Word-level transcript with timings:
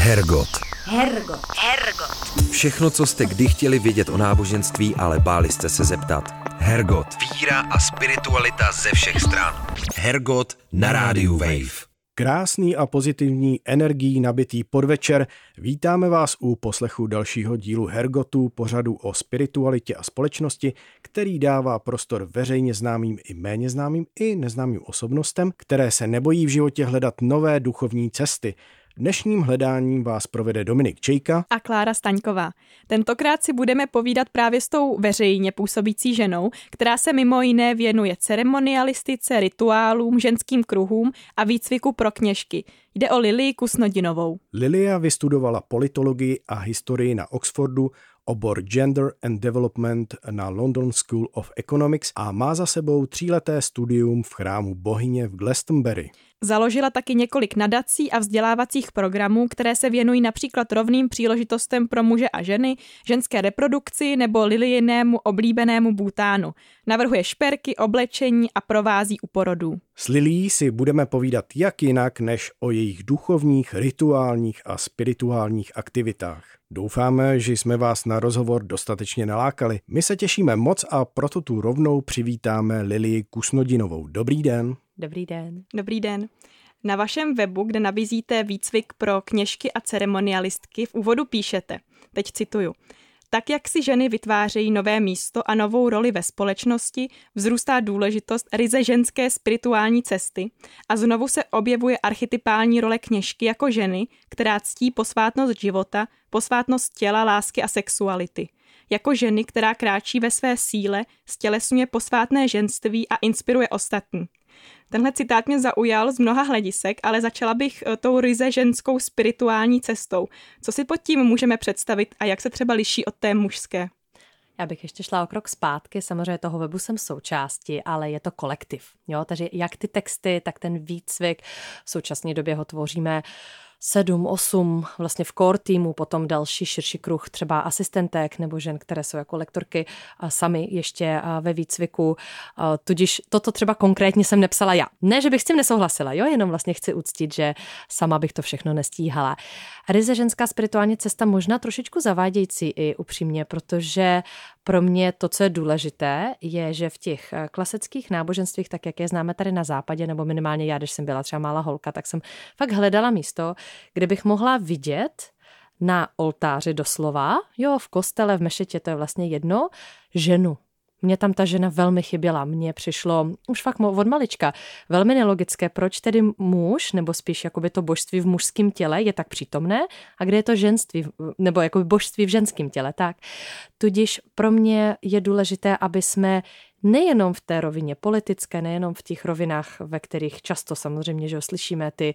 Hergot. 0.00 0.48
Hergot. 0.84 1.40
Hergot. 1.58 2.50
Všechno, 2.50 2.90
co 2.90 3.06
jste 3.06 3.26
kdy 3.26 3.48
chtěli 3.48 3.78
vědět 3.78 4.08
o 4.08 4.16
náboženství, 4.16 4.94
ale 4.94 5.20
báli 5.20 5.48
jste 5.48 5.68
se 5.68 5.84
zeptat. 5.84 6.24
Hergot. 6.58 7.06
Víra 7.34 7.60
a 7.60 7.78
spiritualita 7.78 8.72
ze 8.72 8.90
všech 8.94 9.20
stran. 9.20 9.66
Hergot 9.96 10.58
na 10.72 10.92
rádiu 10.92 11.36
Wave. 11.36 11.90
Krásný 12.14 12.76
a 12.76 12.86
pozitivní 12.86 13.60
energií 13.64 14.20
nabitý 14.20 14.64
podvečer. 14.64 15.26
Vítáme 15.58 16.08
vás 16.08 16.36
u 16.40 16.56
poslechu 16.56 17.06
dalšího 17.06 17.56
dílu 17.56 17.86
Hergotu, 17.86 18.48
pořadu 18.48 18.94
o 18.94 19.14
spiritualitě 19.14 19.94
a 19.94 20.02
společnosti, 20.02 20.72
který 21.02 21.38
dává 21.38 21.78
prostor 21.78 22.28
veřejně 22.34 22.74
známým 22.74 23.18
i 23.24 23.34
méně 23.34 23.70
známým 23.70 24.06
i 24.20 24.36
neznámým 24.36 24.80
osobnostem, 24.84 25.50
které 25.56 25.90
se 25.90 26.06
nebojí 26.06 26.46
v 26.46 26.48
životě 26.48 26.84
hledat 26.84 27.14
nové 27.20 27.60
duchovní 27.60 28.10
cesty. 28.10 28.54
Dnešním 29.00 29.40
hledáním 29.40 30.04
vás 30.04 30.26
provede 30.26 30.64
Dominik 30.64 31.00
Čejka 31.00 31.44
a 31.50 31.60
Klára 31.60 31.94
Staňková. 31.94 32.50
Tentokrát 32.86 33.42
si 33.42 33.52
budeme 33.52 33.86
povídat 33.86 34.28
právě 34.28 34.60
s 34.60 34.68
tou 34.68 34.96
veřejně 34.98 35.52
působící 35.52 36.14
ženou, 36.14 36.50
která 36.70 36.96
se 36.96 37.12
mimo 37.12 37.42
jiné 37.42 37.74
věnuje 37.74 38.16
ceremonialistice, 38.18 39.40
rituálům, 39.40 40.18
ženským 40.18 40.64
kruhům 40.64 41.12
a 41.36 41.44
výcviku 41.44 41.92
pro 41.92 42.10
kněžky. 42.10 42.64
Jde 42.94 43.10
o 43.10 43.18
Lilii 43.18 43.54
Kusnodinovou. 43.54 44.38
Lilia 44.52 44.98
vystudovala 44.98 45.60
politologii 45.60 46.40
a 46.48 46.54
historii 46.54 47.14
na 47.14 47.32
Oxfordu, 47.32 47.90
obor 48.24 48.62
Gender 48.62 49.12
and 49.22 49.40
Development 49.40 50.14
na 50.30 50.48
London 50.48 50.92
School 50.92 51.28
of 51.32 51.50
Economics 51.56 52.12
a 52.16 52.32
má 52.32 52.54
za 52.54 52.66
sebou 52.66 53.06
tříleté 53.06 53.62
studium 53.62 54.22
v 54.22 54.34
chrámu 54.34 54.74
bohyně 54.74 55.28
v 55.28 55.36
Glastonbury. 55.36 56.10
Založila 56.44 56.90
taky 56.90 57.14
několik 57.14 57.56
nadací 57.56 58.10
a 58.10 58.18
vzdělávacích 58.18 58.92
programů, 58.92 59.48
které 59.48 59.76
se 59.76 59.90
věnují 59.90 60.20
například 60.20 60.72
rovným 60.72 61.08
příležitostem 61.08 61.88
pro 61.88 62.02
muže 62.02 62.28
a 62.28 62.42
ženy, 62.42 62.76
ženské 63.06 63.40
reprodukci 63.40 64.16
nebo 64.16 64.46
Lilijinému 64.46 65.18
oblíbenému 65.18 65.94
bútánu. 65.94 66.52
Navrhuje 66.86 67.24
šperky, 67.24 67.76
oblečení 67.76 68.48
a 68.54 68.60
provází 68.60 69.20
u 69.20 69.26
porodů. 69.26 69.78
S 69.96 70.08
Lilí 70.08 70.50
si 70.50 70.70
budeme 70.70 71.06
povídat 71.06 71.44
jak 71.56 71.82
jinak 71.82 72.20
než 72.20 72.50
o 72.60 72.70
jejich 72.70 73.02
duchovních, 73.04 73.74
rituálních 73.74 74.62
a 74.64 74.78
spirituálních 74.78 75.76
aktivitách. 75.76 76.44
Doufáme, 76.70 77.40
že 77.40 77.52
jsme 77.52 77.76
vás 77.76 78.04
na 78.04 78.20
rozhovor 78.20 78.62
dostatečně 78.62 79.26
nalákali. 79.26 79.80
My 79.88 80.02
se 80.02 80.16
těšíme 80.16 80.56
moc 80.56 80.84
a 80.90 81.04
proto 81.04 81.40
tu 81.40 81.60
rovnou 81.60 82.00
přivítáme 82.00 82.82
Lilii 82.82 83.24
Kusnodinovou. 83.30 84.06
Dobrý 84.06 84.42
den. 84.42 84.76
Dobrý 85.00 85.26
den. 85.26 85.64
Dobrý 85.74 86.00
den. 86.00 86.28
Na 86.84 86.96
vašem 86.96 87.34
webu, 87.34 87.64
kde 87.64 87.80
nabízíte 87.80 88.42
výcvik 88.42 88.92
pro 88.92 89.22
kněžky 89.22 89.72
a 89.72 89.80
ceremonialistky, 89.80 90.86
v 90.86 90.94
úvodu 90.94 91.24
píšete, 91.24 91.80
teď 92.12 92.32
cituju, 92.32 92.74
tak 93.30 93.50
jak 93.50 93.68
si 93.68 93.82
ženy 93.82 94.08
vytvářejí 94.08 94.70
nové 94.70 95.00
místo 95.00 95.50
a 95.50 95.54
novou 95.54 95.88
roli 95.88 96.12
ve 96.12 96.22
společnosti, 96.22 97.08
vzrůstá 97.34 97.80
důležitost 97.80 98.48
ryze 98.52 98.84
ženské 98.84 99.30
spirituální 99.30 100.02
cesty 100.02 100.50
a 100.88 100.96
znovu 100.96 101.28
se 101.28 101.44
objevuje 101.44 101.98
archetypální 101.98 102.80
role 102.80 102.98
kněžky 102.98 103.44
jako 103.44 103.70
ženy, 103.70 104.06
která 104.28 104.60
ctí 104.60 104.90
posvátnost 104.90 105.60
života, 105.60 106.08
posvátnost 106.30 106.94
těla, 106.94 107.24
lásky 107.24 107.62
a 107.62 107.68
sexuality. 107.68 108.48
Jako 108.90 109.14
ženy, 109.14 109.44
která 109.44 109.74
kráčí 109.74 110.20
ve 110.20 110.30
své 110.30 110.56
síle, 110.56 111.04
stělesňuje 111.26 111.86
posvátné 111.86 112.48
ženství 112.48 113.08
a 113.08 113.16
inspiruje 113.16 113.68
ostatní. 113.68 114.28
Tenhle 114.90 115.12
citát 115.12 115.46
mě 115.46 115.60
zaujal 115.60 116.12
z 116.12 116.18
mnoha 116.18 116.42
hledisek, 116.42 117.00
ale 117.02 117.20
začala 117.20 117.54
bych 117.54 117.84
eh, 117.86 117.96
tou 117.96 118.20
ryze 118.20 118.52
ženskou 118.52 118.98
spirituální 118.98 119.80
cestou. 119.80 120.26
Co 120.62 120.72
si 120.72 120.84
pod 120.84 120.96
tím 121.02 121.20
můžeme 121.20 121.56
představit 121.56 122.14
a 122.20 122.24
jak 122.24 122.40
se 122.40 122.50
třeba 122.50 122.74
liší 122.74 123.04
od 123.04 123.14
té 123.14 123.34
mužské? 123.34 123.88
Já 124.58 124.66
bych 124.66 124.82
ještě 124.82 125.02
šla 125.02 125.22
o 125.22 125.26
krok 125.26 125.48
zpátky, 125.48 126.02
samozřejmě 126.02 126.38
toho 126.38 126.58
webu 126.58 126.78
jsem 126.78 126.98
součástí, 126.98 127.82
ale 127.82 128.10
je 128.10 128.20
to 128.20 128.30
kolektiv. 128.30 128.84
Jo? 129.08 129.24
Takže 129.24 129.48
jak 129.52 129.76
ty 129.76 129.88
texty, 129.88 130.42
tak 130.44 130.58
ten 130.58 130.78
výcvik, 130.78 131.42
v 131.84 131.90
současné 131.90 132.34
době 132.34 132.54
ho 132.54 132.64
tvoříme 132.64 133.22
sedm, 133.80 134.26
osm 134.26 134.84
vlastně 134.98 135.24
v 135.24 135.32
core 135.38 135.58
týmu, 135.58 135.92
potom 135.92 136.28
další 136.28 136.66
širší 136.66 136.98
kruh 136.98 137.28
třeba 137.30 137.60
asistentek 137.60 138.38
nebo 138.38 138.58
žen, 138.58 138.78
které 138.78 139.04
jsou 139.04 139.16
jako 139.16 139.36
lektorky 139.36 139.86
a 140.18 140.30
sami 140.30 140.68
ještě 140.70 141.22
ve 141.40 141.52
výcviku. 141.52 142.16
Tudíž 142.84 143.22
toto 143.28 143.52
třeba 143.52 143.74
konkrétně 143.74 144.24
jsem 144.24 144.40
nepsala 144.40 144.74
já. 144.74 144.86
Ne, 145.02 145.20
že 145.20 145.30
bych 145.30 145.40
s 145.40 145.44
tím 145.44 145.56
nesouhlasila, 145.56 146.12
jo, 146.12 146.26
jenom 146.26 146.48
vlastně 146.48 146.74
chci 146.74 146.94
uctít, 146.94 147.34
že 147.34 147.54
sama 147.88 148.18
bych 148.18 148.32
to 148.32 148.42
všechno 148.42 148.74
nestíhala. 148.74 149.36
Ryze 149.88 150.14
ženská 150.14 150.46
spirituální 150.46 150.96
cesta 150.96 151.24
možná 151.24 151.58
trošičku 151.58 152.00
zavádějící 152.00 152.72
i 152.76 152.96
upřímně, 152.96 153.44
protože 153.44 154.22
pro 154.70 154.82
mě 154.82 155.12
to, 155.12 155.28
co 155.28 155.42
je 155.42 155.50
důležité, 155.50 156.34
je, 156.40 156.74
že 156.74 156.90
v 156.90 156.98
těch 156.98 157.32
eh, 157.32 157.48
klasických 157.52 158.10
náboženstvích, 158.10 158.68
tak 158.68 158.86
jak 158.86 159.00
je 159.00 159.08
známe 159.08 159.34
tady 159.34 159.52
na 159.52 159.64
západě, 159.64 160.06
nebo 160.06 160.24
minimálně 160.24 160.66
já, 160.66 160.78
když 160.78 160.90
jsem 160.90 161.04
byla 161.04 161.22
třeba 161.22 161.38
malá 161.38 161.60
holka, 161.60 161.92
tak 161.92 162.06
jsem 162.06 162.20
fakt 162.56 162.72
hledala 162.72 163.10
místo, 163.10 163.54
kde 163.94 164.06
bych 164.06 164.24
mohla 164.24 164.58
vidět 164.58 165.30
na 165.80 166.08
oltáři 166.16 166.74
doslova, 166.74 167.36
jo, 167.58 167.78
v 167.78 167.88
kostele, 167.88 168.38
v 168.38 168.42
mešetě, 168.42 168.80
to 168.80 168.90
je 168.90 168.96
vlastně 168.96 169.26
jedno, 169.28 169.68
ženu, 170.14 170.58
mně 171.02 171.16
tam 171.16 171.32
ta 171.32 171.44
žena 171.44 171.68
velmi 171.68 172.02
chyběla. 172.02 172.44
Mně 172.44 172.72
přišlo 172.72 173.30
už 173.48 173.62
fakt 173.62 173.80
od 173.80 174.06
malička 174.06 174.52
velmi 174.88 175.14
nelogické, 175.14 175.68
proč 175.68 176.00
tedy 176.00 176.22
muž, 176.38 176.92
nebo 176.92 177.14
spíš 177.14 177.44
jakoby 177.44 177.70
to 177.70 177.82
božství 177.82 178.20
v 178.20 178.26
mužském 178.26 178.70
těle 178.70 179.02
je 179.02 179.12
tak 179.12 179.28
přítomné 179.28 179.80
a 180.18 180.24
kde 180.24 180.36
je 180.36 180.42
to 180.42 180.56
ženství, 180.56 181.06
nebo 181.38 181.60
jako 181.60 181.84
božství 181.84 182.26
v 182.26 182.28
ženském 182.28 182.70
těle, 182.70 182.92
tak. 182.92 183.16
Tudíž 183.78 184.20
pro 184.34 184.50
mě 184.50 184.96
je 185.02 185.20
důležité, 185.20 185.76
aby 185.76 186.02
jsme 186.02 186.42
nejenom 186.82 187.32
v 187.32 187.40
té 187.40 187.60
rovině 187.60 187.94
politické, 187.94 188.62
nejenom 188.62 188.94
v 188.94 189.02
těch 189.02 189.24
rovinách, 189.24 189.80
ve 189.80 190.00
kterých 190.00 190.42
často 190.42 190.76
samozřejmě, 190.76 191.28
že 191.28 191.40
slyšíme 191.40 191.90
ty 191.96 192.14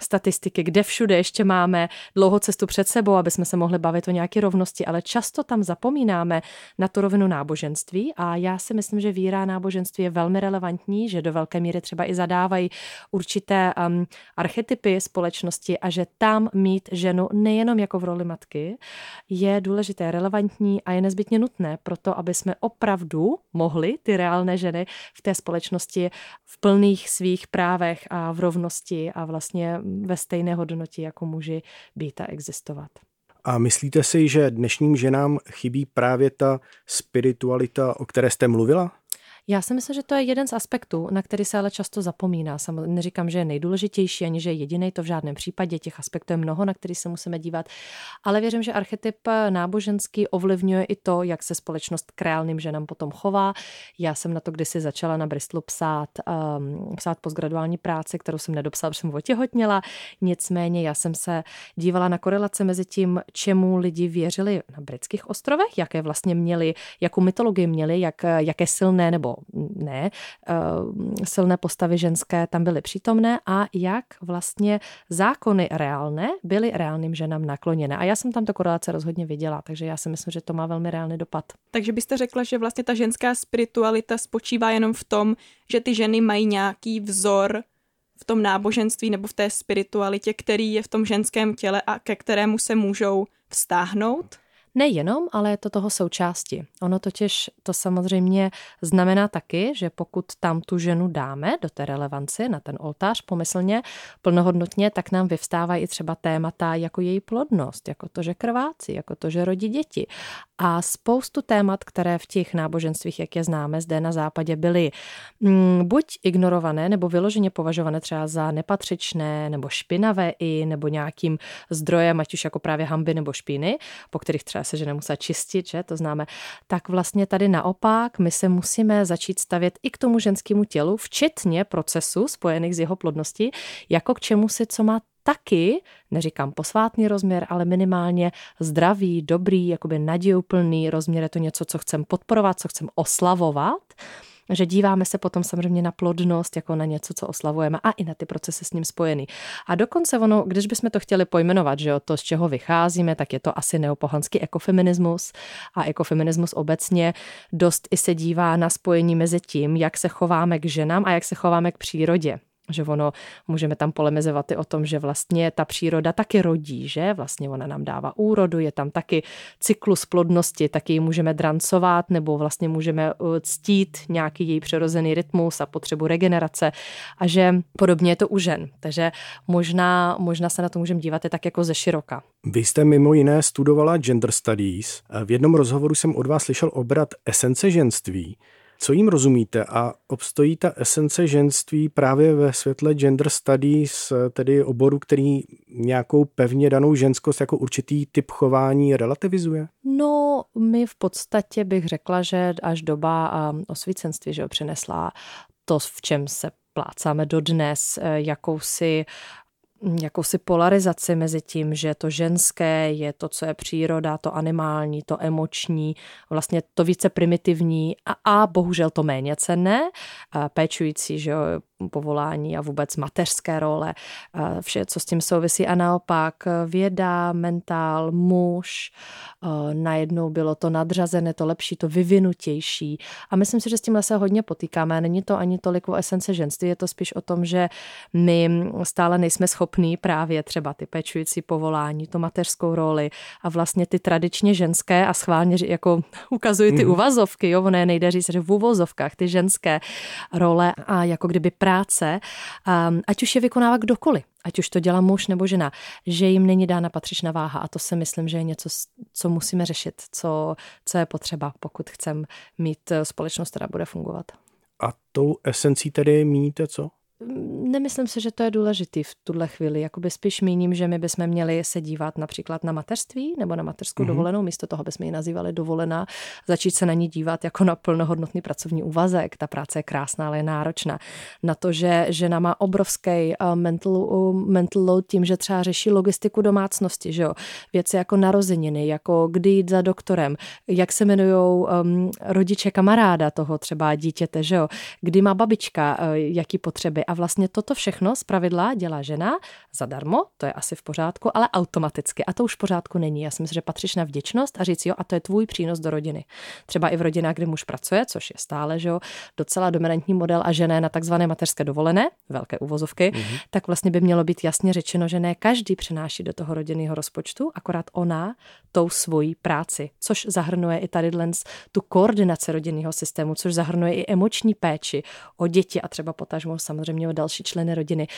statistiky, 0.00 0.62
kde 0.62 0.82
všude 0.82 1.16
ještě 1.16 1.44
máme 1.44 1.88
dlouhou 2.14 2.38
cestu 2.38 2.66
před 2.66 2.88
sebou, 2.88 3.14
aby 3.14 3.30
jsme 3.30 3.44
se 3.44 3.56
mohli 3.56 3.78
bavit 3.78 4.08
o 4.08 4.10
nějaké 4.10 4.40
rovnosti, 4.40 4.86
ale 4.86 5.02
často 5.02 5.44
tam 5.44 5.62
zapomínáme 5.62 6.42
na 6.78 6.88
tu 6.88 7.00
rovinu 7.00 7.26
náboženství. 7.26 8.14
A 8.16 8.36
já 8.36 8.58
si 8.58 8.74
myslím, 8.74 9.00
že 9.00 9.12
víra 9.12 9.44
náboženství 9.44 10.04
je 10.04 10.10
velmi 10.10 10.40
relevantní, 10.40 11.08
že 11.08 11.22
do 11.22 11.32
velké 11.32 11.60
míry 11.60 11.80
třeba 11.80 12.10
i 12.10 12.14
zadávají 12.14 12.70
určité 13.10 13.74
um, 13.88 14.06
archetypy 14.36 15.00
společnosti 15.00 15.78
a 15.78 15.90
že 15.90 16.06
tam 16.18 16.48
mít 16.54 16.88
ženu 16.92 17.28
nejenom 17.32 17.78
jako 17.78 17.98
v 17.98 18.04
roli 18.04 18.24
matky 18.24 18.78
je 19.28 19.60
důležité, 19.60 20.10
relevantní 20.10 20.82
a 20.82 20.92
je 20.92 21.00
nezbytně 21.00 21.38
nutné 21.38 21.78
pro 21.82 21.96
to, 21.96 22.18
aby 22.18 22.34
jsme 22.34 22.54
opravdu 22.60 23.34
mohli 23.52 23.98
ty 24.06 24.16
reálné 24.16 24.56
ženy 24.56 24.86
v 25.14 25.22
té 25.22 25.34
společnosti 25.34 26.10
v 26.44 26.60
plných 26.60 27.10
svých 27.10 27.46
právech 27.46 28.06
a 28.10 28.32
v 28.32 28.40
rovnosti 28.40 29.12
a 29.12 29.24
vlastně 29.24 29.80
ve 29.82 30.16
stejné 30.16 30.54
hodnotě 30.54 31.02
jako 31.02 31.26
muži 31.26 31.62
být 31.96 32.20
a 32.20 32.26
existovat. 32.28 32.90
A 33.44 33.58
myslíte 33.58 34.02
si, 34.02 34.28
že 34.28 34.50
dnešním 34.50 34.96
ženám 34.96 35.38
chybí 35.50 35.86
právě 35.86 36.30
ta 36.30 36.60
spiritualita, 36.86 38.00
o 38.00 38.06
které 38.06 38.30
jste 38.30 38.48
mluvila? 38.48 38.92
Já 39.48 39.62
si 39.62 39.74
myslím, 39.74 39.94
že 39.94 40.02
to 40.02 40.14
je 40.14 40.22
jeden 40.22 40.46
z 40.46 40.52
aspektů, 40.52 41.08
na 41.10 41.22
který 41.22 41.44
se 41.44 41.58
ale 41.58 41.70
často 41.70 42.02
zapomíná. 42.02 42.58
Samozřejmě 42.58 42.94
neříkám, 42.94 43.30
že 43.30 43.38
je 43.38 43.44
nejdůležitější, 43.44 44.24
ani 44.24 44.40
že 44.40 44.50
je 44.50 44.54
jediný, 44.54 44.92
to 44.92 45.02
v 45.02 45.06
žádném 45.06 45.34
případě. 45.34 45.78
Těch 45.78 45.98
aspektů 46.00 46.32
je 46.32 46.36
mnoho, 46.36 46.64
na 46.64 46.74
který 46.74 46.94
se 46.94 47.08
musíme 47.08 47.38
dívat. 47.38 47.68
Ale 48.24 48.40
věřím, 48.40 48.62
že 48.62 48.72
archetyp 48.72 49.16
náboženský 49.50 50.28
ovlivňuje 50.28 50.84
i 50.84 50.96
to, 50.96 51.22
jak 51.22 51.42
se 51.42 51.54
společnost 51.54 52.12
k 52.14 52.22
reálným 52.22 52.60
ženám 52.60 52.86
potom 52.86 53.10
chová. 53.10 53.52
Já 53.98 54.14
jsem 54.14 54.34
na 54.34 54.40
to 54.40 54.50
kdysi 54.50 54.80
začala 54.80 55.16
na 55.16 55.26
Bristolu 55.26 55.60
psát, 55.60 56.10
um, 56.58 56.96
psát 56.96 57.18
postgraduální 57.20 57.78
práci, 57.78 58.18
kterou 58.18 58.38
jsem 58.38 58.54
nedopsala, 58.54 58.90
protože 58.90 59.00
jsem 59.00 59.14
otěhotněla. 59.14 59.82
Nicméně 60.20 60.82
já 60.82 60.94
jsem 60.94 61.14
se 61.14 61.44
dívala 61.76 62.08
na 62.08 62.18
korelace 62.18 62.64
mezi 62.64 62.84
tím, 62.84 63.20
čemu 63.32 63.76
lidi 63.76 64.08
věřili 64.08 64.62
na 64.76 64.80
britských 64.80 65.30
ostrovech, 65.30 65.78
jaké 65.78 66.02
vlastně 66.02 66.34
měli, 66.34 66.74
jakou 67.00 67.20
mytologii 67.20 67.66
měli, 67.66 68.00
jak, 68.00 68.22
jaké 68.38 68.66
silné 68.66 69.10
nebo 69.10 69.35
ne, 69.76 70.10
eh, 70.48 70.54
silné 71.24 71.56
postavy 71.56 71.98
ženské 71.98 72.46
tam 72.46 72.64
byly 72.64 72.80
přítomné 72.80 73.40
a 73.46 73.66
jak 73.74 74.04
vlastně 74.22 74.80
zákony 75.10 75.68
reálné 75.70 76.28
byly 76.42 76.70
reálným 76.70 77.14
ženám 77.14 77.44
nakloněné. 77.44 77.96
A 77.96 78.04
já 78.04 78.16
jsem 78.16 78.32
tam 78.32 78.44
to 78.44 78.54
korelace 78.54 78.92
rozhodně 78.92 79.26
viděla, 79.26 79.62
takže 79.62 79.86
já 79.86 79.96
si 79.96 80.08
myslím, 80.08 80.32
že 80.32 80.40
to 80.40 80.52
má 80.52 80.66
velmi 80.66 80.90
reálný 80.90 81.18
dopad. 81.18 81.44
Takže 81.70 81.92
byste 81.92 82.16
řekla, 82.16 82.44
že 82.44 82.58
vlastně 82.58 82.84
ta 82.84 82.94
ženská 82.94 83.34
spiritualita 83.34 84.18
spočívá 84.18 84.70
jenom 84.70 84.92
v 84.92 85.04
tom, 85.04 85.36
že 85.70 85.80
ty 85.80 85.94
ženy 85.94 86.20
mají 86.20 86.46
nějaký 86.46 87.00
vzor 87.00 87.62
v 88.20 88.24
tom 88.24 88.42
náboženství 88.42 89.10
nebo 89.10 89.28
v 89.28 89.32
té 89.32 89.50
spiritualitě, 89.50 90.34
který 90.34 90.72
je 90.72 90.82
v 90.82 90.88
tom 90.88 91.04
ženském 91.04 91.54
těle 91.54 91.82
a 91.86 91.98
ke 91.98 92.16
kterému 92.16 92.58
se 92.58 92.74
můžou 92.74 93.26
vztáhnout? 93.48 94.36
Nejenom, 94.76 95.28
ale 95.32 95.50
je 95.50 95.56
to 95.56 95.70
toho 95.70 95.90
součástí. 95.90 96.66
Ono 96.82 96.98
totiž 96.98 97.50
to 97.62 97.72
samozřejmě 97.72 98.50
znamená 98.82 99.28
taky, 99.28 99.72
že 99.76 99.90
pokud 99.90 100.24
tam 100.40 100.60
tu 100.60 100.78
ženu 100.78 101.08
dáme 101.08 101.54
do 101.62 101.68
té 101.68 101.86
relevanci, 101.86 102.48
na 102.48 102.60
ten 102.60 102.76
oltář 102.80 103.20
pomyslně, 103.20 103.82
plnohodnotně, 104.22 104.90
tak 104.90 105.12
nám 105.12 105.28
vyvstávají 105.28 105.82
i 105.82 105.86
třeba 105.86 106.14
témata 106.14 106.74
jako 106.74 107.00
její 107.00 107.20
plodnost, 107.20 107.88
jako 107.88 108.08
to, 108.08 108.22
že 108.22 108.34
krvácí, 108.34 108.94
jako 108.94 109.16
to, 109.16 109.30
že 109.30 109.44
rodí 109.44 109.68
děti. 109.68 110.06
A 110.58 110.82
spoustu 110.82 111.42
témat, 111.42 111.84
které 111.84 112.18
v 112.18 112.26
těch 112.26 112.54
náboženstvích, 112.54 113.20
jak 113.20 113.36
je 113.36 113.44
známe 113.44 113.80
zde 113.80 114.00
na 114.00 114.12
západě, 114.12 114.56
byly 114.56 114.90
mm, 115.40 115.88
buď 115.88 116.04
ignorované 116.22 116.88
nebo 116.88 117.08
vyloženě 117.08 117.50
považované 117.50 118.00
třeba 118.00 118.26
za 118.26 118.50
nepatřičné 118.50 119.50
nebo 119.50 119.68
špinavé 119.68 120.32
i 120.38 120.66
nebo 120.66 120.88
nějakým 120.88 121.38
zdrojem, 121.70 122.20
ať 122.20 122.34
už 122.34 122.44
jako 122.44 122.58
právě 122.58 122.86
hamby 122.86 123.14
nebo 123.14 123.32
špíny, 123.32 123.78
po 124.10 124.18
kterých 124.18 124.44
třeba 124.44 124.64
se 124.66 124.76
žena 124.76 124.94
musí 124.94 125.12
čistit, 125.16 125.68
že? 125.68 125.82
To 125.82 125.96
známe, 125.96 126.26
tak 126.66 126.88
vlastně 126.88 127.26
tady 127.26 127.48
naopak 127.48 128.18
my 128.18 128.30
se 128.30 128.48
musíme 128.48 129.06
začít 129.06 129.38
stavět 129.38 129.78
i 129.82 129.90
k 129.90 129.98
tomu 129.98 130.18
ženskému 130.18 130.64
tělu, 130.64 130.96
včetně 130.96 131.64
procesu 131.64 132.28
spojených 132.28 132.76
s 132.76 132.78
jeho 132.78 132.96
plodností, 132.96 133.50
jako 133.88 134.14
k 134.14 134.20
čemu 134.20 134.48
si, 134.48 134.66
co 134.66 134.84
má 134.84 135.00
taky, 135.22 135.82
neříkám 136.10 136.52
posvátný 136.52 137.08
rozměr, 137.08 137.46
ale 137.48 137.64
minimálně 137.64 138.32
zdravý, 138.60 139.22
dobrý, 139.22 139.68
jakoby 139.68 139.98
nadějuplný 139.98 140.90
rozměr, 140.90 141.22
je 141.22 141.28
to 141.28 141.38
něco, 141.38 141.64
co 141.64 141.78
chcem 141.78 142.04
podporovat, 142.04 142.60
co 142.60 142.68
chcem 142.68 142.88
oslavovat 142.94 143.82
že 144.50 144.66
díváme 144.66 145.04
se 145.04 145.18
potom 145.18 145.44
samozřejmě 145.44 145.82
na 145.82 145.92
plodnost 145.92 146.56
jako 146.56 146.76
na 146.76 146.84
něco, 146.84 147.14
co 147.14 147.26
oslavujeme 147.26 147.78
a 147.82 147.90
i 147.90 148.04
na 148.04 148.14
ty 148.14 148.26
procesy 148.26 148.64
s 148.64 148.72
ním 148.72 148.84
spojený. 148.84 149.26
A 149.66 149.74
dokonce 149.74 150.18
ono, 150.18 150.44
když 150.46 150.66
bychom 150.66 150.90
to 150.90 151.00
chtěli 151.00 151.24
pojmenovat, 151.24 151.78
že 151.78 151.90
jo, 151.90 152.00
to, 152.00 152.16
z 152.16 152.22
čeho 152.22 152.48
vycházíme, 152.48 153.14
tak 153.14 153.32
je 153.32 153.40
to 153.40 153.58
asi 153.58 153.78
neopohanský 153.78 154.40
ekofeminismus 154.40 155.32
a 155.74 155.84
ekofeminismus 155.84 156.52
obecně 156.52 157.14
dost 157.52 157.88
i 157.90 157.96
se 157.96 158.14
dívá 158.14 158.56
na 158.56 158.70
spojení 158.70 159.14
mezi 159.14 159.40
tím, 159.40 159.76
jak 159.76 159.96
se 159.96 160.08
chováme 160.08 160.58
k 160.58 160.64
ženám 160.64 161.04
a 161.06 161.10
jak 161.10 161.24
se 161.24 161.34
chováme 161.34 161.72
k 161.72 161.78
přírodě 161.78 162.38
že 162.70 162.82
ono, 162.82 163.12
můžeme 163.48 163.76
tam 163.76 163.92
polemizovat 163.92 164.50
i 164.50 164.56
o 164.56 164.64
tom, 164.64 164.86
že 164.86 164.98
vlastně 164.98 165.50
ta 165.50 165.64
příroda 165.64 166.12
taky 166.12 166.42
rodí, 166.42 166.88
že 166.88 167.14
vlastně 167.14 167.50
ona 167.50 167.66
nám 167.66 167.84
dává 167.84 168.12
úrodu, 168.16 168.58
je 168.58 168.72
tam 168.72 168.90
taky 168.90 169.22
cyklus 169.60 170.04
plodnosti, 170.04 170.68
taky 170.68 170.92
ji 170.92 171.00
můžeme 171.00 171.34
drancovat 171.34 172.10
nebo 172.10 172.38
vlastně 172.38 172.68
můžeme 172.68 173.14
uh, 173.14 173.36
ctít 173.42 173.98
nějaký 174.08 174.48
její 174.48 174.60
přirozený 174.60 175.14
rytmus 175.14 175.60
a 175.60 175.66
potřebu 175.66 176.06
regenerace 176.06 176.72
a 177.18 177.26
že 177.26 177.54
podobně 177.78 178.10
je 178.10 178.16
to 178.16 178.28
u 178.28 178.38
žen. 178.38 178.68
Takže 178.80 179.12
možná, 179.46 180.16
možná 180.18 180.48
se 180.48 180.62
na 180.62 180.68
to 180.68 180.78
můžeme 180.78 181.00
dívat 181.00 181.24
i 181.24 181.28
tak 181.28 181.44
jako 181.44 181.64
ze 181.64 181.74
široka. 181.74 182.22
Vy 182.46 182.64
jste 182.64 182.84
mimo 182.84 183.14
jiné 183.14 183.42
studovala 183.42 183.96
gender 183.96 184.32
studies. 184.32 185.02
V 185.24 185.30
jednom 185.30 185.54
rozhovoru 185.54 185.94
jsem 185.94 186.16
od 186.16 186.26
vás 186.26 186.42
slyšel 186.42 186.70
obrat 186.72 187.08
esence 187.26 187.70
ženství. 187.70 188.36
Co 188.78 188.92
jim 188.92 189.08
rozumíte 189.08 189.64
a 189.64 189.92
obstojí 190.08 190.56
ta 190.56 190.72
esence 190.76 191.26
ženství 191.26 191.88
právě 191.88 192.34
ve 192.34 192.52
světle 192.52 192.94
gender 192.94 193.28
studies, 193.28 194.12
tedy 194.32 194.64
oboru, 194.64 194.98
který 194.98 195.40
nějakou 195.68 196.24
pevně 196.24 196.70
danou 196.70 196.94
ženskost 196.94 197.40
jako 197.40 197.56
určitý 197.56 198.06
typ 198.06 198.30
chování 198.30 198.96
relativizuje? 198.96 199.68
No, 199.84 200.44
my 200.58 200.86
v 200.86 200.94
podstatě 200.94 201.64
bych 201.64 201.86
řekla, 201.86 202.22
že 202.22 202.54
až 202.62 202.82
doba 202.82 203.52
osvícenství 203.68 204.32
že 204.32 204.48
přinesla 204.48 205.12
to, 205.64 205.78
v 205.78 206.00
čem 206.02 206.28
se 206.28 206.50
plácáme 206.72 207.26
dodnes, 207.26 207.98
e, 208.02 208.20
jakousi 208.20 209.04
jakousi 210.02 210.38
polarizaci 210.38 211.14
mezi 211.14 211.40
tím, 211.40 211.74
že 211.74 211.94
to 211.94 212.10
ženské 212.10 212.92
je 212.92 213.12
to, 213.12 213.28
co 213.28 213.46
je 213.46 213.54
příroda, 213.54 214.18
to 214.18 214.34
animální, 214.34 215.02
to 215.02 215.16
emoční, 215.20 215.96
vlastně 216.30 216.62
to 216.74 216.84
více 216.84 217.08
primitivní 217.08 217.96
a, 218.06 218.40
a 218.42 218.46
bohužel 218.46 218.90
to 218.90 219.02
méně 219.02 219.36
cenné, 219.36 219.80
péčující, 220.54 221.18
že 221.18 221.30
jo, 221.30 221.38
povolání 221.90 222.56
a 222.56 222.60
vůbec 222.60 222.96
mateřské 222.96 223.60
role, 223.60 223.94
vše, 224.60 224.86
co 224.86 225.00
s 225.00 225.04
tím 225.04 225.20
souvisí. 225.20 225.66
A 225.66 225.74
naopak 225.74 226.34
věda, 226.66 227.32
mentál, 227.32 228.12
muž, 228.12 228.92
najednou 229.72 230.30
bylo 230.30 230.54
to 230.54 230.70
nadřazené, 230.70 231.34
to 231.34 231.46
lepší, 231.46 231.76
to 231.76 231.88
vyvinutější. 231.88 232.98
A 233.30 233.36
myslím 233.36 233.60
si, 233.60 233.70
že 233.70 233.78
s 233.78 233.80
tímhle 233.80 234.02
se 234.02 234.16
hodně 234.16 234.42
potýkáme. 234.42 235.00
Není 235.00 235.22
to 235.22 235.38
ani 235.38 235.58
tolik 235.58 235.88
o 235.88 235.94
esence 235.94 236.34
ženství, 236.34 236.68
je 236.68 236.76
to 236.76 236.88
spíš 236.88 237.12
o 237.12 237.20
tom, 237.20 237.44
že 237.44 237.68
my 238.12 238.70
stále 238.82 239.18
nejsme 239.18 239.48
schopní 239.48 239.96
právě 239.96 240.42
třeba 240.42 240.74
ty 240.74 240.86
pečující 240.86 241.42
povolání, 241.42 242.06
tu 242.06 242.18
mateřskou 242.18 242.74
roli 242.74 243.10
a 243.42 243.48
vlastně 243.48 243.86
ty 243.86 243.98
tradičně 243.98 244.54
ženské 244.54 245.06
a 245.06 245.14
schválně 245.14 245.56
jako 245.66 246.00
ukazují 246.30 246.76
ty 246.76 246.84
mm. 246.84 246.90
uvazovky, 246.90 247.50
jo, 247.50 247.62
ono 247.62 247.78
je 247.78 247.86
nejde 247.86 248.10
říct, 248.10 248.32
že 248.32 248.40
v 248.40 248.52
uvozovkách 248.52 249.16
ty 249.16 249.28
ženské 249.28 249.80
role 250.32 250.74
a 250.86 251.04
jako 251.04 251.28
kdyby 251.28 251.50
práce, 251.66 252.20
um, 252.88 253.02
ať 253.06 253.22
už 253.22 253.34
je 253.34 253.40
vykonává 253.40 253.76
kdokoliv, 253.76 254.24
ať 254.44 254.58
už 254.58 254.68
to 254.68 254.80
dělá 254.80 255.00
muž 255.00 255.26
nebo 255.26 255.46
žena, 255.46 255.72
že 256.06 256.26
jim 256.26 256.46
není 256.46 256.66
dána 256.66 256.88
patřičná 256.90 257.32
váha 257.32 257.60
a 257.60 257.68
to 257.68 257.78
si 257.78 257.96
myslím, 257.96 258.28
že 258.28 258.36
je 258.36 258.42
něco, 258.42 258.68
co 259.12 259.28
musíme 259.28 259.66
řešit, 259.66 259.94
co, 260.12 260.56
co 260.84 260.98
je 260.98 261.06
potřeba, 261.06 261.52
pokud 261.60 261.90
chceme 261.90 262.24
mít 262.58 262.90
eh, 262.90 263.04
společnost, 263.04 263.50
která 263.50 263.66
bude 263.70 263.84
fungovat. 263.84 264.32
A 264.80 264.92
tou 265.12 265.36
esencí 265.44 265.90
tedy 265.90 266.24
míníte 266.24 266.66
co? 266.66 266.90
Nemyslím 267.76 268.06
si, 268.06 268.20
že 268.20 268.30
to 268.30 268.42
je 268.42 268.50
důležitý 268.50 269.02
v 269.02 269.14
tuhle 269.24 269.48
chvíli. 269.48 269.80
Jakoby 269.80 270.10
spíš 270.10 270.40
míním, 270.40 270.74
že 270.74 270.88
my 270.88 270.98
bychom 270.98 271.26
měli 271.26 271.64
se 271.64 271.80
dívat 271.80 272.18
například 272.18 272.64
na 272.64 272.72
mateřství 272.72 273.34
nebo 273.38 273.56
na 273.56 273.62
mateřskou 273.62 274.02
mm-hmm. 274.02 274.06
dovolenou, 274.06 274.42
místo 274.42 274.66
toho 274.66 274.84
bychom 274.84 275.04
ji 275.04 275.10
nazývali 275.10 275.52
dovolená, 275.52 276.06
začít 276.48 276.70
se 276.70 276.86
na 276.86 276.92
ní 276.92 277.08
dívat 277.08 277.44
jako 277.44 277.64
na 277.64 277.76
plnohodnotný 277.76 278.40
pracovní 278.40 278.82
úvazek. 278.82 279.36
Ta 279.36 279.46
práce 279.46 279.78
je 279.78 279.82
krásná, 279.82 280.26
ale 280.26 280.36
je 280.36 280.42
náročná. 280.42 280.98
Na 281.42 281.54
to, 281.54 281.72
že 281.72 282.06
žena 282.08 282.38
má 282.38 282.60
obrovský 282.60 283.10
uh, 283.10 283.54
mental, 283.54 283.92
uh, 283.92 284.40
mental 284.40 284.82
load 284.82 285.06
tím, 285.06 285.24
že 285.24 285.36
třeba 285.36 285.62
řeší 285.62 285.90
logistiku 285.90 286.42
domácnosti, 286.42 287.12
že 287.12 287.22
jo? 287.22 287.32
věci 287.72 287.96
jako 287.96 288.16
narozeniny, 288.16 288.86
jako 288.86 289.28
kdy 289.30 289.50
jít 289.50 289.70
za 289.70 289.82
doktorem, 289.82 290.36
jak 290.68 290.92
se 290.92 291.04
jmenují 291.04 291.34
um, 291.34 292.10
rodiče 292.20 292.70
kamaráda 292.70 293.30
toho 293.30 293.58
třeba 293.58 293.94
dítěte, 293.94 294.42
že 294.42 294.54
jo? 294.54 294.68
kdy 295.00 295.22
má 295.22 295.34
babička, 295.34 295.98
uh, 295.98 296.14
jaký 296.14 296.58
potřeby 296.58 297.04
a 297.04 297.14
vlastně 297.14 297.48
toto 297.66 297.74
všechno 297.74 298.16
z 298.16 298.24
pravidla 298.24 298.74
dělá 298.74 299.02
žena 299.02 299.38
zadarmo, 299.76 300.24
to 300.36 300.46
je 300.46 300.52
asi 300.52 300.76
v 300.76 300.82
pořádku, 300.82 301.36
ale 301.36 301.48
automaticky. 301.48 302.24
A 302.24 302.32
to 302.32 302.44
už 302.44 302.54
v 302.54 302.58
pořádku 302.58 302.98
není. 302.98 303.22
Já 303.22 303.30
si 303.30 303.42
myslím, 303.42 303.54
že 303.54 303.62
patříš 303.62 303.96
na 303.96 304.04
vděčnost 304.04 304.60
a 304.60 304.64
říct, 304.64 304.86
jo, 304.86 304.94
a 304.98 305.04
to 305.04 305.14
je 305.14 305.20
tvůj 305.20 305.46
přínos 305.46 305.78
do 305.78 305.90
rodiny. 305.90 306.24
Třeba 306.66 306.88
i 306.88 306.96
v 306.96 307.02
rodinách, 307.02 307.34
kde 307.34 307.46
muž 307.46 307.64
pracuje, 307.64 308.06
což 308.06 308.30
je 308.30 308.36
stále, 308.38 308.78
že 308.78 308.88
jo, 308.88 309.00
docela 309.36 309.70
dominantní 309.70 310.14
model 310.14 310.42
a 310.44 310.52
žena 310.52 310.80
na 310.80 310.88
takzvané 310.88 311.26
mateřské 311.26 311.64
dovolené, 311.64 312.08
velké 312.28 312.58
uvozovky, 312.58 313.10
mm-hmm. 313.10 313.40
tak 313.50 313.66
vlastně 313.66 313.90
by 313.90 314.00
mělo 314.00 314.24
být 314.24 314.44
jasně 314.44 314.72
řečeno, 314.72 315.08
že 315.08 315.20
ne 315.20 315.34
každý 315.34 315.76
přináší 315.76 316.22
do 316.22 316.32
toho 316.32 316.54
rodinného 316.54 316.94
rozpočtu, 316.94 317.50
akorát 317.54 317.86
ona 317.92 318.34
tou 318.72 318.88
svojí 318.88 319.34
práci, 319.34 319.90
což 320.00 320.26
zahrnuje 320.28 320.78
i 320.78 320.88
tady 320.88 321.10
dnes 321.10 321.44
tu 321.72 321.80
koordinaci 321.80 322.52
rodinného 322.52 322.92
systému, 322.92 323.34
což 323.34 323.54
zahrnuje 323.54 323.94
i 323.94 324.12
emoční 324.12 324.54
péči 324.54 325.02
o 325.36 325.46
děti 325.46 325.80
a 325.80 325.88
třeba 325.88 326.12
potažmo 326.12 326.58
samozřejmě 326.58 327.08
o 327.08 327.12
další 327.12 327.42
členy 327.46 327.74
rodiny. 327.74 328.08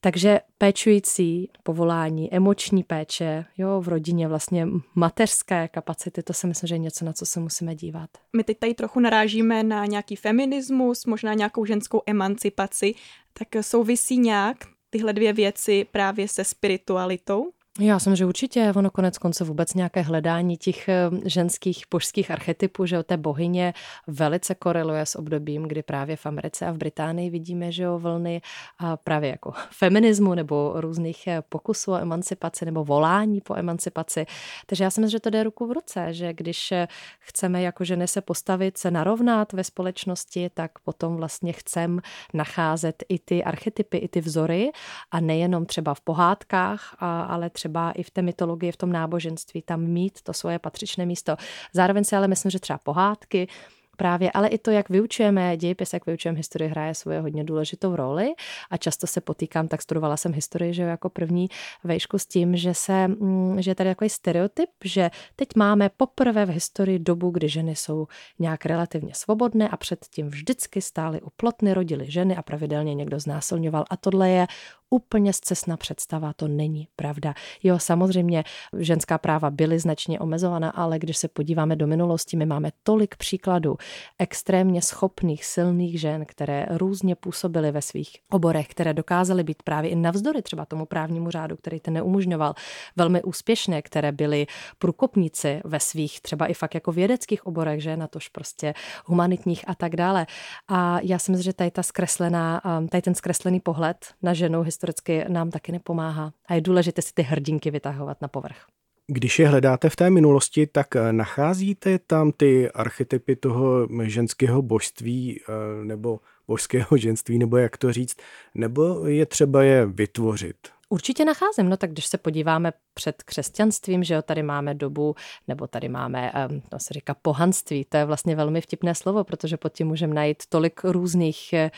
Takže 0.00 0.40
péčující 0.58 1.50
povolání, 1.62 2.34
emoční 2.34 2.82
péče, 2.82 3.44
jo, 3.58 3.80
v 3.80 3.88
rodině 3.88 4.28
vlastně 4.28 4.68
mateřské 4.94 5.68
kapacity, 5.68 6.22
to 6.22 6.32
si 6.32 6.46
myslím, 6.46 6.68
že 6.68 6.74
je 6.74 6.78
něco, 6.78 7.04
na 7.04 7.12
co 7.12 7.26
se 7.26 7.40
musíme 7.40 7.74
dívat. 7.74 8.10
My 8.36 8.44
teď 8.44 8.58
tady 8.58 8.74
trochu 8.74 9.00
narážíme 9.00 9.62
na 9.62 9.86
nějaký 9.86 10.16
feminismus, 10.16 11.06
možná 11.06 11.34
nějakou 11.34 11.64
ženskou 11.64 12.02
emancipaci, 12.06 12.94
tak 13.32 13.48
souvisí 13.64 14.18
nějak 14.18 14.56
tyhle 14.90 15.12
dvě 15.12 15.32
věci 15.32 15.86
právě 15.90 16.28
se 16.28 16.44
spiritualitou? 16.44 17.50
Já 17.78 17.98
jsem, 17.98 18.16
že 18.16 18.26
určitě 18.26 18.72
ono 18.76 18.90
konec 18.90 19.18
konce 19.18 19.44
vůbec 19.44 19.74
nějaké 19.74 20.00
hledání 20.02 20.56
těch 20.56 20.88
eh, 20.88 21.10
ženských 21.24 21.84
božských 21.90 22.30
archetypů, 22.30 22.86
že 22.86 22.98
o 22.98 23.02
té 23.02 23.16
bohyně 23.16 23.74
velice 24.06 24.54
koreluje 24.54 25.06
s 25.06 25.16
obdobím, 25.16 25.62
kdy 25.62 25.82
právě 25.82 26.16
v 26.16 26.26
Americe 26.26 26.66
a 26.66 26.72
v 26.72 26.76
Británii 26.76 27.30
vidíme, 27.30 27.72
že 27.72 27.88
o 27.88 27.98
vlny 27.98 28.42
a 28.78 28.96
právě 28.96 29.30
jako 29.30 29.52
feminismu 29.70 30.34
nebo 30.34 30.72
různých 30.76 31.26
eh, 31.26 31.42
pokusů 31.48 31.92
o 31.92 31.96
emancipaci 31.96 32.64
nebo 32.64 32.84
volání 32.84 33.40
po 33.40 33.54
emancipaci. 33.56 34.26
Takže 34.66 34.84
já 34.84 34.90
si 34.90 35.00
myslím, 35.00 35.10
že 35.10 35.20
to 35.20 35.30
jde 35.30 35.42
ruku 35.42 35.66
v 35.66 35.72
ruce, 35.72 36.14
že 36.14 36.32
když 36.32 36.72
eh, 36.72 36.88
chceme 37.18 37.62
jako 37.62 37.84
ženy 37.84 38.08
se 38.08 38.20
postavit, 38.20 38.78
se 38.78 38.90
narovnat 38.90 39.52
ve 39.52 39.64
společnosti, 39.64 40.50
tak 40.54 40.78
potom 40.78 41.16
vlastně 41.16 41.52
chcem 41.52 42.00
nacházet 42.34 43.04
i 43.08 43.18
ty 43.18 43.44
archetypy, 43.44 43.96
i 43.96 44.08
ty 44.08 44.20
vzory 44.20 44.70
a 45.10 45.20
nejenom 45.20 45.66
třeba 45.66 45.94
v 45.94 46.00
pohádkách, 46.00 46.96
ale 47.00 47.50
třeba 47.50 47.59
i 47.68 48.02
v 48.02 48.10
té 48.10 48.22
mytologii, 48.22 48.72
v 48.72 48.76
tom 48.76 48.92
náboženství, 48.92 49.62
tam 49.62 49.82
mít 49.82 50.22
to 50.22 50.32
svoje 50.32 50.58
patřičné 50.58 51.06
místo. 51.06 51.36
Zároveň 51.72 52.04
si 52.04 52.16
ale 52.16 52.28
myslím, 52.28 52.50
že 52.50 52.58
třeba 52.58 52.78
pohádky, 52.78 53.48
právě, 54.00 54.32
ale 54.32 54.48
i 54.48 54.58
to, 54.58 54.70
jak 54.70 54.88
vyučujeme 54.88 55.56
dějepis, 55.56 55.92
jak 55.92 56.06
vyučujeme 56.06 56.36
historii, 56.36 56.70
hraje 56.70 56.94
svoje 56.94 57.20
hodně 57.20 57.44
důležitou 57.44 57.96
roli 57.96 58.32
a 58.70 58.76
často 58.76 59.06
se 59.06 59.20
potýkám, 59.20 59.68
tak 59.68 59.82
studovala 59.82 60.16
jsem 60.16 60.32
historii, 60.32 60.74
že 60.74 60.82
jako 60.82 61.08
první 61.10 61.48
vejšku 61.84 62.18
s 62.18 62.26
tím, 62.26 62.56
že 62.56 62.74
se, 62.74 63.08
mm, 63.08 63.62
že 63.62 63.70
je 63.70 63.74
tady 63.74 63.90
takový 63.90 64.10
stereotyp, 64.10 64.70
že 64.84 65.10
teď 65.36 65.48
máme 65.56 65.90
poprvé 65.96 66.46
v 66.46 66.48
historii 66.48 66.98
dobu, 66.98 67.30
kdy 67.30 67.48
ženy 67.48 67.76
jsou 67.76 68.06
nějak 68.38 68.66
relativně 68.66 69.14
svobodné 69.14 69.68
a 69.68 69.76
předtím 69.76 70.28
vždycky 70.28 70.80
stály 70.80 71.20
u 71.20 71.30
plotny, 71.36 71.74
rodily 71.74 72.10
ženy 72.10 72.36
a 72.36 72.42
pravidelně 72.42 72.94
někdo 72.94 73.20
znásilňoval 73.20 73.84
a 73.90 73.96
tohle 73.96 74.30
je 74.30 74.46
úplně 74.90 75.32
zcesna 75.32 75.76
představa, 75.76 76.32
to 76.32 76.48
není 76.48 76.88
pravda. 76.96 77.34
Jo, 77.62 77.78
samozřejmě 77.78 78.44
ženská 78.78 79.18
práva 79.18 79.50
byly 79.50 79.78
značně 79.78 80.20
omezovaná, 80.20 80.70
ale 80.70 80.98
když 80.98 81.16
se 81.16 81.28
podíváme 81.28 81.76
do 81.76 81.86
minulosti, 81.86 82.36
my 82.36 82.46
máme 82.46 82.70
tolik 82.82 83.16
příkladů 83.16 83.76
extrémně 84.18 84.82
schopných, 84.82 85.44
silných 85.44 86.00
žen, 86.00 86.24
které 86.26 86.66
různě 86.70 87.14
působily 87.14 87.72
ve 87.72 87.82
svých 87.82 88.16
oborech, 88.30 88.68
které 88.68 88.94
dokázaly 88.94 89.44
být 89.44 89.62
právě 89.62 89.90
i 89.90 89.96
navzdory 89.96 90.42
třeba 90.42 90.64
tomu 90.64 90.86
právnímu 90.86 91.30
řádu, 91.30 91.56
který 91.56 91.80
to 91.80 91.90
neumožňoval, 91.90 92.54
velmi 92.96 93.22
úspěšné, 93.22 93.82
které 93.82 94.12
byly 94.12 94.46
průkopníci 94.78 95.60
ve 95.64 95.80
svých 95.80 96.20
třeba 96.20 96.46
i 96.46 96.54
fakt 96.54 96.74
jako 96.74 96.92
vědeckých 96.92 97.46
oborech, 97.46 97.82
že 97.82 97.96
na 97.96 98.06
tož 98.06 98.28
prostě 98.28 98.74
humanitních 99.06 99.68
a 99.68 99.74
tak 99.74 99.96
dále. 99.96 100.26
A 100.68 101.00
já 101.02 101.18
si 101.18 101.30
myslím, 101.30 101.44
že 101.44 101.52
tady 101.52 101.70
ta 101.70 101.82
zkreslená, 101.82 102.60
tady 102.90 103.02
ten 103.02 103.14
zkreslený 103.14 103.60
pohled 103.60 103.96
na 104.22 104.34
ženu 104.34 104.62
historicky 104.80 105.24
nám 105.28 105.50
taky 105.50 105.72
nepomáhá. 105.72 106.32
A 106.48 106.54
je 106.54 106.60
důležité 106.60 107.02
si 107.02 107.14
ty 107.14 107.22
hrdinky 107.22 107.70
vytahovat 107.70 108.22
na 108.22 108.28
povrch. 108.28 108.56
Když 109.06 109.38
je 109.38 109.48
hledáte 109.48 109.90
v 109.90 109.96
té 109.96 110.10
minulosti, 110.10 110.66
tak 110.66 110.96
eh, 110.96 111.12
nacházíte 111.12 111.98
tam 111.98 112.32
ty 112.32 112.70
archetypy 112.70 113.36
toho 113.36 113.88
ženského 114.02 114.62
božství 114.62 115.40
eh, 115.40 115.84
nebo 115.84 116.20
božského 116.46 116.96
ženství, 116.96 117.38
nebo 117.38 117.56
jak 117.56 117.76
to 117.76 117.92
říct, 117.92 118.16
nebo 118.54 119.06
je 119.06 119.26
třeba 119.26 119.62
je 119.62 119.86
vytvořit? 119.86 120.56
Určitě 120.88 121.24
nacházím, 121.24 121.68
no 121.68 121.76
tak 121.76 121.92
když 121.92 122.06
se 122.06 122.18
podíváme 122.18 122.72
před 122.94 123.22
křesťanstvím, 123.22 124.04
že 124.04 124.14
jo, 124.14 124.22
tady 124.22 124.42
máme 124.42 124.74
dobu, 124.74 125.14
nebo 125.48 125.66
tady 125.66 125.88
máme, 125.88 126.32
to 126.68 126.78
se 126.78 126.94
říká 126.94 127.14
pohanství, 127.22 127.84
to 127.84 127.96
je 127.96 128.04
vlastně 128.04 128.36
velmi 128.36 128.60
vtipné 128.60 128.94
slovo, 128.94 129.24
protože 129.24 129.56
pod 129.56 129.72
tím 129.72 129.86
můžeme 129.86 130.14
najít 130.14 130.42
tolik 130.48 130.80
různých 130.84 131.52
eh, 131.52 131.70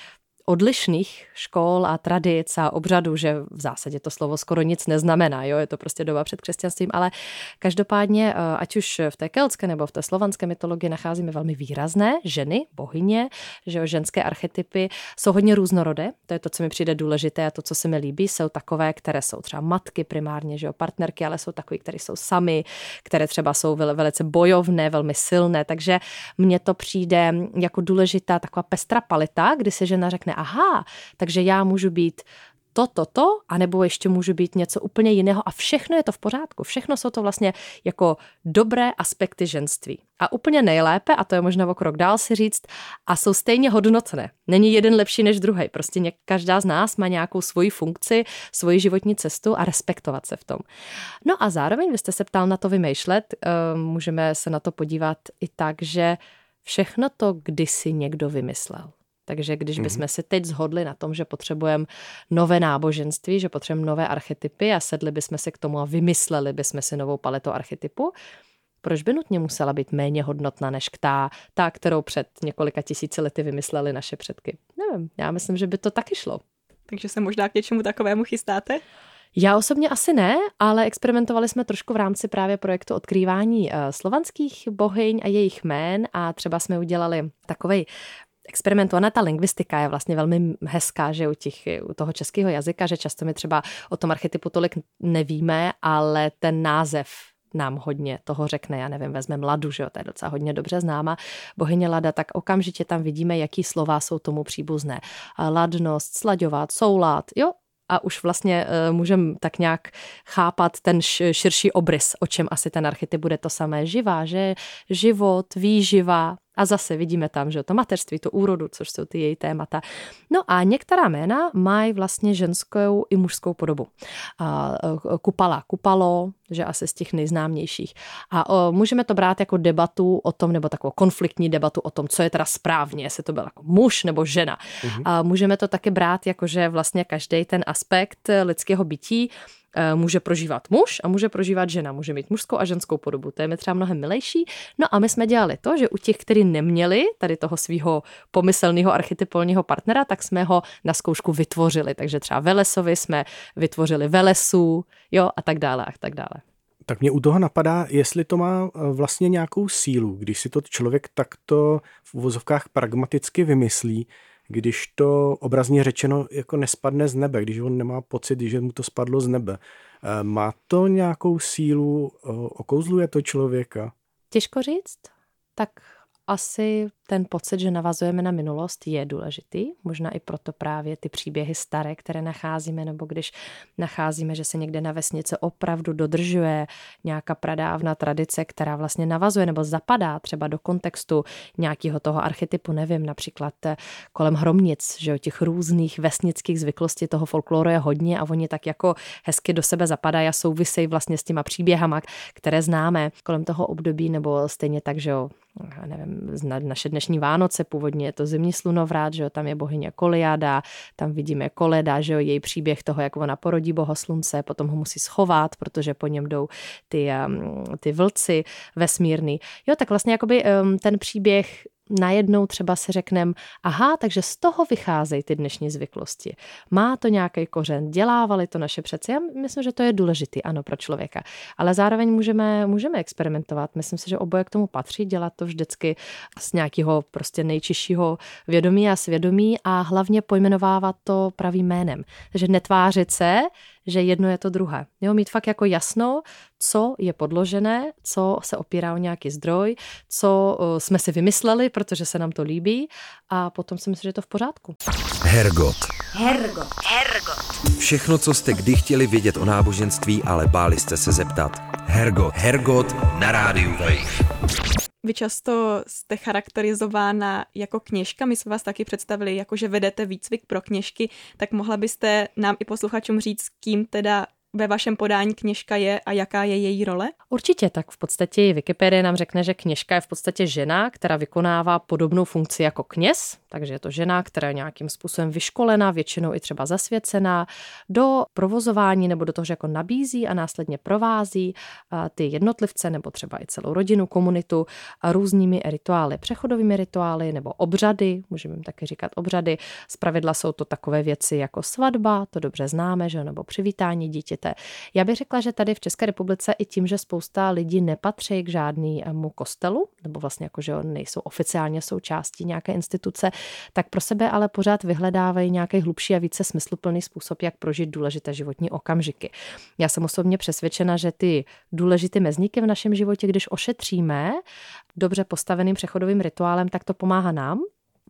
odlišných 0.44 1.26
škol 1.34 1.86
a 1.86 1.98
tradic 1.98 2.58
a 2.58 2.72
obřadů, 2.72 3.16
že 3.16 3.36
v 3.50 3.60
zásadě 3.60 4.00
to 4.00 4.10
slovo 4.10 4.36
skoro 4.36 4.62
nic 4.62 4.86
neznamená, 4.86 5.44
jo, 5.44 5.58
je 5.58 5.66
to 5.66 5.76
prostě 5.76 6.04
doba 6.04 6.24
před 6.24 6.40
křesťanstvím, 6.40 6.90
ale 6.92 7.10
každopádně, 7.58 8.34
eh, 8.36 8.56
ať 8.56 8.76
už 8.76 9.00
v 9.10 9.16
té 9.16 9.28
keltské 9.28 9.66
nebo 9.66 9.86
v 9.86 9.92
té 9.92 10.02
slovanské 10.02 10.46
mytologii 10.46 10.90
nacházíme 10.90 11.32
velmi 11.32 11.54
výrazné 11.54 12.14
ženy, 12.24 12.66
bohyně, 12.74 13.28
že 13.66 13.78
jo, 13.78 13.86
ženské 13.86 14.22
archetypy 14.22 14.88
jsou 15.18 15.32
hodně 15.32 15.54
různorodé, 15.54 16.12
to 16.26 16.34
je 16.34 16.38
to, 16.38 16.50
co 16.50 16.62
mi 16.62 16.68
přijde 16.68 16.94
důležité 16.94 17.46
a 17.46 17.50
to, 17.50 17.62
co 17.62 17.74
se 17.74 17.88
mi 17.88 17.96
líbí, 17.96 18.28
jsou 18.28 18.48
takové, 18.48 18.92
které 18.92 19.22
jsou 19.22 19.40
třeba 19.40 19.60
matky 19.60 20.04
primárně, 20.04 20.58
že 20.58 20.66
jo, 20.66 20.72
partnerky, 20.72 21.24
ale 21.24 21.38
jsou 21.38 21.52
takové, 21.52 21.78
které 21.78 21.98
jsou 21.98 22.16
sami, 22.16 22.64
které 23.02 23.26
třeba 23.26 23.54
jsou 23.54 23.76
velice 23.76 24.24
bojovné, 24.24 24.90
velmi 24.90 25.14
silné, 25.14 25.64
takže 25.64 25.98
mně 26.38 26.58
to 26.58 26.74
přijde 26.74 27.34
jako 27.60 27.80
důležitá 27.80 28.38
taková 28.38 28.62
pestra 28.62 29.00
palita, 29.00 29.54
kdy 29.58 29.70
se 29.70 29.86
žena 29.86 30.10
řekne, 30.10 30.31
aha, 30.34 30.84
takže 31.16 31.42
já 31.42 31.64
můžu 31.64 31.90
být 31.90 32.22
to, 32.72 32.86
to, 32.86 33.06
to, 33.06 33.38
anebo 33.48 33.84
ještě 33.84 34.08
můžu 34.08 34.34
být 34.34 34.54
něco 34.54 34.80
úplně 34.80 35.12
jiného 35.12 35.48
a 35.48 35.50
všechno 35.50 35.96
je 35.96 36.02
to 36.02 36.12
v 36.12 36.18
pořádku. 36.18 36.62
Všechno 36.62 36.96
jsou 36.96 37.10
to 37.10 37.22
vlastně 37.22 37.52
jako 37.84 38.16
dobré 38.44 38.90
aspekty 38.90 39.46
ženství. 39.46 40.02
A 40.18 40.32
úplně 40.32 40.62
nejlépe, 40.62 41.14
a 41.14 41.24
to 41.24 41.34
je 41.34 41.40
možná 41.40 41.66
o 41.66 41.74
krok 41.74 41.96
dál 41.96 42.18
si 42.18 42.34
říct, 42.34 42.62
a 43.06 43.16
jsou 43.16 43.34
stejně 43.34 43.70
hodnotné. 43.70 44.30
Není 44.46 44.72
jeden 44.72 44.94
lepší 44.94 45.22
než 45.22 45.40
druhý. 45.40 45.68
Prostě 45.68 46.12
každá 46.24 46.60
z 46.60 46.64
nás 46.64 46.96
má 46.96 47.08
nějakou 47.08 47.40
svoji 47.40 47.70
funkci, 47.70 48.24
svoji 48.52 48.80
životní 48.80 49.16
cestu 49.16 49.58
a 49.58 49.64
respektovat 49.64 50.26
se 50.26 50.36
v 50.36 50.44
tom. 50.44 50.58
No 51.26 51.42
a 51.42 51.50
zároveň, 51.50 51.92
vy 51.92 51.98
jste 51.98 52.12
se 52.12 52.24
ptal 52.24 52.46
na 52.46 52.56
to 52.56 52.68
vymýšlet, 52.68 53.24
eh, 53.34 53.50
můžeme 53.74 54.34
se 54.34 54.50
na 54.50 54.60
to 54.60 54.72
podívat 54.72 55.18
i 55.40 55.48
tak, 55.56 55.76
že 55.82 56.16
všechno 56.62 57.08
to 57.16 57.34
kdysi 57.44 57.92
někdo 57.92 58.30
vymyslel. 58.30 58.92
Takže 59.24 59.56
když 59.56 59.78
mm-hmm. 59.78 59.82
bychom 59.82 60.08
se 60.08 60.22
teď 60.22 60.44
zhodli 60.44 60.84
na 60.84 60.94
tom, 60.94 61.14
že 61.14 61.24
potřebujeme 61.24 61.84
nové 62.30 62.60
náboženství, 62.60 63.40
že 63.40 63.48
potřebujeme 63.48 63.86
nové 63.86 64.08
archetypy 64.08 64.72
a 64.72 64.80
sedli 64.80 65.10
bychom 65.10 65.38
se 65.38 65.50
k 65.50 65.58
tomu 65.58 65.78
a 65.78 65.84
vymysleli 65.84 66.52
bychom 66.52 66.82
si 66.82 66.96
novou 66.96 67.16
paletu 67.16 67.50
archetypu, 67.50 68.12
proč 68.80 69.02
by 69.02 69.12
nutně 69.12 69.38
musela 69.38 69.72
být 69.72 69.92
méně 69.92 70.22
hodnotná 70.22 70.70
než 70.70 70.90
ta, 71.00 71.30
ta, 71.54 71.70
kterou 71.70 72.02
před 72.02 72.28
několika 72.44 72.82
tisíci 72.82 73.20
lety 73.20 73.42
vymysleli 73.42 73.92
naše 73.92 74.16
předky? 74.16 74.58
Nevím, 74.76 75.10
já 75.18 75.30
myslím, 75.30 75.56
že 75.56 75.66
by 75.66 75.78
to 75.78 75.90
taky 75.90 76.14
šlo. 76.14 76.40
Takže 76.86 77.08
se 77.08 77.20
možná 77.20 77.48
k 77.48 77.54
něčemu 77.54 77.82
takovému 77.82 78.24
chystáte? 78.24 78.80
Já 79.36 79.56
osobně 79.56 79.88
asi 79.88 80.12
ne, 80.12 80.36
ale 80.58 80.84
experimentovali 80.84 81.48
jsme 81.48 81.64
trošku 81.64 81.92
v 81.92 81.96
rámci 81.96 82.28
právě 82.28 82.56
projektu 82.56 82.94
odkrývání 82.94 83.72
eh, 83.72 83.92
slovanských 83.92 84.68
bohyň 84.70 85.20
a 85.24 85.28
jejich 85.28 85.64
jmén 85.64 86.08
a 86.12 86.32
třeba 86.32 86.60
jsme 86.60 86.78
udělali 86.78 87.30
takový 87.46 87.86
experimentu. 88.48 88.96
Ona 88.96 89.10
ta 89.10 89.20
lingvistika 89.20 89.78
je 89.78 89.88
vlastně 89.88 90.16
velmi 90.16 90.54
hezká, 90.66 91.12
že 91.12 91.28
u, 91.28 91.34
těch, 91.34 91.54
u 91.90 91.94
toho 91.94 92.12
českého 92.12 92.50
jazyka, 92.50 92.86
že 92.86 92.96
často 92.96 93.24
my 93.24 93.34
třeba 93.34 93.62
o 93.90 93.96
tom 93.96 94.10
archetypu 94.10 94.50
tolik 94.50 94.78
nevíme, 95.00 95.72
ale 95.82 96.30
ten 96.38 96.62
název 96.62 97.08
nám 97.54 97.76
hodně 97.76 98.18
toho 98.24 98.48
řekne, 98.48 98.78
já 98.78 98.88
nevím, 98.88 99.12
vezme 99.12 99.36
Ladu, 99.36 99.70
že 99.70 99.82
jo, 99.82 99.90
to 99.90 99.98
je 99.98 100.04
docela 100.04 100.30
hodně 100.30 100.52
dobře 100.52 100.80
známa 100.80 101.16
bohyně 101.56 101.88
Lada, 101.88 102.12
tak 102.12 102.26
okamžitě 102.32 102.84
tam 102.84 103.02
vidíme, 103.02 103.38
jaký 103.38 103.64
slova 103.64 104.00
jsou 104.00 104.18
tomu 104.18 104.44
příbuzné. 104.44 105.00
Ladnost, 105.38 106.16
slaďovat, 106.18 106.72
soulad, 106.72 107.24
jo, 107.36 107.52
a 107.88 108.04
už 108.04 108.22
vlastně 108.22 108.66
uh, 108.66 108.96
můžeme 108.96 109.34
tak 109.40 109.58
nějak 109.58 109.90
chápat 110.26 110.80
ten 110.80 111.02
širší 111.32 111.72
obrys, 111.72 112.16
o 112.20 112.26
čem 112.26 112.48
asi 112.50 112.70
ten 112.70 112.86
archetyp 112.86 113.20
bude 113.20 113.38
to 113.38 113.50
samé. 113.50 113.86
Živá, 113.86 114.24
že 114.24 114.54
život, 114.90 115.54
výživa, 115.54 116.36
a 116.54 116.64
zase 116.64 116.96
vidíme 116.96 117.28
tam, 117.28 117.50
že 117.50 117.62
to 117.62 117.74
mateřství, 117.74 118.18
to 118.18 118.30
úrodu, 118.30 118.68
což 118.68 118.90
jsou 118.90 119.04
ty 119.04 119.18
její 119.18 119.36
témata. 119.36 119.80
No 120.30 120.42
a 120.48 120.62
některá 120.62 121.08
jména 121.08 121.50
mají 121.54 121.92
vlastně 121.92 122.34
ženskou 122.34 123.06
i 123.10 123.16
mužskou 123.16 123.54
podobu. 123.54 123.88
A, 124.38 124.74
e, 125.14 125.18
kupala, 125.18 125.64
kupalo, 125.66 126.30
že 126.50 126.64
asi 126.64 126.86
z 126.88 126.92
těch 126.92 127.12
nejznámějších. 127.12 127.94
A 128.30 128.50
o, 128.50 128.72
můžeme 128.72 129.04
to 129.04 129.14
brát 129.14 129.40
jako 129.40 129.56
debatu 129.56 130.18
o 130.18 130.32
tom, 130.32 130.52
nebo 130.52 130.68
takovou 130.68 130.92
konfliktní 130.96 131.48
debatu 131.48 131.80
o 131.80 131.90
tom, 131.90 132.08
co 132.08 132.22
je 132.22 132.30
teda 132.30 132.44
správně, 132.44 133.04
jestli 133.04 133.22
to 133.22 133.32
byl 133.32 133.42
jako 133.42 133.62
muž 133.62 134.04
nebo 134.04 134.24
žena. 134.24 134.58
Uh-huh. 134.82 135.02
A 135.04 135.22
můžeme 135.22 135.56
to 135.56 135.68
taky 135.68 135.90
brát 135.90 136.26
jako, 136.26 136.46
že 136.46 136.68
vlastně 136.68 137.04
každý 137.04 137.44
ten 137.44 137.64
aspekt 137.66 138.28
lidského 138.42 138.84
bytí 138.84 139.30
může 139.94 140.20
prožívat 140.20 140.70
muž 140.70 141.00
a 141.04 141.08
může 141.08 141.28
prožívat 141.28 141.70
žena. 141.70 141.92
Může 141.92 142.12
mít 142.12 142.30
mužskou 142.30 142.58
a 142.58 142.64
ženskou 142.64 142.98
podobu. 142.98 143.30
To 143.30 143.42
je 143.42 143.48
mi 143.48 143.56
třeba 143.56 143.74
mnohem 143.74 144.00
milejší. 144.00 144.44
No 144.78 144.94
a 144.94 144.98
my 144.98 145.08
jsme 145.08 145.26
dělali 145.26 145.56
to, 145.60 145.76
že 145.76 145.88
u 145.88 145.96
těch, 145.96 146.16
kteří 146.16 146.44
neměli 146.44 147.04
tady 147.18 147.36
toho 147.36 147.56
svého 147.56 148.02
pomyslného 148.30 148.92
archetypolního 148.92 149.62
partnera, 149.62 150.04
tak 150.04 150.22
jsme 150.22 150.44
ho 150.44 150.62
na 150.84 150.94
zkoušku 150.94 151.32
vytvořili. 151.32 151.94
Takže 151.94 152.20
třeba 152.20 152.40
Velesovi 152.40 152.96
jsme 152.96 153.24
vytvořili 153.56 154.08
Velesu, 154.08 154.84
jo, 155.10 155.30
a 155.36 155.42
tak 155.42 155.58
dále, 155.58 155.84
a 155.84 155.92
tak 156.00 156.14
dále. 156.14 156.42
Tak 156.86 157.00
mě 157.00 157.10
u 157.10 157.20
toho 157.20 157.38
napadá, 157.38 157.86
jestli 157.88 158.24
to 158.24 158.36
má 158.36 158.70
eh, 158.74 158.92
vlastně 158.92 159.28
nějakou 159.28 159.68
sílu, 159.68 160.16
když 160.16 160.40
si 160.40 160.48
to 160.48 160.60
člověk 160.60 161.08
takto 161.14 161.80
v 162.04 162.14
uvozovkách 162.14 162.68
pragmaticky 162.68 163.44
vymyslí, 163.44 164.06
když 164.52 164.86
to 164.94 165.36
obrazně 165.40 165.84
řečeno 165.84 166.26
jako 166.30 166.56
nespadne 166.56 167.08
z 167.08 167.14
nebe, 167.14 167.42
když 167.42 167.58
on 167.58 167.78
nemá 167.78 168.00
pocit, 168.00 168.40
že 168.40 168.60
mu 168.60 168.72
to 168.72 168.82
spadlo 168.82 169.20
z 169.20 169.28
nebe. 169.28 169.58
Eh, 169.58 170.22
má 170.22 170.52
to 170.66 170.86
nějakou 170.86 171.38
sílu, 171.38 172.12
eh, 172.14 172.28
okouzluje 172.32 173.08
to 173.08 173.22
člověka? 173.22 173.92
Těžko 174.30 174.62
říct. 174.62 174.98
Tak 175.54 175.70
asi 176.26 176.88
ten 177.06 177.24
pocit, 177.28 177.60
že 177.60 177.70
navazujeme 177.70 178.22
na 178.22 178.30
minulost, 178.30 178.86
je 178.86 179.06
důležitý. 179.06 179.66
Možná 179.84 180.10
i 180.10 180.20
proto 180.20 180.52
právě 180.52 180.96
ty 180.96 181.08
příběhy 181.08 181.54
staré, 181.54 181.96
které 181.96 182.22
nacházíme, 182.22 182.84
nebo 182.84 183.06
když 183.06 183.32
nacházíme, 183.78 184.34
že 184.34 184.44
se 184.44 184.58
někde 184.58 184.80
na 184.80 184.92
vesnice 184.92 185.38
opravdu 185.38 185.92
dodržuje 185.92 186.66
nějaká 187.04 187.34
pradávna 187.34 187.94
tradice, 187.94 188.44
která 188.44 188.76
vlastně 188.76 189.06
navazuje 189.06 189.46
nebo 189.46 189.64
zapadá 189.64 190.18
třeba 190.18 190.48
do 190.48 190.58
kontextu 190.58 191.24
nějakého 191.58 192.00
toho 192.00 192.24
archetypu, 192.24 192.72
nevím, 192.72 193.06
například 193.06 193.54
eh, 193.66 193.76
kolem 194.12 194.34
hromnic, 194.34 194.96
že 194.98 195.14
o 195.14 195.18
těch 195.18 195.42
různých 195.42 195.98
vesnických 195.98 196.60
zvyklostí 196.60 197.06
toho 197.06 197.26
folkloru 197.26 197.70
je 197.70 197.78
hodně 197.78 198.18
a 198.18 198.30
oni 198.30 198.48
tak 198.48 198.66
jako 198.66 198.94
hezky 199.24 199.52
do 199.52 199.62
sebe 199.62 199.86
zapadají 199.86 200.28
a 200.28 200.32
souvisejí 200.32 200.86
vlastně 200.86 201.18
s 201.18 201.22
těma 201.22 201.42
příběhama, 201.42 202.00
které 202.34 202.62
známe 202.62 203.10
kolem 203.24 203.44
toho 203.44 203.66
období, 203.66 204.10
nebo 204.10 204.48
stejně 204.48 204.80
tak, 204.80 204.98
že 204.98 205.10
jo, 205.10 205.30
nevím, 205.86 206.68
naše 206.68 206.88
dnešní 206.92 207.18
Vánoce, 207.18 207.64
původně 207.64 208.06
je 208.06 208.12
to 208.12 208.26
zimní 208.26 208.52
slunovrat, 208.52 209.14
že 209.14 209.22
jo, 209.22 209.30
tam 209.30 209.46
je 209.46 209.54
bohyně 209.54 209.90
Koliada, 209.90 210.62
tam 210.96 211.12
vidíme 211.12 211.48
Koleda, 211.48 212.00
že 212.00 212.12
jo, 212.12 212.18
její 212.18 212.40
příběh 212.40 212.82
toho, 212.82 213.02
jak 213.02 213.16
ona 213.16 213.36
porodí 213.36 213.72
boho 213.72 213.94
slunce, 213.94 214.42
potom 214.42 214.68
ho 214.68 214.76
musí 214.76 215.00
schovat, 215.00 215.56
protože 215.56 215.94
po 215.94 216.06
něm 216.06 216.28
jdou 216.28 216.48
ty, 216.88 217.10
ty 217.80 217.92
vlci 217.92 218.44
vesmírný. 218.76 219.40
Jo, 219.66 219.74
tak 219.78 219.88
vlastně 219.88 220.12
jakoby 220.12 220.44
ten 220.82 220.98
příběh 220.98 221.66
najednou 221.90 222.46
třeba 222.46 222.76
si 222.76 222.92
řekneme, 222.92 223.32
aha, 223.62 223.96
takže 223.96 224.22
z 224.22 224.36
toho 224.36 224.64
vycházejí 224.64 225.22
ty 225.22 225.36
dnešní 225.36 225.70
zvyklosti. 225.70 226.36
Má 226.70 226.96
to 226.96 227.08
nějaký 227.08 227.46
kořen, 227.46 227.90
dělávali 227.90 228.46
to 228.46 228.58
naše 228.58 228.82
přece. 228.82 229.12
Já 229.12 229.18
myslím, 229.42 229.62
že 229.62 229.72
to 229.72 229.82
je 229.82 229.92
důležitý, 229.92 230.42
ano, 230.42 230.62
pro 230.62 230.76
člověka. 230.76 231.22
Ale 231.58 231.74
zároveň 231.74 232.08
můžeme, 232.08 232.66
můžeme 232.66 232.98
experimentovat. 232.98 233.76
Myslím 233.76 233.98
si, 233.98 234.10
že 234.10 234.18
oboje 234.18 234.44
k 234.44 234.50
tomu 234.50 234.66
patří, 234.66 235.04
dělat 235.04 235.32
to 235.36 235.44
vždycky 235.44 235.96
z 236.38 236.52
nějakého 236.52 237.02
prostě 237.10 237.44
nejčiššího 237.44 238.18
vědomí 238.48 238.90
a 238.90 238.96
svědomí 238.96 239.56
a 239.64 239.80
hlavně 239.80 240.22
pojmenovávat 240.22 240.96
to 241.04 241.30
pravým 241.36 241.66
jménem. 241.66 242.04
Takže 242.32 242.48
netvářit 242.48 243.10
se, 243.10 243.40
že 243.86 244.02
jedno 244.02 244.28
je 244.28 244.38
to 244.38 244.50
druhé. 244.50 244.86
Jo, 245.00 245.14
mít 245.14 245.30
fakt 245.30 245.46
jako 245.46 245.64
jasno, 245.64 246.22
co 246.58 246.94
je 246.98 247.12
podložené, 247.12 247.92
co 248.02 248.38
se 248.42 248.56
opírá 248.56 248.94
o 248.94 248.96
nějaký 248.96 249.30
zdroj, 249.30 249.76
co 250.08 250.58
jsme 250.78 250.98
si 250.98 251.12
vymysleli, 251.12 251.70
protože 251.70 252.06
se 252.06 252.18
nám 252.18 252.32
to 252.32 252.42
líbí 252.42 252.88
a 253.28 253.50
potom 253.50 253.78
si 253.78 253.90
myslím, 253.90 254.02
že 254.02 254.08
je 254.08 254.12
to 254.12 254.22
v 254.22 254.26
pořádku. 254.26 254.74
Hergot. 255.22 255.76
Hergot. 256.12 256.68
Hergot. 256.86 257.78
Všechno, 257.78 258.18
co 258.18 258.34
jste 258.34 258.52
kdy 258.52 258.76
chtěli 258.76 259.06
vědět 259.06 259.36
o 259.36 259.44
náboženství, 259.44 260.22
ale 260.22 260.46
báli 260.46 260.80
jste 260.80 260.96
se 260.96 261.12
zeptat. 261.12 261.52
Hergot. 261.86 262.34
Hergot 262.34 262.94
na 263.18 263.32
rádiu 263.32 263.70
Wave. 263.70 264.81
Vy 265.04 265.14
často 265.14 265.84
jste 265.86 266.16
charakterizována 266.16 267.46
jako 267.54 267.80
kněžka, 267.80 268.26
my 268.26 268.36
jsme 268.36 268.50
vás 268.50 268.62
taky 268.62 268.84
představili, 268.84 269.36
jako 269.36 269.56
že 269.56 269.68
vedete 269.68 270.06
výcvik 270.06 270.46
pro 270.46 270.60
kněžky, 270.60 271.10
tak 271.36 271.52
mohla 271.52 271.76
byste 271.76 272.28
nám 272.36 272.56
i 272.60 272.64
posluchačům 272.64 273.20
říct, 273.20 273.48
kým 273.60 273.86
teda 273.86 274.26
ve 274.54 274.66
vašem 274.66 274.96
podání 274.96 275.34
kněžka 275.34 275.76
je 275.76 276.00
a 276.00 276.12
jaká 276.12 276.44
je 276.44 276.56
její 276.56 276.84
role? 276.84 277.08
Určitě, 277.28 277.70
tak 277.70 277.90
v 277.90 277.98
podstatě 277.98 278.52
Wikipedie 278.52 279.02
nám 279.02 279.16
řekne, 279.16 279.44
že 279.44 279.54
kněžka 279.54 279.94
je 279.94 280.00
v 280.00 280.06
podstatě 280.06 280.46
žena, 280.46 280.90
která 280.90 281.16
vykonává 281.16 281.78
podobnou 281.78 282.24
funkci 282.24 282.62
jako 282.62 282.82
kněz, 282.82 283.38
takže 283.48 283.74
je 283.74 283.78
to 283.78 283.90
žena, 283.90 284.22
která 284.22 284.48
je 284.48 284.54
nějakým 284.54 284.88
způsobem 284.88 285.30
vyškolená, 285.30 285.90
většinou 285.90 286.34
i 286.34 286.40
třeba 286.40 286.66
zasvěcená 286.66 287.46
do 287.88 288.24
provozování 288.34 289.08
nebo 289.08 289.24
do 289.24 289.32
toho, 289.32 289.44
že 289.44 289.52
jako 289.52 289.66
nabízí 289.66 290.28
a 290.28 290.34
následně 290.34 290.78
provází 290.78 291.54
ty 292.14 292.24
jednotlivce 292.24 292.90
nebo 292.90 293.10
třeba 293.10 293.42
i 293.42 293.46
celou 293.46 293.74
rodinu, 293.74 294.06
komunitu 294.06 294.66
různými 295.12 295.60
rituály, 295.64 296.18
přechodovými 296.18 296.76
rituály 296.76 297.32
nebo 297.32 297.52
obřady, 297.52 298.22
můžeme 298.30 298.54
jim 298.54 298.62
taky 298.62 298.86
říkat 298.86 299.12
obřady. 299.16 299.58
Zpravidla 299.88 300.34
jsou 300.34 300.52
to 300.52 300.64
takové 300.64 301.02
věci 301.02 301.36
jako 301.36 301.62
svatba, 301.62 302.26
to 302.30 302.40
dobře 302.40 302.68
známe, 302.68 303.08
že 303.08 303.24
nebo 303.24 303.44
přivítání 303.44 304.08
dítěte. 304.42 304.54
Já 304.94 305.04
bych 305.04 305.16
řekla, 305.16 305.40
že 305.40 305.52
tady 305.52 305.74
v 305.74 305.80
České 305.80 306.06
republice 306.06 306.52
i 306.58 306.64
tím, 306.64 306.86
že 306.86 306.98
spousta 306.98 307.50
lidí 307.50 307.80
nepatří 307.80 308.42
k 308.42 308.48
žádnému 308.48 309.30
kostelu, 309.30 309.88
nebo 310.04 310.20
vlastně 310.20 310.46
jako, 310.46 310.60
že 310.60 310.74
nejsou 310.82 311.20
oficiálně 311.20 311.82
součástí 311.82 312.44
nějaké 312.44 312.72
instituce, 312.72 313.30
tak 313.72 313.88
pro 313.88 314.00
sebe 314.00 314.30
ale 314.30 314.48
pořád 314.48 314.84
vyhledávají 314.84 315.50
nějaký 315.50 315.80
hlubší 315.80 316.14
a 316.14 316.18
více 316.18 316.44
smysluplný 316.44 317.02
způsob, 317.02 317.42
jak 317.42 317.56
prožít 317.56 317.90
důležité 317.90 318.34
životní 318.34 318.70
okamžiky. 318.70 319.30
Já 319.78 319.88
jsem 319.88 320.04
osobně 320.04 320.38
přesvědčena, 320.38 320.96
že 320.96 321.12
ty 321.12 321.44
důležité 321.72 322.20
mezníky 322.20 322.60
v 322.60 322.66
našem 322.66 322.94
životě, 322.94 323.26
když 323.26 323.50
ošetříme 323.50 324.32
dobře 324.96 325.24
postaveným 325.24 325.74
přechodovým 325.74 326.20
rituálem, 326.20 326.68
tak 326.68 326.84
to 326.84 326.94
pomáhá 326.94 327.32
nám, 327.32 327.60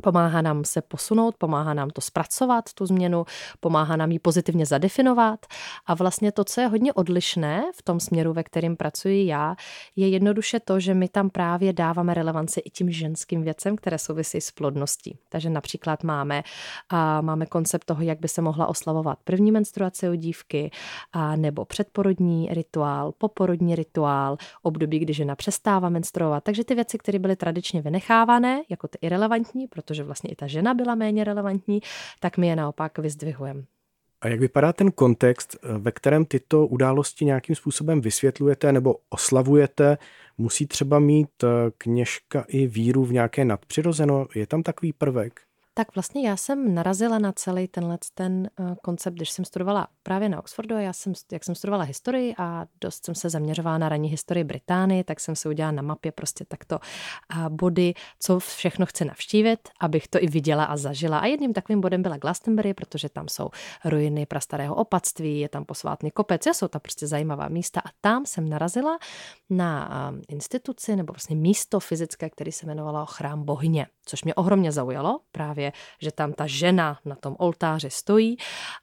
Pomáhá 0.02 0.42
nám 0.42 0.64
se 0.64 0.82
posunout, 0.82 1.34
pomáhá 1.38 1.74
nám 1.74 1.90
to 1.90 2.00
zpracovat, 2.00 2.64
tu 2.74 2.86
změnu, 2.86 3.24
pomáhá 3.60 3.96
nám 3.96 4.12
ji 4.12 4.18
pozitivně 4.18 4.66
zadefinovat. 4.66 5.46
A 5.86 5.94
vlastně 5.94 6.32
to, 6.32 6.44
co 6.44 6.60
je 6.60 6.66
hodně 6.66 6.92
odlišné 6.92 7.62
v 7.74 7.82
tom 7.82 8.00
směru, 8.00 8.32
ve 8.32 8.42
kterém 8.42 8.76
pracuji 8.76 9.26
já, 9.26 9.56
je 9.96 10.08
jednoduše 10.08 10.60
to, 10.60 10.80
že 10.80 10.94
my 10.94 11.08
tam 11.08 11.30
právě 11.30 11.72
dáváme 11.72 12.14
relevanci 12.14 12.60
i 12.60 12.70
tím 12.70 12.90
ženským 12.90 13.42
věcem, 13.42 13.76
které 13.76 13.98
souvisí 13.98 14.40
s 14.40 14.50
plodností. 14.50 15.18
Takže 15.28 15.50
například 15.50 16.04
máme, 16.04 16.42
a 16.88 17.20
máme 17.20 17.46
koncept 17.46 17.84
toho, 17.84 18.02
jak 18.02 18.20
by 18.20 18.28
se 18.28 18.42
mohla 18.42 18.66
oslavovat 18.66 19.18
první 19.24 19.52
menstruace 19.52 20.10
u 20.10 20.14
dívky, 20.14 20.70
a 21.12 21.36
nebo 21.36 21.64
předporodní 21.64 22.48
rituál, 22.50 23.12
poporodní 23.18 23.74
rituál, 23.74 24.36
období, 24.62 24.98
kdy 24.98 25.14
žena 25.14 25.34
přestává 25.34 25.88
menstruovat. 25.88 26.44
Takže 26.44 26.64
ty 26.64 26.74
věci, 26.74 26.98
které 26.98 27.18
byly 27.18 27.36
tradičně 27.36 27.82
vynechávané, 27.82 28.62
jako 28.68 28.88
ty 28.88 28.98
irrelevantní, 29.00 29.66
protože 29.66 29.91
vlastně 30.00 30.30
i 30.30 30.36
ta 30.36 30.46
žena 30.46 30.74
byla 30.74 30.94
méně 30.94 31.24
relevantní, 31.24 31.80
tak 32.20 32.38
my 32.38 32.46
je 32.46 32.56
naopak 32.56 32.98
vyzdvihujeme. 32.98 33.62
A 34.20 34.28
jak 34.28 34.40
vypadá 34.40 34.72
ten 34.72 34.90
kontext, 34.90 35.56
ve 35.78 35.92
kterém 35.92 36.24
tyto 36.24 36.66
události 36.66 37.24
nějakým 37.24 37.56
způsobem 37.56 38.00
vysvětlujete 38.00 38.72
nebo 38.72 38.96
oslavujete? 39.08 39.98
Musí 40.38 40.66
třeba 40.66 40.98
mít 40.98 41.44
eh, 41.44 41.46
kněžka 41.78 42.44
i 42.48 42.66
víru 42.66 43.04
v 43.04 43.12
nějaké 43.12 43.44
nadpřirozeno? 43.44 44.26
Je 44.34 44.46
tam 44.46 44.62
takový 44.62 44.92
prvek? 44.92 45.40
Tak 45.74 45.94
vlastně 45.94 46.28
já 46.28 46.36
jsem 46.36 46.74
narazila 46.74 47.18
na 47.18 47.32
celý 47.32 47.68
tenhle 47.68 47.98
ten 48.14 48.50
eh, 48.60 48.76
koncept, 48.82 49.14
když 49.14 49.30
jsem 49.30 49.44
studovala 49.44 49.88
právě 50.02 50.28
na 50.28 50.38
Oxfordu. 50.38 50.78
Já 50.78 50.92
jsem, 50.92 51.12
jak 51.32 51.44
jsem 51.44 51.54
studovala 51.54 51.84
historii 51.84 52.34
a 52.38 52.66
dost 52.80 53.04
jsem 53.04 53.14
se 53.14 53.30
zaměřovala 53.30 53.78
na 53.78 53.88
ranní 53.88 54.08
historii 54.08 54.44
Británie, 54.44 55.04
tak 55.04 55.20
jsem 55.20 55.36
se 55.36 55.48
udělala 55.48 55.72
na 55.72 55.82
mapě 55.82 56.12
prostě 56.12 56.44
takto 56.44 56.78
body, 57.48 57.94
co 58.18 58.38
všechno 58.38 58.86
chci 58.86 59.04
navštívit, 59.04 59.68
abych 59.80 60.08
to 60.08 60.22
i 60.22 60.26
viděla 60.26 60.64
a 60.64 60.76
zažila. 60.76 61.18
A 61.18 61.26
jedním 61.26 61.52
takovým 61.52 61.80
bodem 61.80 62.02
byla 62.02 62.16
Glastonbury, 62.16 62.74
protože 62.74 63.08
tam 63.08 63.28
jsou 63.28 63.50
ruiny 63.84 64.26
prastarého 64.26 64.74
opatství, 64.74 65.40
je 65.40 65.48
tam 65.48 65.64
posvátný 65.64 66.10
kopec, 66.10 66.46
jsou 66.46 66.68
tam 66.68 66.80
prostě 66.80 67.06
zajímavá 67.06 67.48
místa. 67.48 67.80
A 67.80 67.88
tam 68.00 68.26
jsem 68.26 68.48
narazila 68.48 68.98
na 69.50 69.90
instituci 70.28 70.96
nebo 70.96 71.12
vlastně 71.12 71.36
místo 71.36 71.80
fyzické, 71.80 72.30
které 72.30 72.52
se 72.52 72.66
jmenovalo 72.66 73.06
Chrám 73.06 73.44
bohyně, 73.44 73.86
což 74.04 74.24
mě 74.24 74.34
ohromně 74.34 74.72
zaujalo 74.72 75.20
právě 75.32 75.61
právě, 75.62 75.72
že 76.00 76.12
tam 76.12 76.32
ta 76.32 76.46
žena 76.46 76.98
na 77.04 77.16
tom 77.16 77.36
oltáři 77.38 77.90
stojí. 77.90 78.36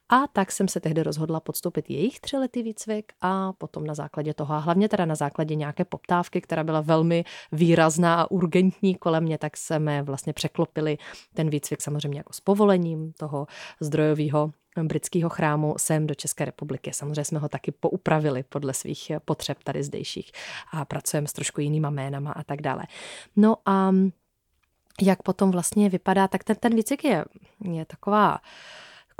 A 0.08 0.26
tak 0.32 0.52
jsem 0.52 0.68
se 0.68 0.80
tehdy 0.80 1.02
rozhodla 1.02 1.40
podstoupit 1.40 1.90
jejich 1.90 2.20
třiletý 2.20 2.62
výcvik 2.62 3.12
a 3.20 3.52
potom 3.52 3.86
na 3.86 3.94
základě 3.94 4.34
toho, 4.34 4.54
a 4.54 4.58
hlavně 4.58 4.88
teda 4.88 5.04
na 5.04 5.14
základě 5.14 5.54
nějaké 5.54 5.84
poptávky, 5.84 6.40
která 6.40 6.64
byla 6.64 6.80
velmi 6.80 7.24
výrazná 7.52 8.22
a 8.22 8.30
urgentní 8.30 8.94
kolem 8.94 9.24
mě, 9.24 9.38
tak 9.38 9.56
jsme 9.56 10.02
vlastně 10.02 10.32
překlopili 10.32 10.98
ten 11.34 11.50
výcvik 11.50 11.82
samozřejmě 11.82 12.18
jako 12.18 12.32
s 12.32 12.40
povolením 12.40 13.12
toho 13.12 13.46
zdrojového 13.80 14.52
britského 14.82 15.30
chrámu 15.30 15.74
sem 15.78 16.06
do 16.06 16.14
České 16.14 16.44
republiky. 16.44 16.92
Samozřejmě 16.92 17.24
jsme 17.24 17.38
ho 17.38 17.48
taky 17.48 17.72
poupravili 17.72 18.42
podle 18.42 18.74
svých 18.74 19.12
potřeb 19.24 19.58
tady 19.64 19.82
zdejších 19.82 20.32
a 20.72 20.84
pracujeme 20.84 21.28
s 21.28 21.32
trošku 21.32 21.60
jinýma 21.60 21.90
jménama 21.90 22.32
a 22.32 22.42
tak 22.42 22.62
dále. 22.62 22.82
No 23.36 23.56
a 23.66 23.92
jak 25.02 25.22
potom 25.22 25.50
vlastně 25.50 25.88
vypadá, 25.88 26.28
tak 26.28 26.44
ten, 26.44 26.56
ten 26.56 26.74
výcvik 26.74 27.04
je, 27.04 27.24
je 27.64 27.84
taková 27.84 28.38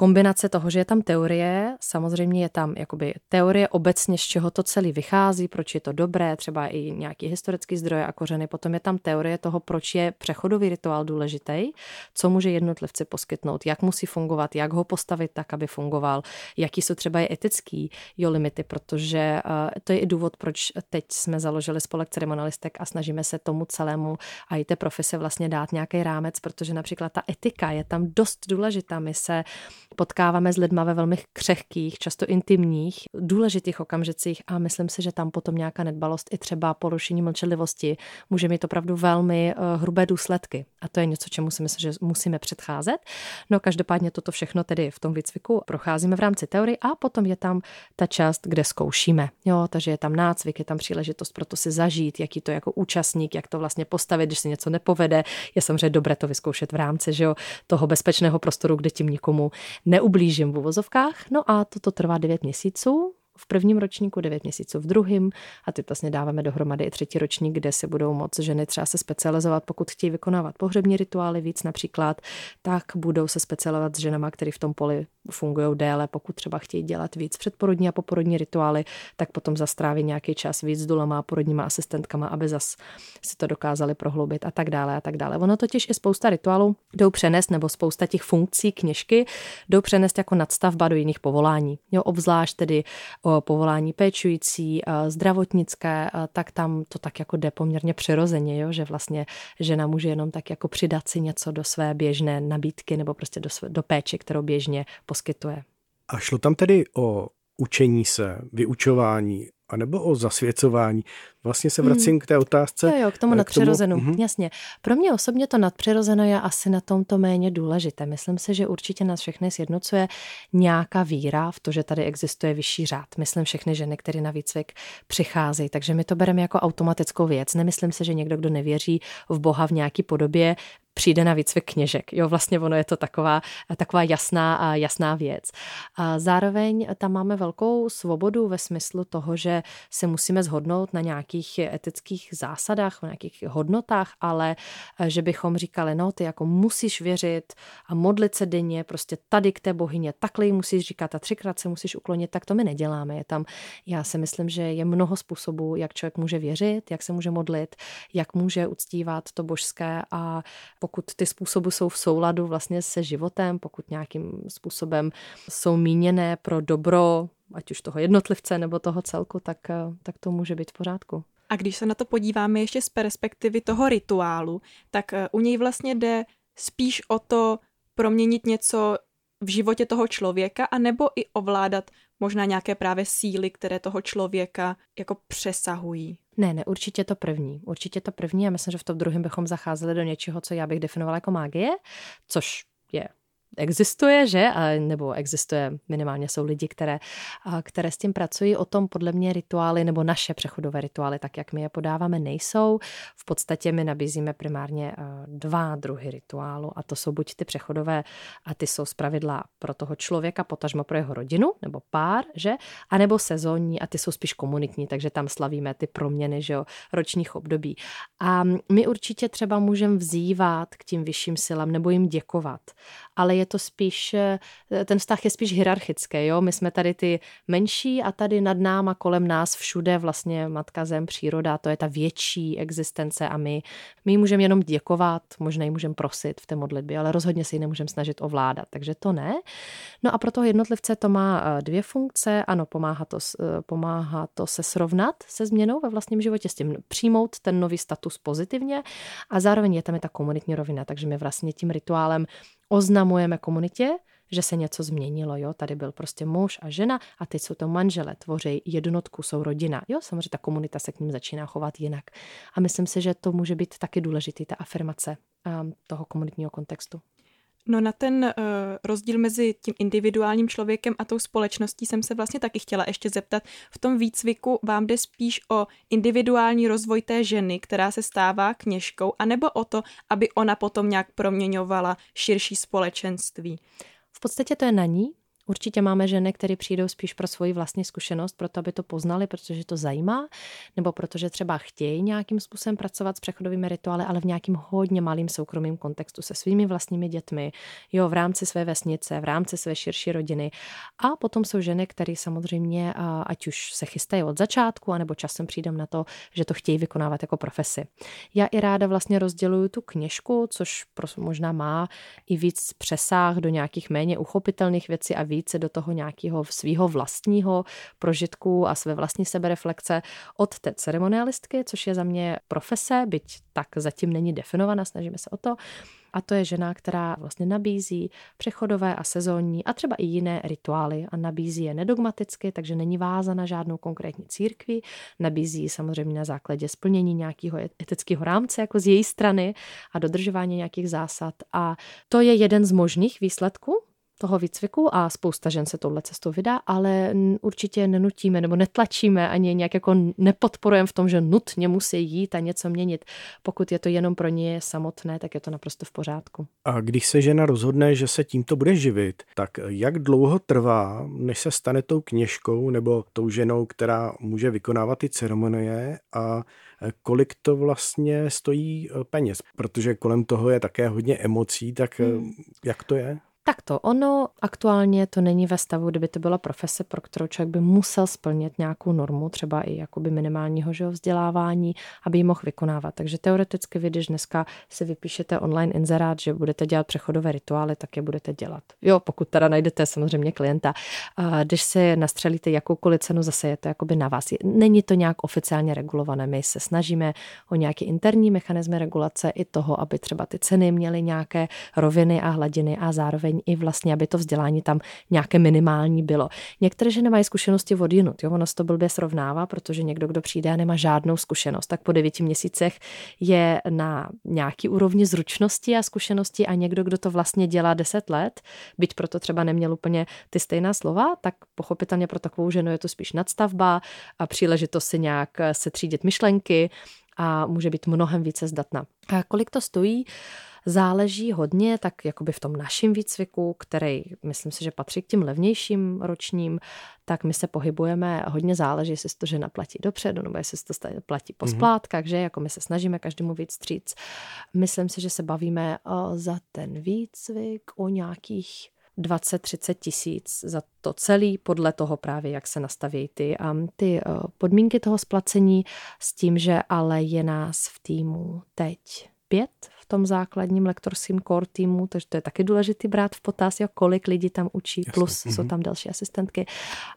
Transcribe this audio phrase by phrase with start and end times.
[0.01, 4.63] kombinace toho, že je tam teorie, samozřejmě je tam jakoby teorie obecně, z čeho to
[4.63, 8.81] celý vychází, proč je to dobré, třeba i nějaký historický zdroje a kořeny, potom je
[8.81, 11.73] tam teorie toho, proč je přechodový rituál důležitý,
[12.15, 16.23] co může jednotlivci poskytnout, jak musí fungovat, jak ho postavit tak, aby fungoval,
[16.57, 21.05] jaký jsou třeba i etický jo, limity, protože uh, to je i důvod, proč teď
[21.09, 24.17] jsme založili spolek ceremonialistek a snažíme se tomu celému
[24.49, 28.39] a i té profese vlastně dát nějaký rámec, protože například ta etika je tam dost
[28.49, 28.99] důležitá.
[28.99, 29.45] My se
[29.97, 35.31] potkáváme s lidma ve velmi křehkých, často intimních, důležitých okamžicích a myslím si, že tam
[35.31, 37.97] potom nějaká nedbalost i třeba porušení mlčelivosti
[38.31, 40.67] může mít opravdu velmi uh, hrubé důsledky.
[40.81, 42.99] A to je něco, čemu si myslím, že musíme předcházet.
[43.51, 47.37] No každopádně toto všechno tedy v tom výcviku procházíme v rámci teorie a potom je
[47.37, 47.61] tam
[47.97, 49.29] ta část, kde zkoušíme.
[49.45, 52.73] Jo, takže je tam nácvik, je tam příležitost pro to si zažít, jaký to jako
[52.73, 55.25] účastník, jak to vlastně postavit, když se něco nepovede.
[55.55, 57.35] Je samozřejmě dobré to vyzkoušet v rámci že jo,
[57.67, 59.51] toho bezpečného prostoru, kde tím nikomu
[59.87, 61.31] neublížím v uvozovkách.
[61.31, 65.31] No a toto trvá 9 měsíců, v prvním ročníku, 9 měsíců v druhém
[65.65, 68.99] a ty vlastně dáváme dohromady i třetí ročník, kde se budou moc ženy třeba se
[68.99, 72.21] specializovat, pokud chtějí vykonávat pohřební rituály víc například,
[72.63, 76.83] tak budou se specializovat s ženama, které v tom poli fungují déle, pokud třeba chtějí
[76.83, 78.85] dělat víc předporodní a poporodní rituály,
[79.17, 82.77] tak potom zastráví nějaký čas víc s dulama a porodníma asistentkama, aby zas
[83.23, 85.39] si to dokázali prohloubit a tak dále a tak dále.
[85.39, 89.27] Ono totiž i spousta rituálů jdou přenést, nebo spousta těch funkcí kněžky
[89.69, 91.79] jdou přenést jako nadstavba do jiných povolání.
[91.93, 92.85] Jo, obzvlášť tedy
[93.23, 99.27] o povolání péčující, zdravotnické, tak tam to tak jako jde poměrně přirozeně, jo, že vlastně
[99.61, 103.49] žena může jenom tak jako přidat si něco do své běžné nabídky nebo prostě do,
[103.49, 105.63] své, do péče, kterou běžně poskytuje.
[106.09, 111.05] A šlo tam tedy o učení se, vyučování, anebo o zasvěcování.
[111.45, 112.21] Vlastně se vracím hmm.
[112.21, 112.87] k té otázce.
[112.87, 114.21] Jo, jo, k tomu nadpřirozenu, k tomu, uh-huh.
[114.21, 114.51] jasně.
[114.83, 118.07] Pro mě osobně to nadpřirozeno je asi na tomto méně důležité.
[118.07, 120.09] Myslím si, že určitě nás všechny sjednocuje
[120.53, 123.07] nějaká víra v to, že tady existuje vyšší řád.
[123.19, 124.73] Myslím všechny ženy, které na výcvik
[125.07, 127.55] přicházejí, takže my to bereme jako automatickou věc.
[127.55, 130.57] Nemyslím si, že někdo, kdo nevěří v Boha v nějaké podobě,
[130.95, 132.13] přijde na výcvik kněžek.
[132.13, 133.41] Jo, vlastně ono je to taková,
[133.77, 135.45] taková jasná, jasná věc.
[135.97, 141.01] A zároveň tam máme velkou svobodu ve smyslu toho, že se musíme zhodnout na
[141.33, 144.57] nějakých etických zásadách, na nějakých hodnotách, ale
[145.01, 147.53] eh, že bychom říkali, no ty jako musíš věřit
[147.87, 151.59] a modlit se denně, prostě tady k té bohyně, takhle jí musíš říkat a třikrát
[151.59, 153.17] se musíš uklonit, tak to my neděláme.
[153.17, 153.45] Je tam,
[153.87, 157.77] já si myslím, že je mnoho způsobů, jak člověk může věřit, jak se může modlit,
[158.15, 160.43] jak může uctívat to božské a
[160.79, 165.11] pokud ty způsoby jsou v souladu vlastně se životem, pokud nějakým způsobem
[165.49, 170.31] jsou míněné pro dobro, ať už toho jednotlivce nebo toho celku, tak, eh, tak to
[170.31, 171.25] může být v pořádku.
[171.49, 175.57] A když se na to podíváme ještě z perspektivy toho rituálu, tak eh, u něj
[175.57, 176.25] vlastně jde
[176.57, 177.59] spíš o to
[177.95, 178.97] proměnit něco
[179.41, 185.17] v životě toho člověka, anebo i ovládat možná nějaké právě síly, které toho člověka jako
[185.29, 186.19] přesahují.
[186.37, 187.63] Ne, ne, určitě to první.
[187.67, 190.67] Určitě to první a myslím, že v tom druhém bychom zacházeli do něčeho, co já
[190.67, 191.71] bych definovala jako magie,
[192.29, 192.65] což
[193.61, 194.49] existuje, že?
[194.55, 196.99] A, nebo existuje, minimálně jsou lidi, které,
[197.45, 198.57] a, které s tím pracují.
[198.57, 202.79] O tom podle mě rituály nebo naše přechodové rituály, tak jak my je podáváme, nejsou.
[203.17, 204.93] V podstatě my nabízíme primárně
[205.27, 208.05] dva druhy rituálu a to jsou buď ty přechodové
[208.45, 212.53] a ty jsou zpravidla pro toho člověka, potažmo pro jeho rodinu nebo pár, že?
[212.91, 216.65] A nebo sezónní a ty jsou spíš komunitní, takže tam slavíme ty proměny, že jo,
[216.93, 217.77] ročních období.
[218.21, 222.61] A my určitě třeba můžeme vzývat k tím vyšším silám nebo jim děkovat,
[223.17, 224.39] ale je to spíš, eh,
[224.85, 228.95] ten vztah je spíš hierarchický, jo, my jsme tady ty menší a tady nad náma,
[228.95, 233.63] kolem nás, všude vlastně matka zem, příroda, to je ta větší existence a my,
[234.05, 237.61] my můžeme jenom děkovat, možná ji můžeme prosit v té modlitbě, ale rozhodně si ji
[237.61, 239.35] nemůžeme snažit ovládat, takže to ne.
[240.03, 244.29] No a pro toho jednotlivce to má eh, dvě funkce, ano, pomáhá to, eh, pomáhá
[244.35, 248.83] to se srovnat se změnou ve vlastním životě, s tím přijmout ten nový status pozitivně
[249.31, 252.27] a zároveň je tam je ta komunitní rovina, takže my vlastně tím rituálem
[252.73, 253.91] oznamujeme komunitě,
[254.33, 257.69] že se něco změnilo, jo, tady byl prostě muž a žena a teď jsou to
[257.69, 262.05] manžele, tvoří jednotku, jsou rodina, jo, samozřejmě ta komunita se k ním začíná chovat jinak.
[262.55, 265.17] A myslím si, že to může být taky důležitý, ta afirmace
[265.63, 267.01] um, toho komunitního kontextu.
[267.71, 268.31] No na ten uh,
[268.85, 273.43] rozdíl mezi tím individuálním člověkem a tou společností jsem se vlastně taky chtěla ještě zeptat.
[273.71, 279.13] V tom výcviku vám jde spíš o individuální rozvoj té ženy, která se stává kněžkou,
[279.19, 283.61] anebo o to, aby ona potom nějak proměňovala širší společenství?
[284.13, 285.13] V podstatě to je na ní,
[285.51, 289.65] Určitě máme ženy, které přijdou spíš pro svoji vlastní zkušenost, proto aby to poznali, protože
[289.65, 290.29] to zajímá,
[290.77, 295.29] nebo protože třeba chtějí nějakým způsobem pracovat s přechodovými rituály, ale v nějakým hodně malým
[295.29, 297.53] soukromým kontextu se svými vlastními dětmi,
[297.93, 300.51] jo, v rámci své vesnice, v rámci své širší rodiny.
[300.99, 302.95] A potom jsou ženy, které samozřejmě,
[303.27, 307.23] ať už se chystají od začátku, anebo časem přijdem na to, že to chtějí vykonávat
[307.23, 307.87] jako profesi.
[308.35, 310.85] Já i ráda vlastně rozděluju tu kněžku, což
[311.17, 311.89] možná má
[312.27, 316.89] i víc přesah do nějakých méně uchopitelných věcí a víc více do toho nějakého svého
[316.89, 317.65] vlastního
[317.99, 320.03] prožitku a své vlastní sebereflexe
[320.37, 325.31] od té ceremonialistky, což je za mě profese, byť tak zatím není definovaná, snažíme se
[325.31, 325.57] o to.
[326.13, 331.07] A to je žena, která vlastně nabízí přechodové a sezónní a třeba i jiné rituály
[331.09, 334.81] a nabízí je nedogmaticky, takže není vázána žádnou konkrétní církvi,
[335.19, 339.55] nabízí samozřejmě na základě splnění nějakého etického rámce jako z její strany
[339.93, 341.35] a dodržování nějakých zásad.
[341.53, 341.77] A
[342.09, 343.90] to je jeden z možných výsledků
[344.21, 349.55] toho výcviku a spousta žen se touhle cestou vydá, ale určitě nenutíme nebo netlačíme ani
[349.55, 353.05] nějak jako nepodporujeme v tom, že nutně musí jít a něco měnit.
[353.43, 356.47] Pokud je to jenom pro ně samotné, tak je to naprosto v pořádku.
[356.65, 361.39] A když se žena rozhodne, že se tímto bude živit, tak jak dlouho trvá, než
[361.39, 366.43] se stane tou kněžkou nebo tou ženou, která může vykonávat ty ceremonie a
[367.03, 369.39] kolik to vlastně stojí peněz?
[369.57, 372.33] Protože kolem toho je také hodně emocí, tak hmm.
[372.65, 373.19] jak to je?
[373.51, 377.53] Tak to ono aktuálně to není ve stavu, kdyby to byla profese, pro kterou člověk
[377.53, 382.95] by musel splnit nějakou normu, třeba i jakoby minimálního že, vzdělávání, aby ji mohl vykonávat.
[382.95, 387.97] Takže teoreticky vy, když dneska si vypíšete online inzerát, že budete dělat přechodové rituály, tak
[387.97, 388.63] je budete dělat.
[388.83, 390.75] Jo, pokud teda najdete samozřejmě klienta.
[391.17, 394.25] A když si nastřelíte jakoukoliv cenu, zase je to jakoby na vás.
[394.45, 396.27] Není to nějak oficiálně regulované.
[396.27, 397.13] My se snažíme
[397.49, 402.29] o nějaký interní mechanismy regulace i toho, aby třeba ty ceny měly nějaké roviny a
[402.29, 406.29] hladiny a zároveň i vlastně, aby to vzdělání tam nějaké minimální bylo.
[406.61, 410.21] Některé ženy mají zkušenosti od jinut, jo, ono se to blbě srovnává, protože někdo, kdo
[410.21, 412.79] přijde a nemá žádnou zkušenost, tak po devíti měsících
[413.21, 418.41] je na nějaký úrovni zručnosti a zkušenosti a někdo, kdo to vlastně dělá deset let,
[418.79, 422.89] byť proto třeba neměl úplně ty stejná slova, tak pochopitelně pro takovou ženu je to
[422.89, 423.81] spíš nadstavba
[424.19, 426.71] a příležitost si nějak setřídit myšlenky
[427.17, 428.87] a může být mnohem více zdatná.
[429.09, 430.05] A kolik to stojí?
[430.67, 435.23] Záleží hodně, tak jakoby v tom našem výcviku, který myslím si, že patří k těm
[435.23, 436.61] levnějším ročním,
[437.05, 441.33] tak my se pohybujeme, hodně záleží, jestli to žena platí dopředu, nebo jestli to platí
[441.33, 441.55] po mhm.
[441.55, 443.95] splátkách, že jako my se snažíme každému víc stříc.
[444.57, 445.79] Myslím si, že se bavíme
[446.15, 452.61] za ten výcvik o nějakých 20-30 tisíc za to celý, podle toho právě, jak se
[452.61, 455.65] nastaví ty, um, ty uh, podmínky toho splacení,
[456.01, 461.87] s tím, že ale je nás v týmu teď pět tom základním lektorském core týmu,
[461.87, 464.93] takže to je taky důležité brát v potaz, jak kolik lidí tam učí, Jasně.
[464.93, 465.35] plus mm-hmm.
[465.35, 466.47] jsou tam další asistentky.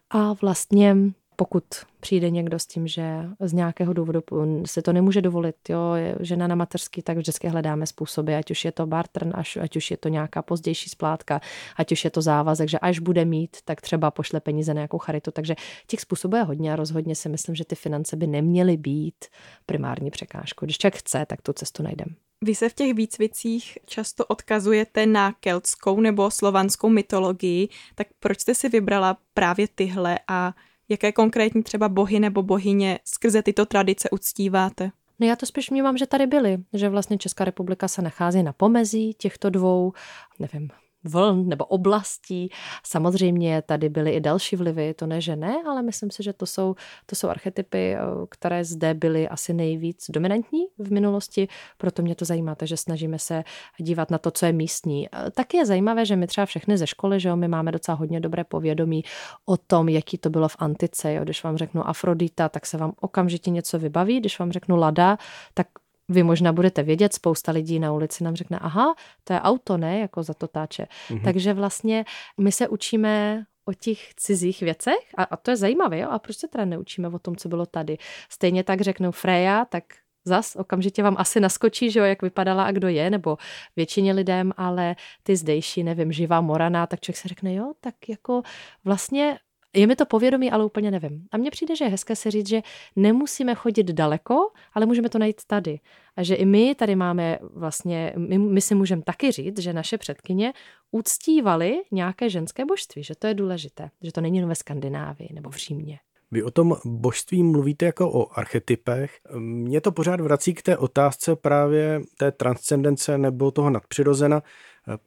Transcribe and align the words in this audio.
A 0.10 0.34
vlastně 0.34 0.96
pokud 1.36 1.64
přijde 2.00 2.30
někdo 2.30 2.60
s 2.60 2.66
tím, 2.66 2.88
že 2.88 3.26
z 3.40 3.54
nějakého 3.54 3.94
důvodu 3.94 4.22
se 4.66 4.82
to 4.82 4.94
nemůže 4.94 5.22
dovolit, 5.22 5.56
jo, 5.70 5.94
je 5.94 6.16
žena 6.20 6.48
na 6.48 6.56
mateřský, 6.56 7.02
tak 7.02 7.18
vždycky 7.18 7.48
hledáme 7.48 7.86
způsoby, 7.86 8.36
ať 8.36 8.52
už 8.52 8.66
je 8.66 8.72
to 8.72 8.86
bartern, 8.88 9.32
až, 9.36 9.58
ať 9.58 9.76
už 9.76 9.92
je 9.92 9.98
to 9.98 10.10
nějaká 10.10 10.42
pozdější 10.42 10.90
splátka, 10.90 11.42
ať 11.76 11.92
už 11.92 12.04
je 12.06 12.12
to 12.12 12.22
závazek, 12.22 12.70
že 12.70 12.80
až 12.80 13.00
bude 13.00 13.26
mít, 13.26 13.58
tak 13.66 13.82
třeba 13.82 14.12
pošle 14.12 14.40
peníze 14.40 14.74
na 14.74 14.80
nějakou 14.80 14.98
charitu. 14.98 15.32
Takže 15.32 15.56
těch 15.88 16.00
způsobů 16.00 16.36
je 16.36 16.44
hodně 16.44 16.74
a 16.74 16.76
rozhodně 16.76 17.16
si 17.16 17.30
myslím, 17.30 17.56
že 17.56 17.66
ty 17.66 17.76
finance 17.76 18.16
by 18.16 18.28
neměly 18.28 18.78
být 18.78 19.26
primární 19.66 20.12
překážkou. 20.12 20.66
Když 20.66 20.78
člověk 20.78 20.96
chce, 20.96 21.26
tak 21.26 21.42
tu 21.42 21.54
cestu 21.54 21.84
najdeme. 21.84 22.16
Vy 22.44 22.56
se 22.56 22.70
v 22.70 22.74
těch 22.74 22.94
výcvicích 22.94 23.78
často 23.86 24.26
odkazujete 24.26 25.06
na 25.06 25.32
keltskou 25.40 26.00
nebo 26.02 26.32
slovanskou 26.32 26.90
mytologii, 26.90 27.70
tak 27.96 28.08
proč 28.20 28.40
jste 28.40 28.56
si 28.56 28.70
vybrala 28.70 29.18
právě 29.34 29.68
tyhle 29.76 30.20
a 30.28 30.54
jaké 30.90 31.12
konkrétní 31.12 31.64
třeba 31.64 31.90
bohy 31.90 32.20
nebo 32.20 32.44
bohyně 32.44 33.00
skrze 33.06 33.44
tyto 33.44 33.66
tradice 33.66 34.10
uctíváte? 34.10 34.92
No 35.20 35.28
já 35.28 35.36
to 35.36 35.46
spíš 35.46 35.72
vnímám, 35.72 35.98
že 35.98 36.08
tady 36.08 36.28
byly, 36.28 36.58
že 36.74 36.90
vlastně 36.90 37.18
Česká 37.18 37.46
republika 37.46 37.88
se 37.88 38.02
nachází 38.02 38.44
na 38.44 38.54
pomezí 38.54 39.14
těchto 39.14 39.50
dvou, 39.50 39.94
nevím, 40.40 40.70
vln 41.04 41.50
nebo 41.50 41.66
oblastí. 41.66 42.50
Samozřejmě 42.86 43.62
tady 43.62 43.90
byly 43.90 44.12
i 44.12 44.20
další 44.20 44.56
vlivy, 44.56 44.94
to 44.94 45.08
ne, 45.08 45.22
že 45.22 45.36
ne, 45.36 45.56
ale 45.68 45.82
myslím 45.82 46.12
si, 46.12 46.24
že 46.24 46.34
to 46.34 46.46
jsou, 46.46 46.76
to 47.06 47.16
jsou 47.16 47.30
archetypy, 47.30 47.96
eh, 47.96 48.00
které 48.30 48.66
zde 48.66 48.94
byly 48.94 49.30
asi 49.30 49.54
nejvíc 49.54 50.06
dominantní 50.10 50.66
v 50.78 50.92
minulosti, 50.92 51.48
proto 51.78 52.02
mě 52.02 52.16
to 52.16 52.26
zajímá, 52.26 52.56
takže 52.56 52.78
snažíme 52.78 53.20
se 53.20 53.44
dívat 53.78 54.12
na 54.12 54.18
to, 54.18 54.32
co 54.32 54.46
je 54.46 54.54
místní. 54.54 55.08
Eh, 55.12 55.32
taky 55.32 55.58
je 55.58 55.66
zajímavé, 55.66 56.06
že 56.06 56.16
my 56.16 56.28
třeba 56.28 56.46
všechny 56.46 56.78
ze 56.78 56.88
školy, 56.88 57.20
že 57.20 57.30
jo, 57.30 57.36
my 57.36 57.48
máme 57.48 57.72
docela 57.72 57.96
hodně 57.96 58.20
dobré 58.20 58.44
povědomí 58.44 59.04
o 59.46 59.58
tom, 59.58 59.90
jaký 59.90 60.18
to 60.18 60.30
bylo 60.30 60.48
v 60.48 60.56
antice. 60.60 61.14
Jo. 61.14 61.24
Když 61.24 61.44
vám 61.44 61.58
řeknu 61.58 61.88
Afrodita, 61.88 62.50
tak 62.50 62.66
se 62.66 62.78
vám 62.78 62.94
okamžitě 63.02 63.52
něco 63.52 63.80
vybaví, 63.80 64.20
když 64.20 64.40
vám 64.40 64.52
řeknu 64.52 64.76
Lada, 64.76 65.18
tak 65.54 65.68
vy 66.10 66.24
možná 66.24 66.54
budete 66.54 66.84
vědět, 66.84 67.14
spousta 67.14 67.52
lidí 67.52 67.80
na 67.80 67.94
ulici 67.94 68.24
nám 68.24 68.36
řekne, 68.36 68.60
aha, 68.62 68.96
to 69.24 69.34
je 69.34 69.42
auto, 69.42 69.78
ne, 69.78 70.00
jako 70.00 70.24
za 70.24 70.34
to 70.34 70.48
táče. 70.48 70.84
Mm-hmm. 70.84 71.24
Takže 71.24 71.54
vlastně 71.54 72.06
my 72.40 72.52
se 72.52 72.68
učíme 72.68 73.44
o 73.66 73.74
těch 73.74 74.16
cizích 74.16 74.62
věcech 74.62 75.10
a, 75.18 75.24
a 75.24 75.38
to 75.38 75.52
je 75.52 75.58
zajímavé, 75.58 76.00
jo? 76.00 76.10
a 76.10 76.20
proč 76.20 76.38
se 76.38 76.48
teda 76.48 76.66
neučíme 76.66 77.08
o 77.08 77.20
tom, 77.20 77.36
co 77.36 77.50
bylo 77.50 77.66
tady. 77.66 77.98
Stejně 78.30 78.64
tak 78.64 78.82
řeknou 78.82 79.12
Freja, 79.12 79.66
tak 79.66 79.84
zas 80.26 80.56
okamžitě 80.56 81.04
vám 81.04 81.16
asi 81.20 81.40
naskočí, 81.40 81.92
že 81.92 82.00
jo, 82.00 82.06
jak 82.06 82.22
vypadala 82.22 82.64
a 82.64 82.72
kdo 82.72 82.88
je, 82.88 83.10
nebo 83.10 83.38
většině 83.76 84.14
lidem, 84.14 84.52
ale 84.58 84.96
ty 85.24 85.36
zdejší, 85.36 85.84
nevím, 85.84 86.12
živá 86.12 86.42
Morana, 86.42 86.88
tak 86.88 87.00
člověk 87.00 87.18
se 87.18 87.28
řekne, 87.28 87.54
jo, 87.54 87.74
tak 87.80 87.96
jako 88.10 88.42
vlastně 88.84 89.40
je 89.74 89.88
mi 89.88 89.96
to 89.96 90.06
povědomí, 90.06 90.52
ale 90.52 90.66
úplně 90.66 90.92
nevím. 90.92 91.28
A 91.32 91.38
mně 91.38 91.52
přijde, 91.52 91.76
že 91.76 91.86
je 91.86 91.90
hezké 91.90 92.16
si 92.16 92.32
říct, 92.32 92.50
že 92.50 92.62
nemusíme 92.96 93.56
chodit 93.56 93.88
daleko, 93.88 94.36
ale 94.74 94.86
můžeme 94.86 95.10
to 95.10 95.20
najít 95.20 95.42
tady. 95.48 95.80
A 96.16 96.24
že 96.24 96.36
i 96.36 96.46
my 96.46 96.76
tady 96.76 96.96
máme 96.96 97.40
vlastně, 97.54 98.14
my, 98.18 98.38
my 98.38 98.62
si 98.62 98.76
můžeme 98.76 99.02
taky 99.02 99.32
říct, 99.32 99.60
že 99.60 99.74
naše 99.74 99.98
předkyně 99.98 100.54
uctívali 100.92 101.82
nějaké 101.92 102.30
ženské 102.30 102.66
božství, 102.66 103.04
že 103.04 103.16
to 103.16 103.28
je 103.28 103.34
důležité, 103.34 103.90
že 104.02 104.12
to 104.12 104.22
není 104.22 104.38
jen 104.38 104.48
ve 104.48 104.56
Skandinávii 104.56 105.30
nebo 105.34 105.50
v 105.50 105.56
Římě. 105.56 106.00
Vy 106.32 106.44
o 106.44 106.52
tom 106.52 106.76
božství 106.86 107.44
mluvíte 107.44 107.86
jako 107.86 108.12
o 108.12 108.40
archetypech. 108.40 109.20
Mě 109.38 109.82
to 109.82 109.92
pořád 109.92 110.22
vrací 110.22 110.54
k 110.54 110.62
té 110.62 110.78
otázce 110.78 111.36
právě 111.36 112.02
té 112.18 112.32
transcendence 112.32 113.18
nebo 113.18 113.52
toho 113.52 113.70
nadpřirozena, 113.70 114.44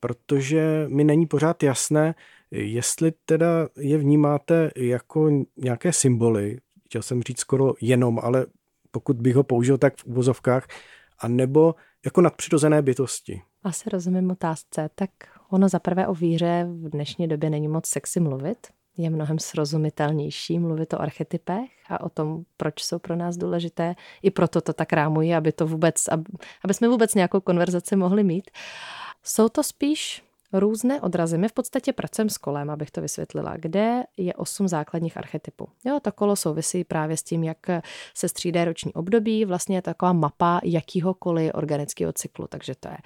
protože 0.01 0.85
mi 0.89 1.05
není 1.05 1.27
pořád 1.27 1.63
jasné, 1.63 2.15
Jestli 2.51 3.13
teda 3.25 3.69
je 3.77 3.99
vnímáte 3.99 4.71
jako 4.77 5.31
nějaké 5.57 5.93
symboly, 5.93 6.59
chtěl 6.87 7.03
jsem 7.03 7.23
říct 7.23 7.41
skoro 7.41 7.75
jenom, 7.81 8.19
ale 8.23 8.47
pokud 8.91 9.17
bych 9.17 9.35
ho 9.35 9.45
použil 9.45 9.79
tak 9.79 9.97
v 9.97 10.05
uvozovkách, 10.05 10.67
a 11.19 11.29
nebo 11.29 11.75
jako 12.05 12.21
nadpřirozené 12.21 12.83
bytosti. 12.83 13.43
Asi 13.63 13.91
rozumím 13.91 14.31
otázce. 14.31 14.91
Tak 14.95 15.11
ono 15.51 15.69
za 15.69 15.79
prvé 15.79 16.07
o 16.07 16.15
víře 16.15 16.67
v 16.71 16.91
dnešní 16.91 17.29
době 17.29 17.51
není 17.51 17.69
moc 17.69 17.87
sexy 17.87 18.21
mluvit. 18.21 18.67
Je 18.99 19.11
mnohem 19.11 19.39
srozumitelnější 19.39 20.59
mluvit 20.59 20.95
o 20.95 21.01
archetypech 21.01 21.71
a 21.89 22.01
o 22.01 22.09
tom, 22.09 22.45
proč 22.57 22.83
jsou 22.83 22.99
pro 22.99 23.17
nás 23.17 23.37
důležité. 23.37 23.95
I 24.23 24.31
proto 24.31 24.61
to 24.61 24.73
tak 24.73 24.93
rámuji, 24.93 25.35
aby 25.35 25.53
to 25.53 25.67
vůbec, 25.67 26.09
aby, 26.09 26.25
aby 26.65 26.75
jsme 26.75 26.89
vůbec 26.89 27.15
nějakou 27.15 27.41
konverzaci 27.41 27.97
mohli 27.97 28.25
mít. 28.25 28.51
Jsou 29.23 29.49
to 29.49 29.63
spíš 29.63 30.23
různé 30.59 31.01
odrazy. 31.01 31.39
My 31.39 31.49
v 31.49 31.53
podstatě 31.53 31.93
pracujeme 31.93 32.31
s 32.31 32.39
kolem, 32.39 32.71
abych 32.71 32.91
to 32.91 33.01
vysvětlila, 33.01 33.57
kde 33.57 34.05
je 34.17 34.35
osm 34.35 34.69
základních 34.69 35.17
archetypů. 35.17 35.69
Jo, 35.85 36.01
to 36.03 36.13
kolo 36.13 36.37
souvisí 36.37 36.85
právě 36.85 37.17
s 37.17 37.23
tím, 37.23 37.45
jak 37.45 37.59
se 38.15 38.29
střídá 38.29 38.65
roční 38.65 38.95
období. 38.95 39.45
Vlastně 39.45 39.77
je 39.77 39.83
taková 39.83 40.13
mapa 40.13 40.61
jakýhokoliv 40.65 41.51
organického 41.55 42.13
cyklu. 42.13 42.47
Takže 42.47 42.75
to 42.81 42.89
je 42.89 42.97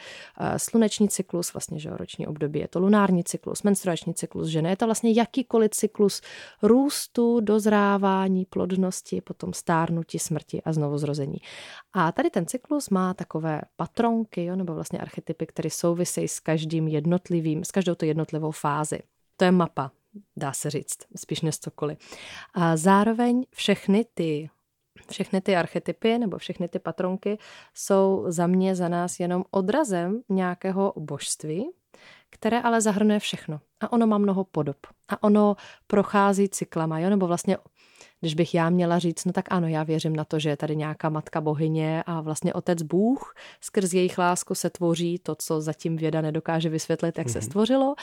eh, 0.41 0.59
sluneční 0.59 1.09
cyklus, 1.09 1.53
vlastně 1.53 1.79
že 1.79 1.91
roční 1.91 2.27
období, 2.27 2.61
je 2.61 2.69
to 2.69 2.81
lunární 2.81 3.25
cyklus, 3.25 3.63
menstruační 3.63 4.15
cyklus 4.15 4.49
ženy. 4.49 4.69
Je 4.69 4.77
to 4.77 4.87
vlastně 4.87 5.13
jakýkoliv 5.13 5.71
cyklus 5.71 6.21
růstu, 6.63 7.41
dozrávání, 7.41 8.45
plodnosti, 8.45 9.21
potom 9.21 9.53
stárnutí, 9.53 10.19
smrti 10.19 10.63
a 10.63 10.73
znovu 10.73 10.99
zrození. 10.99 11.39
A 11.93 12.13
tady 12.13 12.31
ten 12.31 12.47
cyklus 12.47 12.91
má 12.91 13.15
takové 13.15 13.61
patronky, 13.77 14.45
jo, 14.45 14.57
nebo 14.57 14.75
vlastně 14.75 14.99
archetypy, 14.99 15.47
které 15.47 15.71
souvisejí 15.71 16.29
s 16.29 16.41
každým 16.41 16.89
jednotlivým 16.89 17.39
jednotlivým, 17.40 17.64
s 17.64 17.70
každou 17.70 17.94
to 17.94 18.05
jednotlivou 18.05 18.50
fázi. 18.50 19.00
To 19.37 19.44
je 19.44 19.50
mapa, 19.50 19.90
dá 20.37 20.53
se 20.53 20.70
říct, 20.70 20.98
spíš 21.16 21.40
než 21.40 21.59
cokoliv. 21.59 21.98
A 22.55 22.76
zároveň 22.76 23.44
všechny 23.55 24.05
ty 24.14 24.50
všechny 25.11 25.40
ty 25.40 25.57
archetypy 25.57 26.18
nebo 26.18 26.38
všechny 26.38 26.68
ty 26.68 26.79
patronky 26.79 27.38
jsou 27.74 28.24
za 28.29 28.46
mě, 28.46 28.74
za 28.74 28.88
nás 28.88 29.20
jenom 29.20 29.44
odrazem 29.50 30.22
nějakého 30.29 30.92
božství, 30.96 31.70
které 32.31 32.61
ale 32.61 32.81
zahrnuje 32.81 33.18
všechno. 33.18 33.61
A 33.81 33.92
ono 33.92 34.07
má 34.07 34.18
mnoho 34.18 34.44
podob. 34.44 34.76
A 35.09 35.22
ono 35.22 35.57
prochází 35.87 36.48
cyklama, 36.48 36.98
jo? 36.98 37.11
nebo 37.11 37.26
vlastně 37.26 37.57
Když 38.21 38.35
bych 38.35 38.55
já 38.55 38.71
měla 38.71 38.99
říct, 38.99 39.25
no 39.25 39.33
tak 39.33 39.45
ano, 39.51 39.69
já 39.69 39.83
věřím 39.83 40.17
na 40.17 40.25
to, 40.25 40.39
že 40.39 40.49
je 40.49 40.57
tady 40.57 40.77
nějaká 40.77 41.09
matka 41.09 41.41
bohyně 41.41 42.03
a 42.07 42.21
vlastně 42.21 42.55
otec 42.55 42.83
Bůh, 42.83 43.35
skrz 43.61 43.93
jejich 43.93 44.19
lásku 44.19 44.55
se 44.55 44.71
tvoří 44.71 45.19
to, 45.19 45.35
co 45.35 45.61
zatím 45.61 45.97
věda 45.97 46.21
nedokáže 46.21 46.69
vysvětlit, 46.69 47.19
jak 47.19 47.27
mm-hmm. 47.27 47.33
se 47.33 47.39
mhm. 47.39 47.47
stvořilo. 47.47 47.95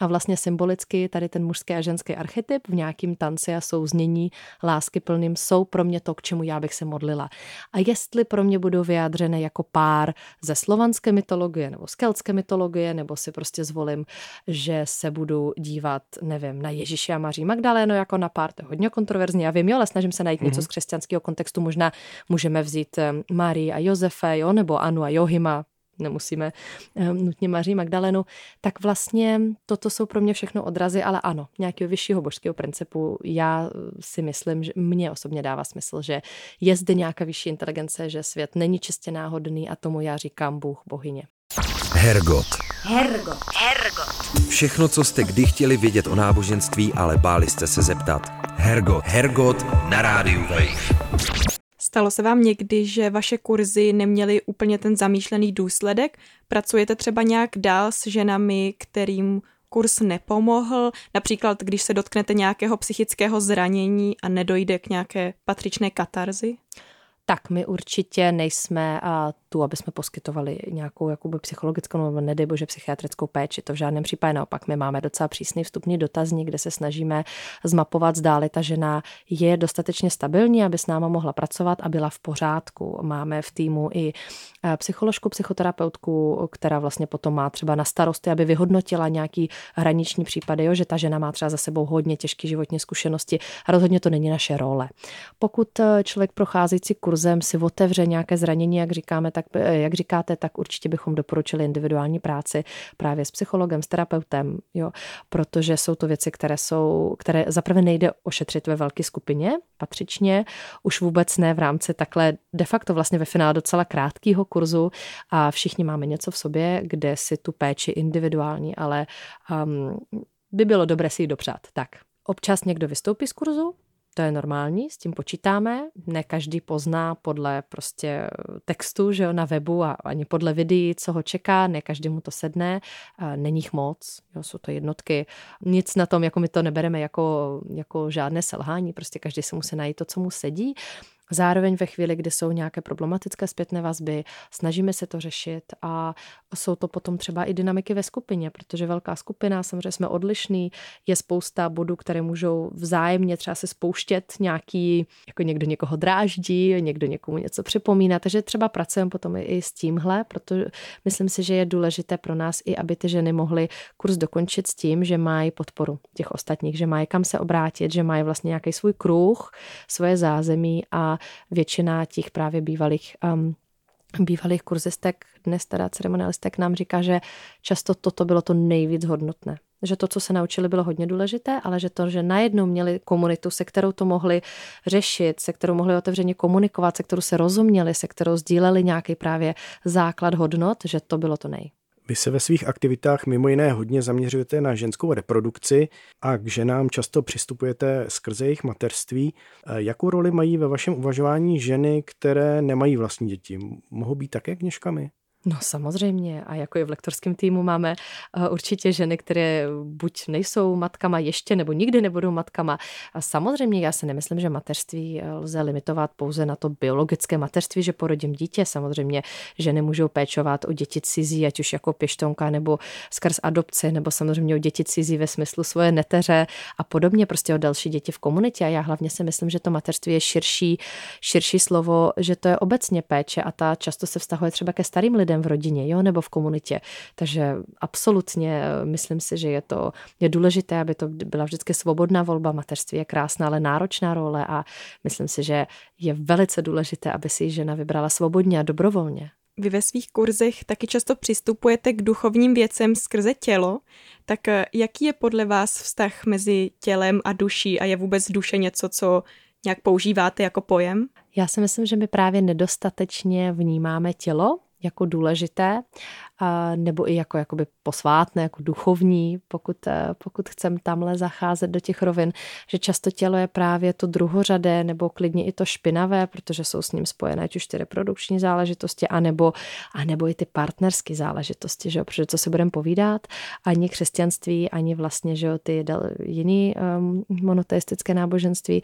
A 0.00 0.06
vlastně 0.06 0.36
symbolicky 0.36 1.08
tady 1.08 1.28
ten 1.28 1.44
mužský 1.44 1.74
a 1.74 1.80
ženský 1.80 2.16
archetyp 2.16 2.68
v 2.68 2.74
nějakým 2.74 3.16
tanci 3.16 3.54
a 3.54 3.60
souznění 3.60 4.30
lásky 4.62 5.00
plným 5.00 5.36
jsou 5.36 5.64
pro 5.64 5.84
mě 5.84 6.00
to, 6.00 6.14
k 6.14 6.22
čemu 6.22 6.42
já 6.42 6.60
bych 6.60 6.74
se 6.74 6.84
modlila. 6.84 7.28
A 7.72 7.78
jestli 7.86 8.24
pro 8.24 8.44
mě 8.44 8.58
budou 8.58 8.84
vyjádřené 8.84 9.40
jako 9.40 9.62
pár 9.62 10.14
ze 10.42 10.54
slovanské 10.54 11.12
mytologie 11.12 11.70
nebo 11.70 11.86
z 11.86 11.94
keltské 11.94 12.32
mytologie, 12.32 12.94
nebo 12.94 13.16
si 13.16 13.32
prostě 13.32 13.64
zvolím, 13.64 14.04
že 14.46 14.82
se 14.84 15.10
budu 15.10 15.52
dívat, 15.58 16.02
nevím, 16.22 16.62
na 16.62 16.70
Ježíše 16.70 17.12
a 17.12 17.18
Maří 17.18 17.44
Magdaléno 17.44 17.94
jako 17.94 18.18
na 18.18 18.28
pár, 18.28 18.52
to 18.52 18.62
je 18.62 18.68
hodně 18.68 18.90
kontroverzní, 18.90 19.42
já 19.42 19.50
vím, 19.50 19.63
jo, 19.68 19.76
ale 19.76 19.86
snažím 19.86 20.12
se 20.12 20.24
najít 20.24 20.40
mm-hmm. 20.40 20.44
něco 20.44 20.62
z 20.62 20.66
křesťanského 20.66 21.20
kontextu, 21.20 21.60
možná 21.60 21.92
můžeme 22.28 22.62
vzít 22.62 22.98
eh, 22.98 23.12
Marii 23.32 23.72
a 23.72 23.78
Josefe, 23.78 24.38
jo, 24.38 24.52
nebo 24.52 24.82
Anu 24.82 25.02
a 25.02 25.08
Johima, 25.08 25.64
nemusíme 25.98 26.52
um, 26.94 27.24
nutně 27.24 27.48
Maří 27.48 27.74
Magdalenu, 27.74 28.24
tak 28.60 28.80
vlastně 28.82 29.40
toto 29.66 29.90
jsou 29.90 30.06
pro 30.06 30.20
mě 30.20 30.34
všechno 30.34 30.62
odrazy, 30.62 31.02
ale 31.02 31.20
ano, 31.20 31.48
nějakého 31.58 31.88
vyššího 31.88 32.22
božského 32.22 32.54
principu. 32.54 33.18
Já 33.24 33.70
si 34.00 34.22
myslím, 34.22 34.64
že 34.64 34.72
mně 34.76 35.10
osobně 35.10 35.42
dává 35.42 35.64
smysl, 35.64 36.02
že 36.02 36.22
je 36.60 36.76
zde 36.76 36.94
nějaká 36.94 37.24
vyšší 37.24 37.48
inteligence, 37.48 38.10
že 38.10 38.22
svět 38.22 38.56
není 38.56 38.78
čistě 38.78 39.10
náhodný 39.10 39.68
a 39.68 39.76
tomu 39.76 40.00
já 40.00 40.16
říkám 40.16 40.58
Bůh, 40.58 40.82
bohyně. 40.86 41.22
Hergot. 41.92 42.46
Hergot. 42.82 43.38
Hergot. 43.56 44.48
Všechno, 44.48 44.88
co 44.88 45.04
jste 45.04 45.24
kdy 45.24 45.46
chtěli 45.46 45.76
vědět 45.76 46.06
o 46.06 46.14
náboženství, 46.14 46.92
ale 46.92 47.16
báli 47.16 47.50
jste 47.50 47.66
se 47.66 47.82
zeptat. 47.82 48.43
Hergot. 48.56 49.04
Hergot 49.04 49.66
na 49.90 50.02
rádiu 50.02 50.40
Wave. 50.40 50.94
Stalo 51.78 52.10
se 52.10 52.22
vám 52.22 52.40
někdy, 52.42 52.86
že 52.86 53.10
vaše 53.10 53.38
kurzy 53.38 53.92
neměly 53.92 54.42
úplně 54.42 54.78
ten 54.78 54.96
zamýšlený 54.96 55.52
důsledek? 55.52 56.18
Pracujete 56.48 56.96
třeba 56.96 57.22
nějak 57.22 57.50
dál 57.56 57.92
s 57.92 58.06
ženami, 58.06 58.74
kterým 58.78 59.42
kurz 59.68 60.00
nepomohl? 60.00 60.90
Například, 61.14 61.62
když 61.62 61.82
se 61.82 61.94
dotknete 61.94 62.34
nějakého 62.34 62.76
psychického 62.76 63.40
zranění 63.40 64.20
a 64.20 64.28
nedojde 64.28 64.78
k 64.78 64.88
nějaké 64.88 65.34
patřičné 65.44 65.90
katarzi? 65.90 66.56
Tak 67.26 67.50
my 67.50 67.66
určitě 67.66 68.32
nejsme 68.32 69.00
a 69.00 69.32
tu, 69.48 69.62
aby 69.62 69.76
jsme 69.76 69.90
poskytovali 69.92 70.58
nějakou 70.70 71.08
jakoby 71.08 71.38
psychologickou 71.38 71.98
nebo 71.98 72.20
nedej 72.20 72.46
bože 72.46 72.66
psychiatrickou 72.66 73.26
péči. 73.26 73.62
To 73.62 73.72
v 73.72 73.76
žádném 73.76 74.02
případě 74.02 74.32
naopak. 74.32 74.68
My 74.68 74.76
máme 74.76 75.00
docela 75.00 75.28
přísný 75.28 75.64
vstupní 75.64 75.98
dotazník, 75.98 76.48
kde 76.48 76.58
se 76.58 76.70
snažíme 76.70 77.24
zmapovat, 77.64 78.16
zdáli 78.16 78.48
ta 78.48 78.62
žena 78.62 79.02
je 79.30 79.56
dostatečně 79.56 80.10
stabilní, 80.10 80.64
aby 80.64 80.78
s 80.78 80.86
náma 80.86 81.08
mohla 81.08 81.32
pracovat 81.32 81.78
a 81.82 81.88
byla 81.88 82.10
v 82.10 82.18
pořádku. 82.18 82.98
Máme 83.02 83.42
v 83.42 83.50
týmu 83.50 83.90
i 83.92 84.12
eh, 84.64 84.76
psycholožku, 84.76 85.28
psychoterapeutku, 85.28 86.48
která 86.52 86.78
vlastně 86.78 87.06
potom 87.06 87.34
má 87.34 87.50
třeba 87.50 87.74
na 87.74 87.84
starosti, 87.84 88.30
aby 88.30 88.44
vyhodnotila 88.44 89.08
nějaký 89.08 89.48
hraniční 89.74 90.24
případy, 90.24 90.64
jo, 90.64 90.74
že 90.74 90.84
ta 90.84 90.96
žena 90.96 91.18
má 91.18 91.32
třeba 91.32 91.50
za 91.50 91.56
sebou 91.56 91.84
hodně 91.84 92.16
těžké 92.16 92.48
životní 92.48 92.80
zkušenosti 92.80 93.38
a 93.66 93.72
rozhodně 93.72 94.00
to 94.00 94.10
není 94.10 94.30
naše 94.30 94.56
role. 94.56 94.88
Pokud 95.38 95.80
eh, 95.80 96.04
člověk 96.04 96.32
procházející 96.32 96.94
kurzem 97.14 97.42
si 97.42 97.58
otevře 97.58 98.06
nějaké 98.06 98.36
zranění, 98.36 98.76
jak 98.76 98.92
říkáme, 98.92 99.30
tak 99.30 99.46
eh, 99.54 99.78
jak 99.78 99.94
říkáte, 99.94 100.36
tak 100.36 100.58
určitě 100.58 100.88
bychom 100.88 101.14
doporučili 101.14 101.64
individuální 101.64 102.18
práci 102.18 102.64
právě 102.96 103.24
s 103.24 103.30
psychologem, 103.30 103.82
s 103.82 103.86
terapeutem, 103.86 104.58
jo, 104.74 104.90
protože 105.28 105.76
jsou 105.76 105.94
to 105.94 106.06
věci, 106.06 106.30
které 106.30 106.56
jsou, 106.56 107.16
které 107.18 107.44
zaprvé 107.48 107.82
nejde 107.82 108.10
ošetřit 108.22 108.66
ve 108.66 108.76
velké 108.76 109.02
skupině, 109.02 109.52
patřičně, 109.78 110.44
už 110.82 111.00
vůbec 111.00 111.38
ne 111.38 111.54
v 111.54 111.58
rámci 111.58 111.94
takhle 111.94 112.32
de 112.52 112.64
facto 112.64 112.94
vlastně 112.94 113.18
ve 113.18 113.24
finále 113.24 113.54
docela 113.54 113.84
krátkého 113.84 114.44
kurzu 114.44 114.90
a 115.30 115.50
všichni 115.50 115.84
máme 115.84 116.06
něco 116.06 116.30
v 116.30 116.36
sobě, 116.36 116.82
kde 116.84 117.16
si 117.16 117.36
tu 117.36 117.52
péči 117.52 117.90
individuální, 117.90 118.76
ale 118.76 119.06
um, 119.64 119.98
by 120.52 120.64
bylo 120.64 120.84
dobré 120.84 121.10
si 121.10 121.22
ji 121.22 121.26
dopřát. 121.26 121.60
Tak, 121.72 121.88
občas 122.26 122.64
někdo 122.64 122.88
vystoupí 122.88 123.26
z 123.26 123.32
kurzu, 123.32 123.74
to 124.14 124.22
je 124.22 124.32
normální, 124.32 124.90
s 124.90 124.98
tím 124.98 125.12
počítáme. 125.12 125.88
Ne 126.06 126.22
každý 126.22 126.60
pozná 126.60 127.14
podle 127.14 127.62
prostě 127.62 128.30
textu, 128.64 129.12
že 129.12 129.24
jo, 129.24 129.32
na 129.32 129.44
webu 129.44 129.84
a 129.84 129.92
ani 129.92 130.24
podle 130.24 130.52
videí, 130.52 130.94
co 130.94 131.12
ho 131.12 131.22
čeká, 131.22 131.66
ne 131.66 131.82
každý 131.82 132.08
mu 132.08 132.20
to 132.20 132.30
sedne, 132.30 132.80
není 133.36 133.58
jich 133.58 133.72
moc, 133.72 134.20
jo, 134.36 134.42
jsou 134.42 134.58
to 134.58 134.70
jednotky. 134.70 135.26
Nic 135.60 135.96
na 135.96 136.06
tom, 136.06 136.24
jako 136.24 136.40
my 136.40 136.48
to 136.48 136.62
nebereme 136.62 137.00
jako, 137.00 137.60
jako 137.74 138.10
žádné 138.10 138.42
selhání, 138.42 138.92
prostě 138.92 139.18
každý 139.18 139.42
se 139.42 139.56
musí 139.56 139.76
najít 139.76 139.96
to, 139.96 140.04
co 140.04 140.20
mu 140.20 140.30
sedí. 140.30 140.74
Zároveň 141.30 141.76
ve 141.76 141.86
chvíli, 141.86 142.16
kdy 142.16 142.30
jsou 142.30 142.52
nějaké 142.52 142.80
problematické 142.80 143.46
zpětné 143.46 143.82
vazby, 143.82 144.24
snažíme 144.50 144.92
se 144.92 145.06
to 145.06 145.20
řešit 145.20 145.64
a 145.82 146.14
jsou 146.54 146.76
to 146.76 146.88
potom 146.88 147.18
třeba 147.18 147.44
i 147.44 147.54
dynamiky 147.54 147.94
ve 147.94 148.02
skupině, 148.02 148.50
protože 148.50 148.86
velká 148.86 149.16
skupina, 149.16 149.62
samozřejmě 149.62 149.92
jsme 149.92 150.08
odlišní, 150.08 150.70
je 151.06 151.16
spousta 151.16 151.68
bodů, 151.68 151.96
které 151.96 152.22
můžou 152.22 152.70
vzájemně 152.74 153.36
třeba 153.36 153.54
se 153.54 153.66
spouštět 153.66 154.32
nějaký, 154.40 155.06
jako 155.26 155.42
někdo 155.42 155.66
někoho 155.66 155.96
dráždí, 155.96 156.82
někdo 156.82 157.06
někomu 157.06 157.38
něco 157.38 157.62
připomíná, 157.62 158.18
takže 158.18 158.42
třeba 158.42 158.68
pracujeme 158.68 159.10
potom 159.10 159.36
i 159.36 159.62
s 159.62 159.72
tímhle, 159.72 160.24
protože 160.24 160.64
myslím 161.04 161.28
si, 161.28 161.42
že 161.42 161.54
je 161.54 161.66
důležité 161.66 162.18
pro 162.18 162.34
nás 162.34 162.62
i, 162.64 162.76
aby 162.76 162.96
ty 162.96 163.08
ženy 163.08 163.32
mohly 163.32 163.68
kurz 163.96 164.16
dokončit 164.16 164.66
s 164.66 164.74
tím, 164.74 165.04
že 165.04 165.18
mají 165.18 165.50
podporu 165.50 165.98
těch 166.14 166.30
ostatních, 166.30 166.78
že 166.78 166.86
mají 166.86 167.06
kam 167.06 167.24
se 167.24 167.38
obrátit, 167.38 167.92
že 167.92 168.02
mají 168.02 168.22
vlastně 168.22 168.48
nějaký 168.48 168.72
svůj 168.72 168.92
kruh, 168.92 169.50
svoje 169.88 170.16
zázemí 170.16 170.82
a 170.90 171.13
většina 171.50 172.04
těch 172.04 172.30
právě 172.30 172.60
bývalých 172.60 173.16
um, 173.32 173.56
bývalých 174.20 174.62
kurzistek, 174.62 175.24
dnes 175.44 175.66
teda 175.66 175.88
ceremonialistek 175.88 176.58
nám 176.58 176.74
říká, 176.74 177.02
že 177.02 177.20
často 177.62 177.94
toto 177.94 178.24
bylo 178.24 178.42
to 178.42 178.54
nejvíc 178.54 179.04
hodnotné. 179.04 179.58
Že 179.82 179.96
to, 179.96 180.08
co 180.08 180.20
se 180.20 180.32
naučili, 180.32 180.68
bylo 180.68 180.84
hodně 180.84 181.06
důležité, 181.06 181.60
ale 181.64 181.80
že 181.80 181.90
to, 181.90 182.10
že 182.10 182.22
najednou 182.22 182.66
měli 182.66 183.00
komunitu, 183.04 183.50
se 183.50 183.64
kterou 183.64 183.92
to 183.92 184.04
mohli 184.04 184.42
řešit, 184.86 185.40
se 185.40 185.52
kterou 185.52 185.74
mohli 185.74 185.96
otevřeně 185.96 186.34
komunikovat, 186.34 186.96
se 186.96 187.02
kterou 187.02 187.22
se 187.22 187.36
rozuměli, 187.36 187.94
se 187.94 188.08
kterou 188.08 188.36
sdíleli 188.36 188.84
nějaký 188.84 189.14
právě 189.14 189.54
základ 189.84 190.34
hodnot, 190.34 190.78
že 190.84 191.00
to 191.00 191.18
bylo 191.18 191.36
to 191.36 191.48
nej. 191.48 191.70
Vy 192.08 192.14
se 192.14 192.30
ve 192.30 192.40
svých 192.40 192.68
aktivitách 192.68 193.26
mimo 193.26 193.48
jiné 193.48 193.72
hodně 193.72 194.02
zaměřujete 194.02 194.60
na 194.60 194.74
ženskou 194.74 195.12
reprodukci 195.12 195.88
a 196.22 196.36
k 196.36 196.46
ženám 196.46 196.90
často 196.90 197.22
přistupujete 197.22 198.04
skrze 198.08 198.44
jejich 198.44 198.64
materství. 198.64 199.34
Jakou 199.76 200.10
roli 200.10 200.30
mají 200.30 200.56
ve 200.56 200.68
vašem 200.68 200.94
uvažování 200.94 201.60
ženy, 201.60 202.02
které 202.06 202.62
nemají 202.62 202.96
vlastní 202.96 203.28
děti? 203.28 203.58
Mohou 203.90 204.14
být 204.14 204.28
také 204.28 204.56
kněžkami? 204.56 205.10
No 205.46 205.56
samozřejmě 205.60 206.44
a 206.44 206.54
jako 206.54 206.78
i 206.78 206.84
v 206.84 206.90
lektorském 206.90 207.34
týmu 207.34 207.62
máme 207.62 207.94
eh, 208.36 208.48
určitě 208.48 208.92
ženy, 208.92 209.16
které 209.16 209.66
buď 209.84 210.28
nejsou 210.28 210.76
matkama 210.76 211.18
ještě 211.18 211.56
nebo 211.56 211.72
nikdy 211.72 212.00
nebudou 212.00 212.30
matkama. 212.30 212.78
A 213.14 213.20
samozřejmě 213.20 213.80
já 213.80 213.92
si 213.92 214.06
nemyslím, 214.06 214.40
že 214.40 214.48
mateřství 214.48 215.20
eh, 215.22 215.32
lze 215.32 215.62
limitovat 215.62 216.10
pouze 216.16 216.46
na 216.46 216.56
to 216.56 216.68
biologické 216.68 217.38
mateřství, 217.38 217.82
že 217.82 217.92
porodím 217.92 218.32
dítě. 218.32 218.66
Samozřejmě 218.66 219.22
ženy 219.58 219.82
můžou 219.82 220.08
péčovat 220.08 220.64
o 220.64 220.72
děti 220.72 221.00
cizí, 221.00 221.46
ať 221.46 221.60
už 221.60 221.72
jako 221.72 221.92
pěštonka 221.92 222.50
nebo 222.50 222.78
skrz 223.10 223.40
adopci, 223.42 223.92
nebo 223.92 224.10
samozřejmě 224.10 224.54
o 224.54 224.58
děti 224.58 224.84
cizí 224.84 225.16
ve 225.16 225.26
smyslu 225.26 225.64
svoje 225.64 225.92
neteře 225.92 226.46
a 226.78 226.84
podobně, 226.84 227.26
prostě 227.26 227.54
o 227.54 227.58
další 227.58 227.88
děti 227.90 228.12
v 228.12 228.18
komunitě. 228.18 228.64
A 228.64 228.68
já 228.68 228.80
hlavně 228.80 229.10
si 229.10 229.24
myslím, 229.24 229.50
že 229.50 229.60
to 229.60 229.70
mateřství 229.70 230.12
je 230.12 230.20
širší, 230.20 230.78
širší 231.20 231.58
slovo, 231.58 232.12
že 232.16 232.36
to 232.36 232.48
je 232.48 232.58
obecně 232.58 233.02
péče 233.02 233.42
a 233.42 233.52
ta 233.52 233.74
často 233.74 234.06
se 234.06 234.18
vztahuje 234.18 234.50
třeba 234.50 234.72
ke 234.72 234.84
starým 234.84 235.14
lidem 235.14 235.33
lidem 235.34 235.42
v 235.42 235.46
rodině, 235.46 235.88
jo, 235.88 236.02
nebo 236.02 236.20
v 236.20 236.28
komunitě. 236.28 236.80
Takže 237.14 237.56
absolutně 237.80 238.62
eh, 238.64 238.84
myslím 238.84 239.20
si, 239.20 239.36
že 239.36 239.48
je 239.48 239.62
to 239.62 239.92
je 240.20 240.28
důležité, 240.28 240.80
aby 240.80 240.94
to 240.94 241.08
byla 241.08 241.44
vždycky 241.44 241.74
svobodná 241.74 242.22
volba. 242.22 242.52
Mateřství 242.52 242.98
je 242.98 243.04
krásná, 243.04 243.46
ale 243.46 243.60
náročná 243.60 244.14
role 244.14 244.46
a 244.48 244.64
myslím 245.04 245.28
si, 245.28 245.42
že 245.42 245.66
je 245.98 246.14
velice 246.14 246.62
důležité, 246.62 247.12
aby 247.12 247.28
si 247.28 247.50
žena 247.50 247.74
vybrala 247.74 248.08
svobodně 248.08 248.60
a 248.60 248.62
dobrovolně. 248.62 249.30
Vy 249.58 249.70
ve 249.70 249.82
svých 249.82 250.10
kurzech 250.12 250.64
taky 250.64 250.86
často 250.86 251.16
přistupujete 251.16 251.92
k 251.92 252.02
duchovním 252.02 252.54
věcem 252.54 252.94
skrze 252.94 253.34
tělo, 253.34 253.80
tak 254.24 254.48
eh, 254.48 254.66
jaký 254.72 255.04
je 255.04 255.12
podle 255.12 255.44
vás 255.44 255.82
vztah 255.82 256.26
mezi 256.26 256.70
tělem 256.80 257.20
a 257.24 257.32
duší 257.32 257.80
a 257.80 257.84
je 257.84 257.96
vůbec 257.96 258.30
duše 258.30 258.56
něco, 258.56 258.88
co 258.88 259.22
nějak 259.64 259.80
používáte 259.80 260.42
jako 260.42 260.60
pojem? 260.60 261.08
Já 261.36 261.46
si 261.46 261.60
myslím, 261.60 261.86
že 261.86 261.96
my 261.96 262.06
právě 262.06 262.42
nedostatečně 262.42 263.52
vnímáme 263.52 264.12
tělo 264.12 264.58
jako 264.84 265.06
důležité, 265.06 265.82
nebo 266.76 267.10
i 267.10 267.14
jako 267.14 267.38
jakoby 267.38 267.66
posvátné, 267.82 268.42
jako 268.42 268.62
duchovní, 268.62 269.38
pokud, 269.48 269.86
eh, 269.86 270.08
pokud 270.24 270.48
chcem 270.48 270.78
tamhle 270.78 271.18
zacházet 271.18 271.70
do 271.70 271.80
těch 271.80 272.02
rovin, 272.02 272.32
že 272.68 272.78
často 272.78 273.10
tělo 273.10 273.36
je 273.36 273.46
právě 273.46 273.92
to 273.92 274.06
druhořadé 274.06 274.84
nebo 274.84 275.08
klidně 275.08 275.44
i 275.44 275.52
to 275.52 275.64
špinavé, 275.64 276.26
protože 276.26 276.64
jsou 276.64 276.82
s 276.82 276.92
ním 276.92 277.06
spojené 277.06 277.48
už 277.56 277.66
ty 277.66 277.78
reprodukční 277.78 278.38
záležitosti, 278.38 279.08
anebo, 279.08 279.52
anebo 279.92 280.28
i 280.28 280.34
ty 280.34 280.46
partnerské 280.52 281.14
záležitosti, 281.14 281.90
že 281.90 281.98
jo? 281.98 282.04
protože 282.04 282.26
co 282.26 282.38
se 282.38 282.50
budeme 282.50 282.70
povídat, 282.70 283.26
ani 283.64 283.88
křesťanství, 283.88 284.70
ani 284.70 284.94
vlastně 284.94 285.36
že 285.36 285.46
jo, 285.46 285.58
ty 285.58 285.84
jiný 286.22 286.74
um, 286.98 287.24
monoteistické 287.28 288.14
náboženství 288.14 288.82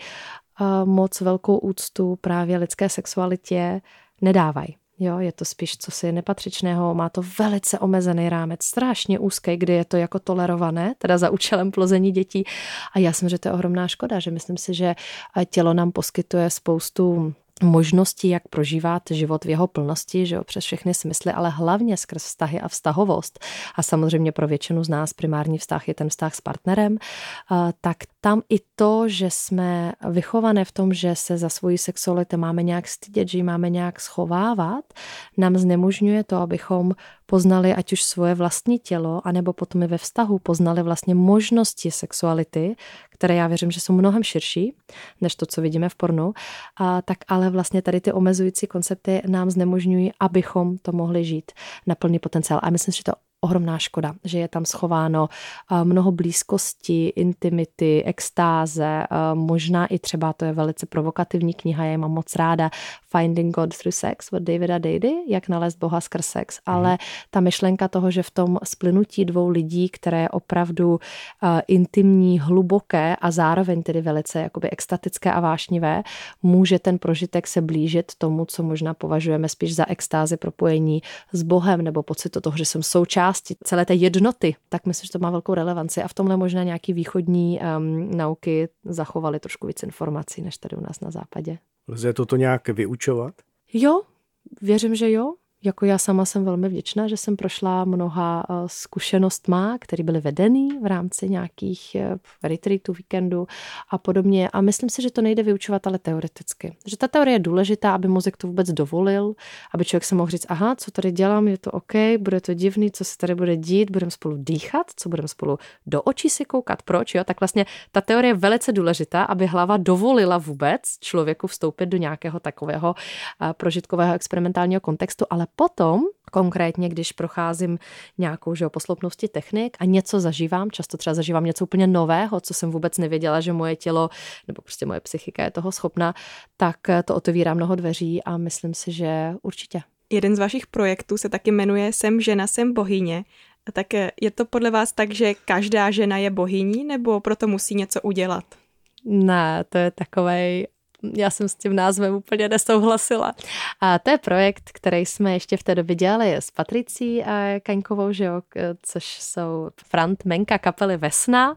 moc 0.85 1.21
velkou 1.21 1.59
úctu 1.59 2.19
právě 2.21 2.59
lidské 2.59 2.89
sexualitě 2.89 3.81
nedávají. 4.21 4.80
Jo, 5.03 5.19
je 5.19 5.33
to 5.33 5.45
spíš 5.45 5.77
co 5.77 5.91
si 5.91 6.13
nepatřičného, 6.13 6.95
má 6.95 7.09
to 7.09 7.23
velice 7.39 7.79
omezený 7.79 8.29
rámec, 8.29 8.65
strašně 8.65 9.19
úzký, 9.19 9.57
kdy 9.57 9.73
je 9.73 9.85
to 9.85 9.97
jako 9.97 10.19
tolerované, 10.19 10.95
teda 10.99 11.19
za 11.19 11.31
účelem 11.31 11.71
plození 11.71 12.13
dětí. 12.13 12.45
A 12.93 12.99
já 12.99 13.13
jsem, 13.13 13.29
že 13.29 13.39
to 13.39 13.49
je 13.49 13.53
ohromná 13.53 13.89
škoda, 13.89 14.19
že 14.19 14.31
myslím 14.31 14.57
si, 14.57 14.75
že 14.75 14.95
tělo 15.51 15.75
nám 15.75 15.93
poskytuje 15.93 16.51
spoustu 16.51 17.35
možnosti, 17.63 18.29
jak 18.29 18.49
prožívat 18.49 19.03
život 19.11 19.45
v 19.45 19.51
jeho 19.51 19.67
plnosti, 19.67 20.27
že 20.27 20.35
jo, 20.35 20.45
přes 20.45 20.65
všechny 20.65 20.95
smysly, 20.95 21.33
ale 21.33 21.51
hlavně 21.51 21.97
skrz 21.97 22.25
vztahy 22.25 22.61
a 22.61 22.69
vztahovost. 22.69 23.45
A 23.75 23.83
samozřejmě 23.83 24.33
pro 24.33 24.49
většinu 24.49 24.85
z 24.85 24.89
nás 24.89 25.13
primární 25.13 25.59
vztah 25.59 25.89
je 25.89 25.95
ten 25.95 26.09
vztah 26.09 26.35
s 26.35 26.41
partnerem, 26.41 26.99
tak 27.81 27.97
tam 28.21 28.43
i 28.49 28.59
to, 28.77 29.09
že 29.09 29.31
jsme 29.31 29.93
vychované 30.11 30.65
v 30.65 30.73
tom, 30.73 30.93
že 30.93 31.17
se 31.17 31.39
za 31.39 31.49
svoji 31.49 31.79
sexualitu 31.79 32.37
máme 32.37 32.63
nějak 32.63 32.89
stydět, 32.89 33.29
že 33.29 33.39
ji 33.39 33.43
máme 33.43 33.71
nějak 33.71 34.01
schovávat, 34.01 34.85
nám 35.37 35.57
znemožňuje 35.57 36.25
to, 36.25 36.37
abychom 36.37 36.93
poznali 37.27 37.75
ať 37.75 37.93
už 37.93 38.03
svoje 38.03 38.35
vlastní 38.35 38.79
tělo, 38.79 39.21
anebo 39.25 39.53
potom 39.53 39.83
i 39.83 39.87
ve 39.87 39.99
vztahu 39.99 40.39
poznali 40.39 40.83
vlastně 40.83 41.15
možnosti 41.15 41.91
sexuality, 41.91 42.77
které 43.21 43.35
já 43.35 43.47
věřím, 43.47 43.71
že 43.71 43.81
jsou 43.81 43.93
mnohem 43.93 44.23
širší 44.23 44.75
než 45.21 45.35
to, 45.35 45.47
co 45.47 45.63
vidíme 45.63 45.89
v 45.89 45.95
pornu, 45.95 46.33
a 46.77 47.03
tak 47.03 47.19
ale 47.29 47.51
vlastně 47.51 47.83
tady 47.83 48.01
ty 48.01 48.13
omezující 48.13 48.67
koncepty 48.67 49.23
nám 49.27 49.51
znemožňují, 49.51 50.13
abychom 50.21 50.79
to 50.79 50.93
mohli 50.93 51.25
žít 51.25 51.53
na 51.87 51.95
plný 51.95 52.19
potenciál. 52.19 52.61
A 52.63 52.71
myslím, 52.71 52.93
že 52.93 53.05
to 53.05 53.13
ohromná 53.41 53.79
škoda, 53.79 54.15
že 54.25 54.39
je 54.39 54.49
tam 54.49 54.65
schováno 54.65 55.29
mnoho 55.85 56.13
blízkosti, 56.13 57.09
intimity, 57.09 58.05
extáze, 58.05 59.05
možná 59.35 59.87
i 59.87 59.99
třeba, 59.99 60.33
to 60.33 60.45
je 60.45 60.53
velice 60.53 60.87
provokativní 60.87 61.55
kniha, 61.55 61.85
já 61.85 61.91
ji 61.91 61.97
mám 61.97 62.11
moc 62.11 62.37
ráda, 62.37 62.71
Finding 63.17 63.55
God 63.55 63.77
Through 63.79 63.95
Sex 63.95 64.33
od 64.33 64.43
Davida 64.43 64.79
Dady, 64.79 65.13
jak 65.29 65.49
nalézt 65.49 65.79
Boha 65.79 66.01
skrz 66.01 66.27
sex, 66.27 66.57
mm. 66.57 66.75
ale 66.75 66.99
ta 67.31 67.41
myšlenka 67.41 67.89
toho, 67.89 68.11
že 68.11 68.23
v 68.23 68.31
tom 68.31 68.59
splynutí 68.65 69.25
dvou 69.25 69.49
lidí, 69.49 69.89
které 69.89 70.21
je 70.21 70.29
opravdu 70.29 70.91
uh, 70.91 70.99
intimní, 71.69 72.41
hluboké 72.41 73.17
a 73.17 73.31
zároveň 73.31 73.83
tedy 73.83 74.01
velice 74.01 74.39
jakoby 74.41 74.71
extatické 74.71 75.33
a 75.33 75.41
vášnivé, 75.41 76.03
může 76.43 76.79
ten 76.79 76.99
prožitek 76.99 77.47
se 77.47 77.61
blížit 77.61 78.13
tomu, 78.19 78.45
co 78.45 78.63
možná 78.63 78.95
považujeme 78.95 79.49
spíš 79.49 79.75
za 79.75 79.85
extázi 79.89 80.37
propojení 80.37 81.03
s 81.33 81.43
Bohem 81.43 81.83
nebo 81.83 82.03
pocit 82.03 82.37
toho, 82.41 82.57
že 82.57 82.65
jsem 82.65 82.83
součástí 83.31 83.57
celé 83.65 83.87
té 83.87 83.95
jednoty, 83.95 84.57
tak 84.69 84.87
myslím, 84.87 85.07
že 85.07 85.13
to 85.13 85.19
má 85.19 85.31
velkou 85.31 85.55
relevanci 85.55 86.03
a 86.03 86.09
v 86.09 86.15
tomhle 86.15 86.37
možná 86.37 86.63
nějaký 86.63 86.93
východní 86.93 87.61
um, 87.61 88.11
nauky 88.17 88.69
zachovaly 88.85 89.41
trošku 89.41 89.67
víc 89.67 89.83
informací 89.83 90.43
než 90.43 90.57
tady 90.57 90.77
u 90.77 90.81
nás 90.81 91.01
na 91.01 91.11
západě. 91.11 91.59
Lze 91.89 92.13
toto 92.13 92.37
nějak 92.37 92.69
vyučovat? 92.69 93.35
Jo, 93.73 94.03
věřím, 94.63 94.95
že 94.95 95.11
jo. 95.11 95.35
Jako 95.65 95.85
já 95.85 95.99
sama 95.99 96.25
jsem 96.25 96.45
velmi 96.45 96.69
vděčná, 96.69 97.09
že 97.09 97.17
jsem 97.17 97.37
prošla 97.37 97.85
mnoha 97.85 98.47
eh, 98.51 98.55
zkušenostma, 98.67 99.79
které 99.81 100.05
byly 100.05 100.21
vedený 100.21 100.69
v 100.83 100.87
rámci 100.87 101.29
nějakých 101.29 101.95
eh, 101.95 102.17
retreatů, 102.43 102.93
víkendu 102.93 103.47
a 103.91 103.99
podobně. 103.99 104.49
A 104.53 104.61
myslím 104.61 104.91
si, 104.91 105.03
že 105.03 105.11
to 105.11 105.23
nejde 105.23 105.43
vyučovat, 105.43 105.87
ale 105.87 105.99
teoreticky. 105.99 106.77
Že 106.87 106.97
ta 106.97 107.09
teorie 107.09 107.35
je 107.35 107.39
důležitá, 107.39 107.95
aby 107.95 108.09
mozek 108.09 108.37
to 108.37 108.47
vůbec 108.47 108.71
dovolil, 108.71 109.35
aby 109.75 109.85
člověk 109.85 110.05
se 110.05 110.15
mohl 110.15 110.31
říct, 110.31 110.47
aha, 110.49 110.77
co 110.77 110.91
tady 110.91 111.13
dělám, 111.13 111.49
je 111.49 111.59
to 111.59 111.71
OK, 111.71 111.93
bude 112.19 112.41
to 112.41 112.55
divný, 112.55 112.91
co 112.91 113.05
se 113.05 113.19
tady 113.19 113.35
bude 113.35 113.57
dít, 113.57 113.91
budeme 113.91 114.11
spolu 114.11 114.37
dýchat, 114.39 114.87
co 114.97 115.09
budeme 115.09 115.29
spolu 115.29 115.59
do 115.87 116.03
očí 116.03 116.31
si 116.31 116.45
koukat, 116.45 116.83
proč, 116.83 117.15
jo? 117.15 117.25
Tak 117.25 117.41
vlastně 117.41 117.67
ta 117.93 118.01
teorie 118.01 118.31
je 118.31 118.35
velice 118.35 118.73
důležitá, 118.73 119.25
aby 119.25 119.47
hlava 119.47 119.77
dovolila 119.77 120.39
vůbec 120.39 120.81
člověku 121.01 121.47
vstoupit 121.47 121.87
do 121.87 121.97
nějakého 121.97 122.41
takového 122.41 122.95
eh, 123.43 123.53
prožitkového 123.53 124.15
experimentálního 124.15 124.81
kontextu, 124.81 125.25
ale 125.31 125.47
potom, 125.57 126.03
konkrétně, 126.33 126.89
když 126.89 127.13
procházím 127.13 127.79
nějakou 128.19 128.55
že, 128.55 128.69
poslopnosti 128.69 129.29
technik 129.29 129.77
a 129.81 129.85
něco 129.85 130.21
zažívám, 130.21 130.71
často 130.71 130.97
třeba 130.97 131.15
zažívám 131.15 131.45
něco 131.45 131.65
úplně 131.65 131.87
nového, 131.87 132.41
co 132.41 132.55
jsem 132.55 132.71
vůbec 132.71 132.99
nevěděla, 132.99 133.41
že 133.41 133.53
moje 133.53 133.77
tělo 133.77 134.11
nebo 134.49 134.63
prostě 134.63 134.87
moje 134.87 135.01
psychika 135.01 135.45
je 135.45 135.51
toho 135.51 135.73
schopna, 135.73 136.15
tak 136.57 136.77
to 137.05 137.15
otevírá 137.15 137.55
mnoho 137.55 137.75
dveří 137.75 138.23
a 138.23 138.37
myslím 138.37 138.75
si, 138.75 138.93
že 138.93 139.35
určitě. 139.43 139.83
Jeden 140.11 140.37
z 140.37 140.39
vašich 140.39 140.67
projektů 140.67 141.19
se 141.19 141.29
taky 141.29 141.51
jmenuje 141.51 141.93
Jsem 141.93 142.21
žena, 142.21 142.47
jsem 142.47 142.73
bohyně. 142.75 143.25
Tak 143.73 143.87
je 144.21 144.31
to 144.35 144.45
podle 144.45 144.71
vás 144.71 144.93
tak, 144.93 145.15
že 145.15 145.35
každá 145.35 145.91
žena 145.91 146.17
je 146.17 146.31
bohyní, 146.31 146.85
nebo 146.85 147.21
proto 147.21 147.47
musí 147.47 147.75
něco 147.75 148.01
udělat? 148.01 148.45
Ne, 149.05 149.65
to 149.69 149.79
je 149.79 149.91
takový 149.91 150.67
já 151.17 151.31
jsem 151.31 151.49
s 151.49 151.55
tím 151.55 151.77
názvem 151.77 152.15
úplně 152.15 152.49
nesouhlasila. 152.49 153.35
A 153.81 153.99
to 153.99 154.11
je 154.11 154.19
projekt, 154.19 154.71
který 154.75 155.07
jsme 155.07 155.33
ještě 155.33 155.57
v 155.57 155.63
té 155.63 155.75
době 155.75 155.97
dělali 155.97 156.35
s 156.35 156.51
Patricí 156.51 157.25
Kaňkovou, 157.63 158.13
že 158.13 158.25
jo, 158.25 158.43
což 158.83 159.05
jsou 159.21 159.71
frontmenka 159.87 160.59
kapely 160.59 160.97
Vesna. 160.97 161.57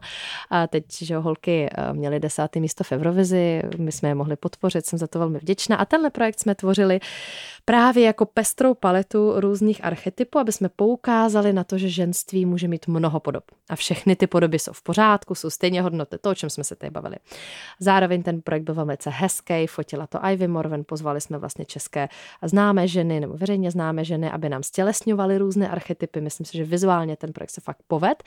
A 0.50 0.66
teď, 0.66 0.84
že 1.02 1.14
jo, 1.14 1.20
holky 1.20 1.68
eh, 1.72 1.92
měly 1.92 2.20
desátý 2.20 2.60
místo 2.60 2.84
v 2.84 2.92
Eurovizi, 2.92 3.62
my 3.78 3.92
jsme 3.92 4.08
je 4.08 4.14
mohli 4.14 4.36
podpořit, 4.36 4.86
jsem 4.86 4.98
za 4.98 5.06
to 5.06 5.18
velmi 5.18 5.38
vděčná. 5.38 5.76
A 5.76 5.84
tenhle 5.84 6.10
projekt 6.10 6.40
jsme 6.40 6.54
tvořili 6.54 7.00
právě 7.64 8.04
jako 8.04 8.26
pestrou 8.26 8.74
paletu 8.74 9.40
různých 9.40 9.84
archetypů, 9.84 10.38
aby 10.38 10.52
jsme 10.52 10.68
poukázali 10.68 11.52
na 11.52 11.64
to, 11.64 11.78
že 11.78 11.88
ženství 11.88 12.46
může 12.46 12.68
mít 12.68 12.86
mnoho 12.86 13.20
podob. 13.20 13.44
A 13.68 13.76
všechny 13.76 14.16
ty 14.16 14.26
podoby 14.26 14.58
jsou 14.58 14.72
v 14.72 14.82
pořádku, 14.82 15.34
jsou 15.34 15.50
stejně 15.50 15.82
hodnoty, 15.82 16.18
to, 16.18 16.30
o 16.30 16.34
čem 16.34 16.50
jsme 16.50 16.64
se 16.64 16.76
tady 16.76 16.90
bavili. 16.90 17.16
Zároveň 17.80 18.22
ten 18.22 18.40
projekt 18.42 18.62
byl 18.62 18.74
velmi 18.74 18.96
fotila 19.66 20.06
to 20.06 20.18
Ivy 20.26 20.48
Morven, 20.48 20.84
pozvali 20.86 21.20
jsme 21.20 21.38
vlastně 21.38 21.64
české 21.64 22.08
známé 22.42 22.88
ženy 22.88 23.20
nebo 23.20 23.34
veřejně 23.34 23.70
známé 23.70 24.04
ženy, 24.04 24.30
aby 24.30 24.48
nám 24.48 24.62
stělesňovali 24.62 25.38
různé 25.38 25.68
archetypy. 25.68 26.20
Myslím 26.20 26.46
si, 26.46 26.56
že 26.56 26.64
vizuálně 26.64 27.16
ten 27.16 27.32
projekt 27.32 27.50
se 27.50 27.60
fakt 27.60 27.78
poved. 27.86 28.24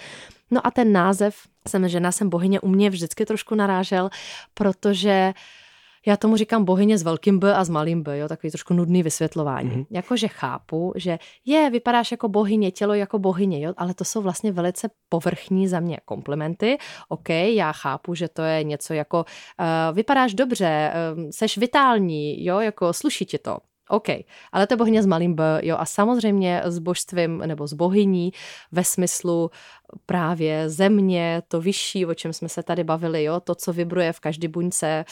No 0.52 0.68
a 0.68 0.72
ten 0.72 0.92
název 0.92 1.36
jsem 1.68 1.90
žena, 1.90 2.12
jsem 2.12 2.30
bohyně, 2.30 2.60
u 2.60 2.68
mě 2.68 2.90
vždycky 2.90 3.26
trošku 3.26 3.56
narážel, 3.56 4.10
protože 4.54 5.34
já 6.08 6.18
tomu 6.18 6.36
říkám 6.36 6.66
bohyně 6.66 6.98
s 6.98 7.04
velkým 7.04 7.40
B 7.40 7.56
a 7.56 7.64
s 7.64 7.70
malým 7.70 8.04
B, 8.04 8.18
jo, 8.18 8.28
takový 8.28 8.52
trošku 8.52 8.74
nudný 8.74 9.04
vysvětlování. 9.04 9.70
Mm-hmm. 9.70 9.86
Jakože 9.90 10.28
chápu, 10.28 10.94
že 10.96 11.20
je, 11.46 11.70
vypadáš 11.70 12.12
jako 12.12 12.30
bohyně, 12.30 12.72
tělo 12.72 12.94
jako 12.94 13.20
bohyně, 13.20 13.62
jo, 13.62 13.74
ale 13.78 13.94
to 13.94 14.06
jsou 14.06 14.22
vlastně 14.22 14.52
velice 14.52 14.90
povrchní 15.10 15.68
za 15.68 15.80
mě 15.80 15.98
komplimenty. 16.06 16.78
OK, 17.10 17.30
já 17.30 17.72
chápu, 17.72 18.16
že 18.16 18.28
to 18.28 18.42
je 18.42 18.64
něco 18.64 18.94
jako 18.94 19.18
uh, 19.20 19.96
vypadáš 19.96 20.34
dobře, 20.34 20.94
uh, 21.18 21.30
seš 21.30 21.58
vitální, 21.58 22.46
jo, 22.46 22.60
jako 22.60 22.94
sluší 22.94 23.26
ti 23.26 23.38
to. 23.38 23.58
OK, 23.90 24.10
ale 24.52 24.68
to 24.68 24.74
je 24.74 24.78
bohyně 24.78 25.04
s 25.04 25.06
malým 25.06 25.34
B, 25.34 25.60
jo, 25.64 25.78
a 25.80 25.86
samozřejmě 25.86 26.62
s 26.66 26.80
božstvím 26.80 27.38
nebo 27.38 27.68
s 27.68 27.74
bohyní 27.74 28.32
ve 28.72 28.84
smyslu 28.84 29.52
právě 30.06 30.70
země, 30.70 31.42
to 31.48 31.62
vyšší, 31.62 32.06
o 32.06 32.14
čem 32.14 32.34
jsme 32.34 32.50
se 32.50 32.64
tady 32.64 32.84
bavili, 32.84 33.24
jo, 33.24 33.40
to, 33.40 33.56
co 33.56 33.74
vibruje 33.74 34.14
v 34.14 34.20
každé 34.20 34.48
buňce, 34.48 35.06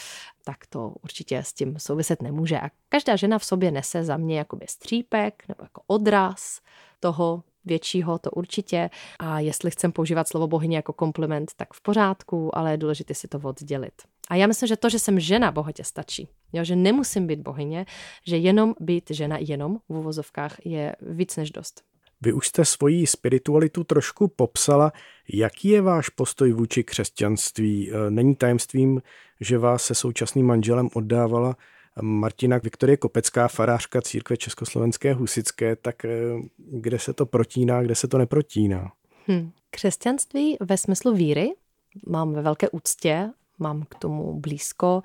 tak 0.46 0.66
to 0.66 0.94
určitě 1.02 1.38
s 1.38 1.52
tím 1.52 1.78
souviset 1.78 2.22
nemůže. 2.22 2.60
A 2.60 2.70
každá 2.88 3.16
žena 3.16 3.38
v 3.38 3.44
sobě 3.44 3.70
nese 3.70 4.04
za 4.04 4.16
mě 4.16 4.38
jakoby 4.38 4.66
střípek 4.68 5.44
nebo 5.48 5.62
jako 5.62 5.82
odraz 5.86 6.60
toho 7.00 7.42
většího, 7.64 8.18
to 8.18 8.30
určitě. 8.30 8.90
A 9.18 9.40
jestli 9.40 9.70
chcem 9.70 9.92
používat 9.92 10.28
slovo 10.28 10.46
bohyně 10.46 10.76
jako 10.76 10.92
kompliment, 10.92 11.52
tak 11.56 11.74
v 11.74 11.80
pořádku, 11.82 12.58
ale 12.58 12.70
je 12.70 12.76
důležité 12.76 13.14
si 13.14 13.28
to 13.28 13.38
oddělit. 13.38 13.92
A 14.30 14.34
já 14.34 14.46
myslím, 14.46 14.66
že 14.66 14.76
to, 14.76 14.88
že 14.88 14.98
jsem 14.98 15.20
žena, 15.20 15.52
bohatě 15.52 15.84
stačí. 15.84 16.28
Jo, 16.52 16.64
že 16.64 16.76
nemusím 16.76 17.26
být 17.26 17.40
bohyně, 17.40 17.86
že 18.26 18.36
jenom 18.36 18.74
být 18.80 19.10
žena, 19.10 19.38
jenom 19.40 19.78
v 19.88 19.98
uvozovkách, 19.98 20.66
je 20.66 20.96
víc 21.00 21.36
než 21.36 21.50
dost. 21.50 21.82
Vy 22.26 22.32
už 22.32 22.48
jste 22.48 22.64
svoji 22.64 23.06
spiritualitu 23.06 23.84
trošku 23.84 24.28
popsala. 24.28 24.92
Jaký 25.32 25.68
je 25.68 25.82
váš 25.82 26.08
postoj 26.08 26.52
vůči 26.52 26.84
křesťanství? 26.84 27.92
E, 27.92 28.10
není 28.10 28.34
tajemstvím, 28.34 29.02
že 29.40 29.58
vás 29.58 29.84
se 29.84 29.94
současným 29.94 30.46
manželem 30.46 30.88
oddávala 30.94 31.56
Martina 32.02 32.58
Viktorie 32.58 32.96
Kopecká, 32.96 33.48
farářka 33.48 34.02
církve 34.02 34.36
Československé 34.36 35.14
husické, 35.14 35.76
tak 35.76 36.04
e, 36.04 36.08
kde 36.58 36.98
se 36.98 37.12
to 37.12 37.26
protíná, 37.26 37.82
kde 37.82 37.94
se 37.94 38.08
to 38.08 38.18
neprotíná? 38.18 38.92
Hmm. 39.26 39.50
Křesťanství 39.70 40.56
ve 40.60 40.78
smyslu 40.78 41.14
víry 41.14 41.48
mám 42.06 42.32
ve 42.32 42.42
velké 42.42 42.68
úctě 42.68 43.30
mám 43.58 43.82
k 43.88 43.94
tomu 43.94 44.40
blízko. 44.40 45.02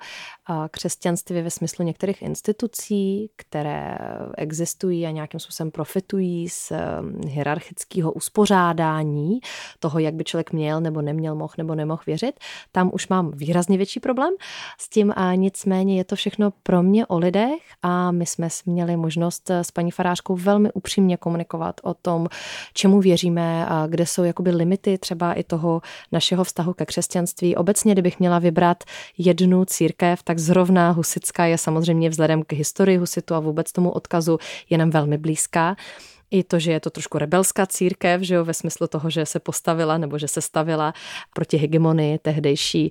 Křesťanství 0.70 1.42
ve 1.42 1.50
smyslu 1.50 1.84
některých 1.84 2.22
institucí, 2.22 3.30
které 3.36 3.98
existují 4.36 5.06
a 5.06 5.10
nějakým 5.10 5.40
způsobem 5.40 5.70
profitují 5.70 6.48
z 6.48 6.70
um, 6.70 7.20
hierarchického 7.28 8.12
uspořádání 8.12 9.40
toho, 9.78 9.98
jak 9.98 10.14
by 10.14 10.24
člověk 10.24 10.52
měl 10.52 10.80
nebo 10.80 11.02
neměl, 11.02 11.34
mohl 11.34 11.52
nebo 11.58 11.74
nemohl 11.74 12.02
věřit, 12.06 12.40
tam 12.72 12.90
už 12.92 13.08
mám 13.08 13.30
výrazně 13.30 13.76
větší 13.76 14.00
problém 14.00 14.34
s 14.78 14.88
tím 14.88 15.12
a 15.16 15.34
nicméně 15.34 15.96
je 15.96 16.04
to 16.04 16.16
všechno 16.16 16.52
pro 16.62 16.82
mě 16.82 17.06
o 17.06 17.18
lidech 17.18 17.62
a 17.82 18.10
my 18.10 18.26
jsme 18.26 18.48
měli 18.66 18.96
možnost 18.96 19.50
s 19.50 19.70
paní 19.70 19.90
farářkou 19.90 20.36
velmi 20.36 20.72
upřímně 20.72 21.16
komunikovat 21.16 21.80
o 21.82 21.94
tom, 21.94 22.28
čemu 22.74 23.00
věříme 23.00 23.66
a 23.66 23.86
kde 23.86 24.06
jsou 24.06 24.24
jakoby 24.24 24.50
limity 24.50 24.98
třeba 24.98 25.32
i 25.32 25.44
toho 25.44 25.82
našeho 26.12 26.44
vztahu 26.44 26.74
ke 26.74 26.86
křesťanství. 26.86 27.56
Obecně, 27.56 27.92
kdybych 27.92 28.20
měla 28.20 28.38
vybrat 28.42 28.84
jednu 29.18 29.64
církev, 29.64 30.22
tak 30.22 30.38
zrovna 30.38 30.90
husická 30.90 31.44
je 31.46 31.58
samozřejmě 31.58 32.10
vzhledem 32.10 32.42
k 32.42 32.52
historii 32.52 32.98
husitu 32.98 33.34
a 33.34 33.40
vůbec 33.40 33.72
tomu 33.72 33.90
odkazu 33.90 34.38
je 34.70 34.78
nám 34.78 34.90
velmi 34.90 35.18
blízká 35.18 35.76
i 36.32 36.42
to, 36.44 36.58
že 36.58 36.72
je 36.72 36.80
to 36.80 36.90
trošku 36.90 37.18
rebelská 37.18 37.66
církev, 37.66 38.20
že 38.20 38.34
jo, 38.34 38.44
ve 38.44 38.54
smyslu 38.54 38.86
toho, 38.86 39.10
že 39.10 39.26
se 39.26 39.40
postavila 39.40 39.98
nebo 39.98 40.18
že 40.18 40.28
se 40.28 40.40
stavila 40.40 40.94
proti 41.34 41.56
hegemonii 41.56 42.18
tehdejší 42.18 42.90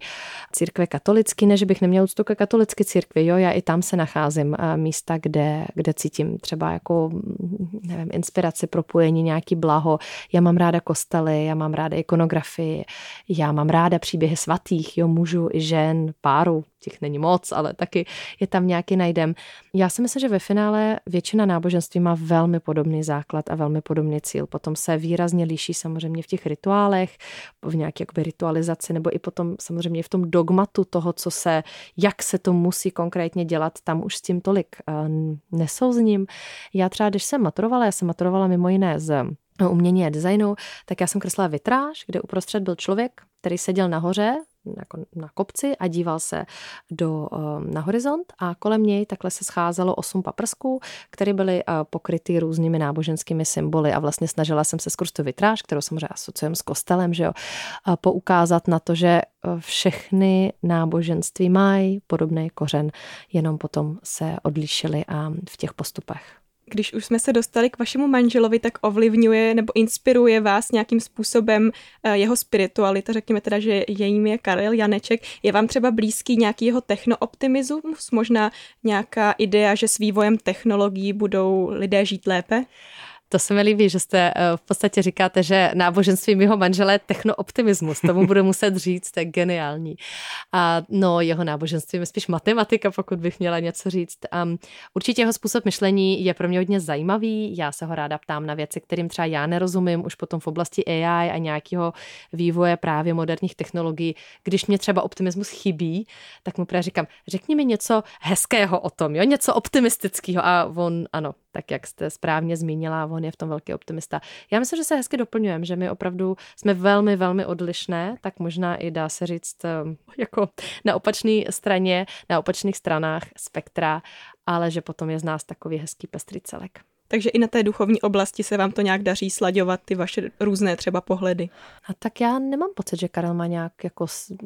církve 0.51 0.87
katolicky, 0.87 1.45
ne, 1.45 1.57
že 1.57 1.65
bych 1.65 1.81
neměla 1.81 2.03
úctu 2.03 2.23
ke 2.23 2.35
katolické 2.35 2.83
církvi, 2.83 3.25
jo, 3.25 3.37
já 3.37 3.51
i 3.51 3.61
tam 3.61 3.81
se 3.81 3.97
nacházím 3.97 4.55
místa, 4.75 5.17
kde, 5.17 5.65
kde 5.73 5.93
cítím 5.93 6.37
třeba 6.37 6.71
jako, 6.71 7.09
nevím, 7.87 8.09
inspiraci, 8.11 8.67
propojení, 8.67 9.23
nějaký 9.23 9.55
blaho. 9.55 9.99
Já 10.33 10.41
mám 10.41 10.57
ráda 10.57 10.79
kostely, 10.79 11.45
já 11.45 11.55
mám 11.55 11.73
ráda 11.73 11.97
ikonografii, 11.97 12.85
já 13.29 13.51
mám 13.51 13.69
ráda 13.69 13.99
příběhy 13.99 14.37
svatých, 14.37 14.97
jo, 14.97 15.07
mužů 15.07 15.49
i 15.53 15.61
žen, 15.61 16.13
páru, 16.21 16.63
těch 16.81 17.01
není 17.01 17.19
moc, 17.19 17.51
ale 17.51 17.73
taky 17.73 18.05
je 18.39 18.47
tam 18.47 18.67
nějaký 18.67 18.95
najdem. 18.95 19.35
Já 19.73 19.89
si 19.89 20.01
myslím, 20.01 20.19
že 20.19 20.29
ve 20.29 20.39
finále 20.39 20.99
většina 21.05 21.45
náboženství 21.45 21.99
má 21.99 22.15
velmi 22.19 22.59
podobný 22.59 23.03
základ 23.03 23.49
a 23.49 23.55
velmi 23.55 23.81
podobný 23.81 24.21
cíl. 24.21 24.47
Potom 24.47 24.75
se 24.75 24.97
výrazně 24.97 25.45
liší 25.45 25.73
samozřejmě 25.73 26.23
v 26.23 26.27
těch 26.27 26.45
rituálech, 26.45 27.17
v 27.65 27.75
nějaké 27.75 28.01
jakoby 28.01 28.23
ritualizaci, 28.23 28.93
nebo 28.93 29.15
i 29.15 29.19
potom 29.19 29.55
samozřejmě 29.59 30.03
v 30.03 30.09
tom 30.09 30.31
dogmatu 30.31 30.85
toho, 30.85 31.13
co 31.13 31.31
se, 31.31 31.63
jak 31.97 32.23
se 32.23 32.37
to 32.39 32.53
musí 32.53 32.91
konkrétně 32.91 33.45
dělat, 33.45 33.79
tam 33.83 34.03
už 34.03 34.15
s 34.15 34.21
tím 34.21 34.41
tolik 34.41 34.75
uh, 34.87 35.07
nesouzním. 35.59 36.25
Já 36.73 36.89
třeba, 36.89 37.09
když 37.09 37.23
jsem 37.23 37.41
maturovala, 37.41 37.85
já 37.85 37.91
jsem 37.91 38.07
maturovala 38.07 38.47
mimo 38.47 38.69
jiné 38.69 38.99
z 38.99 39.25
umění 39.69 40.05
a 40.05 40.09
designu, 40.09 40.55
tak 40.85 41.01
já 41.01 41.07
jsem 41.07 41.21
kreslila 41.21 41.47
vitráž, 41.47 42.03
kde 42.07 42.21
uprostřed 42.21 42.63
byl 42.63 42.75
člověk, 42.75 43.21
který 43.41 43.57
seděl 43.57 43.89
nahoře 43.89 44.35
jako 44.77 44.97
na 45.15 45.29
kopci 45.33 45.77
a 45.77 45.87
díval 45.87 46.19
se 46.19 46.45
do, 46.91 47.27
um, 47.31 47.73
na 47.73 47.81
horizont 47.81 48.33
a 48.39 48.55
kolem 48.55 48.83
něj 48.83 49.05
takhle 49.05 49.31
se 49.31 49.43
scházelo 49.43 49.95
osm 49.95 50.23
paprsků, 50.23 50.79
které 51.09 51.33
byly 51.33 51.63
uh, 51.63 51.73
pokryty 51.89 52.39
různými 52.39 52.79
náboženskými 52.79 53.45
symboly 53.45 53.93
a 53.93 53.99
vlastně 53.99 54.27
snažila 54.27 54.63
jsem 54.63 54.79
se 54.79 54.89
skrz 54.89 55.11
tu 55.11 55.23
vitráž, 55.23 55.61
kterou 55.61 55.81
samozřejmě 55.81 56.07
asociujeme 56.07 56.55
s 56.55 56.61
kostelem, 56.61 57.13
že 57.13 57.23
jo, 57.23 57.31
poukázat 58.01 58.67
na 58.67 58.79
to, 58.79 58.95
že 58.95 59.21
uh, 59.47 59.59
všechny 59.59 60.53
náboženství 60.63 61.49
mají 61.49 62.01
podobný 62.07 62.49
kořen, 62.49 62.91
jenom 63.33 63.57
potom 63.57 63.97
se 64.03 64.35
odlišily 64.43 65.05
a 65.07 65.29
v 65.49 65.57
těch 65.57 65.73
postupech 65.73 66.40
když 66.71 66.93
už 66.93 67.05
jsme 67.05 67.19
se 67.19 67.33
dostali 67.33 67.69
k 67.69 67.79
vašemu 67.79 68.07
manželovi, 68.07 68.59
tak 68.59 68.77
ovlivňuje 68.81 69.53
nebo 69.53 69.75
inspiruje 69.75 70.41
vás 70.41 70.71
nějakým 70.71 70.99
způsobem 70.99 71.71
eh, 72.03 72.17
jeho 72.17 72.35
spiritualita, 72.35 73.13
řekněme 73.13 73.41
teda, 73.41 73.59
že 73.59 73.83
jejím 73.87 74.27
je 74.27 74.37
Karel 74.37 74.73
Janeček. 74.73 75.21
Je 75.43 75.51
vám 75.51 75.67
třeba 75.67 75.91
blízký 75.91 76.37
nějaký 76.37 76.65
jeho 76.65 76.81
technooptimismus, 76.81 78.11
možná 78.11 78.51
nějaká 78.83 79.31
idea, 79.31 79.75
že 79.75 79.87
s 79.87 79.97
vývojem 79.97 80.37
technologií 80.37 81.13
budou 81.13 81.69
lidé 81.71 82.05
žít 82.05 82.27
lépe? 82.27 82.65
To 83.31 83.39
se 83.39 83.53
mi 83.53 83.61
líbí, 83.61 83.89
že 83.89 83.99
jste 83.99 84.33
eh, 84.35 84.57
v 84.57 84.61
podstatě 84.61 85.01
říkáte, 85.01 85.43
že 85.43 85.71
náboženství 85.73 86.35
mého 86.35 86.57
manžele 86.57 86.93
je 86.93 86.99
technooptimismus. 86.99 88.01
Tomu 88.01 88.27
budu 88.27 88.43
muset 88.43 88.75
říct, 88.75 89.11
to 89.11 89.19
je 89.19 89.25
geniální. 89.25 89.95
A 90.51 90.81
no, 90.89 91.21
jeho 91.21 91.43
náboženství 91.43 91.99
je 91.99 92.05
spíš 92.05 92.27
matematika, 92.27 92.91
pokud 92.91 93.19
bych 93.19 93.39
měla 93.39 93.59
něco 93.59 93.89
říct. 93.89 94.17
Um, 94.43 94.57
určitě 94.93 95.21
jeho 95.21 95.33
způsob 95.33 95.65
myšlení 95.65 96.25
je 96.25 96.33
pro 96.33 96.47
mě 96.47 96.59
hodně 96.59 96.79
zajímavý. 96.79 97.57
Já 97.57 97.71
se 97.71 97.85
ho 97.85 97.95
ráda 97.95 98.17
ptám 98.17 98.45
na 98.45 98.53
věci, 98.53 98.81
kterým 98.81 99.09
třeba 99.09 99.25
já 99.25 99.47
nerozumím, 99.47 100.05
už 100.05 100.15
potom 100.15 100.39
v 100.39 100.47
oblasti 100.47 100.85
AI 100.85 101.31
a 101.31 101.37
nějakého 101.37 101.93
vývoje 102.33 102.77
právě 102.77 103.13
moderních 103.13 103.55
technologií. 103.55 104.15
Když 104.43 104.65
mě 104.65 104.77
třeba 104.77 105.01
optimismus 105.01 105.49
chybí, 105.49 106.07
tak 106.43 106.57
mu 106.57 106.65
právě 106.65 106.83
říkám, 106.83 107.07
řekni 107.27 107.55
mi 107.55 107.65
něco 107.65 108.03
hezkého 108.21 108.79
o 108.79 108.89
tom, 108.89 109.15
jo? 109.15 109.23
něco 109.23 109.53
optimistického. 109.53 110.45
A 110.45 110.71
on, 110.75 111.05
ano, 111.13 111.33
tak 111.51 111.71
jak 111.71 111.87
jste 111.87 112.09
správně 112.09 112.57
zmínila, 112.57 113.05
on 113.05 113.23
je 113.23 113.31
v 113.31 113.35
tom 113.35 113.49
velký 113.49 113.73
optimista. 113.73 114.21
Já 114.51 114.59
myslím, 114.59 114.77
že 114.77 114.83
se 114.83 114.95
hezky 114.95 115.17
doplňujeme, 115.17 115.65
že 115.65 115.75
my 115.75 115.89
opravdu 115.89 116.37
jsme 116.55 116.73
velmi, 116.73 117.15
velmi 117.15 117.45
odlišné, 117.45 118.15
tak 118.21 118.39
možná 118.39 118.75
i 118.75 118.91
dá 118.91 119.09
se 119.09 119.27
říct 119.27 119.65
ehm, 119.65 119.97
jako 120.17 120.49
na 120.85 120.95
opačné 120.95 121.41
straně, 121.49 122.05
na 122.29 122.39
opačných 122.39 122.77
stranách 122.77 123.23
spektra, 123.37 124.01
ale 124.45 124.71
že 124.71 124.81
potom 124.81 125.09
je 125.09 125.19
z 125.19 125.23
nás 125.23 125.43
takový 125.43 125.77
hezký 125.77 126.07
pestrý 126.07 126.41
celek. 126.41 126.79
Takže 127.07 127.29
i 127.29 127.39
na 127.39 127.47
té 127.47 127.63
duchovní 127.63 128.01
oblasti 128.01 128.43
se 128.43 128.57
vám 128.57 128.71
to 128.71 128.81
nějak 128.81 129.03
daří 129.03 129.29
slaďovat, 129.29 129.81
ty 129.85 129.95
vaše 129.95 130.31
různé 130.39 130.75
třeba 130.75 131.01
pohledy. 131.01 131.49
A 131.89 131.93
tak 131.99 132.21
já 132.21 132.39
nemám 132.39 132.69
pocit, 132.75 132.99
že 132.99 133.07
Karel 133.07 133.33
má 133.33 133.47
nějak 133.47 133.83
jako 133.83 134.05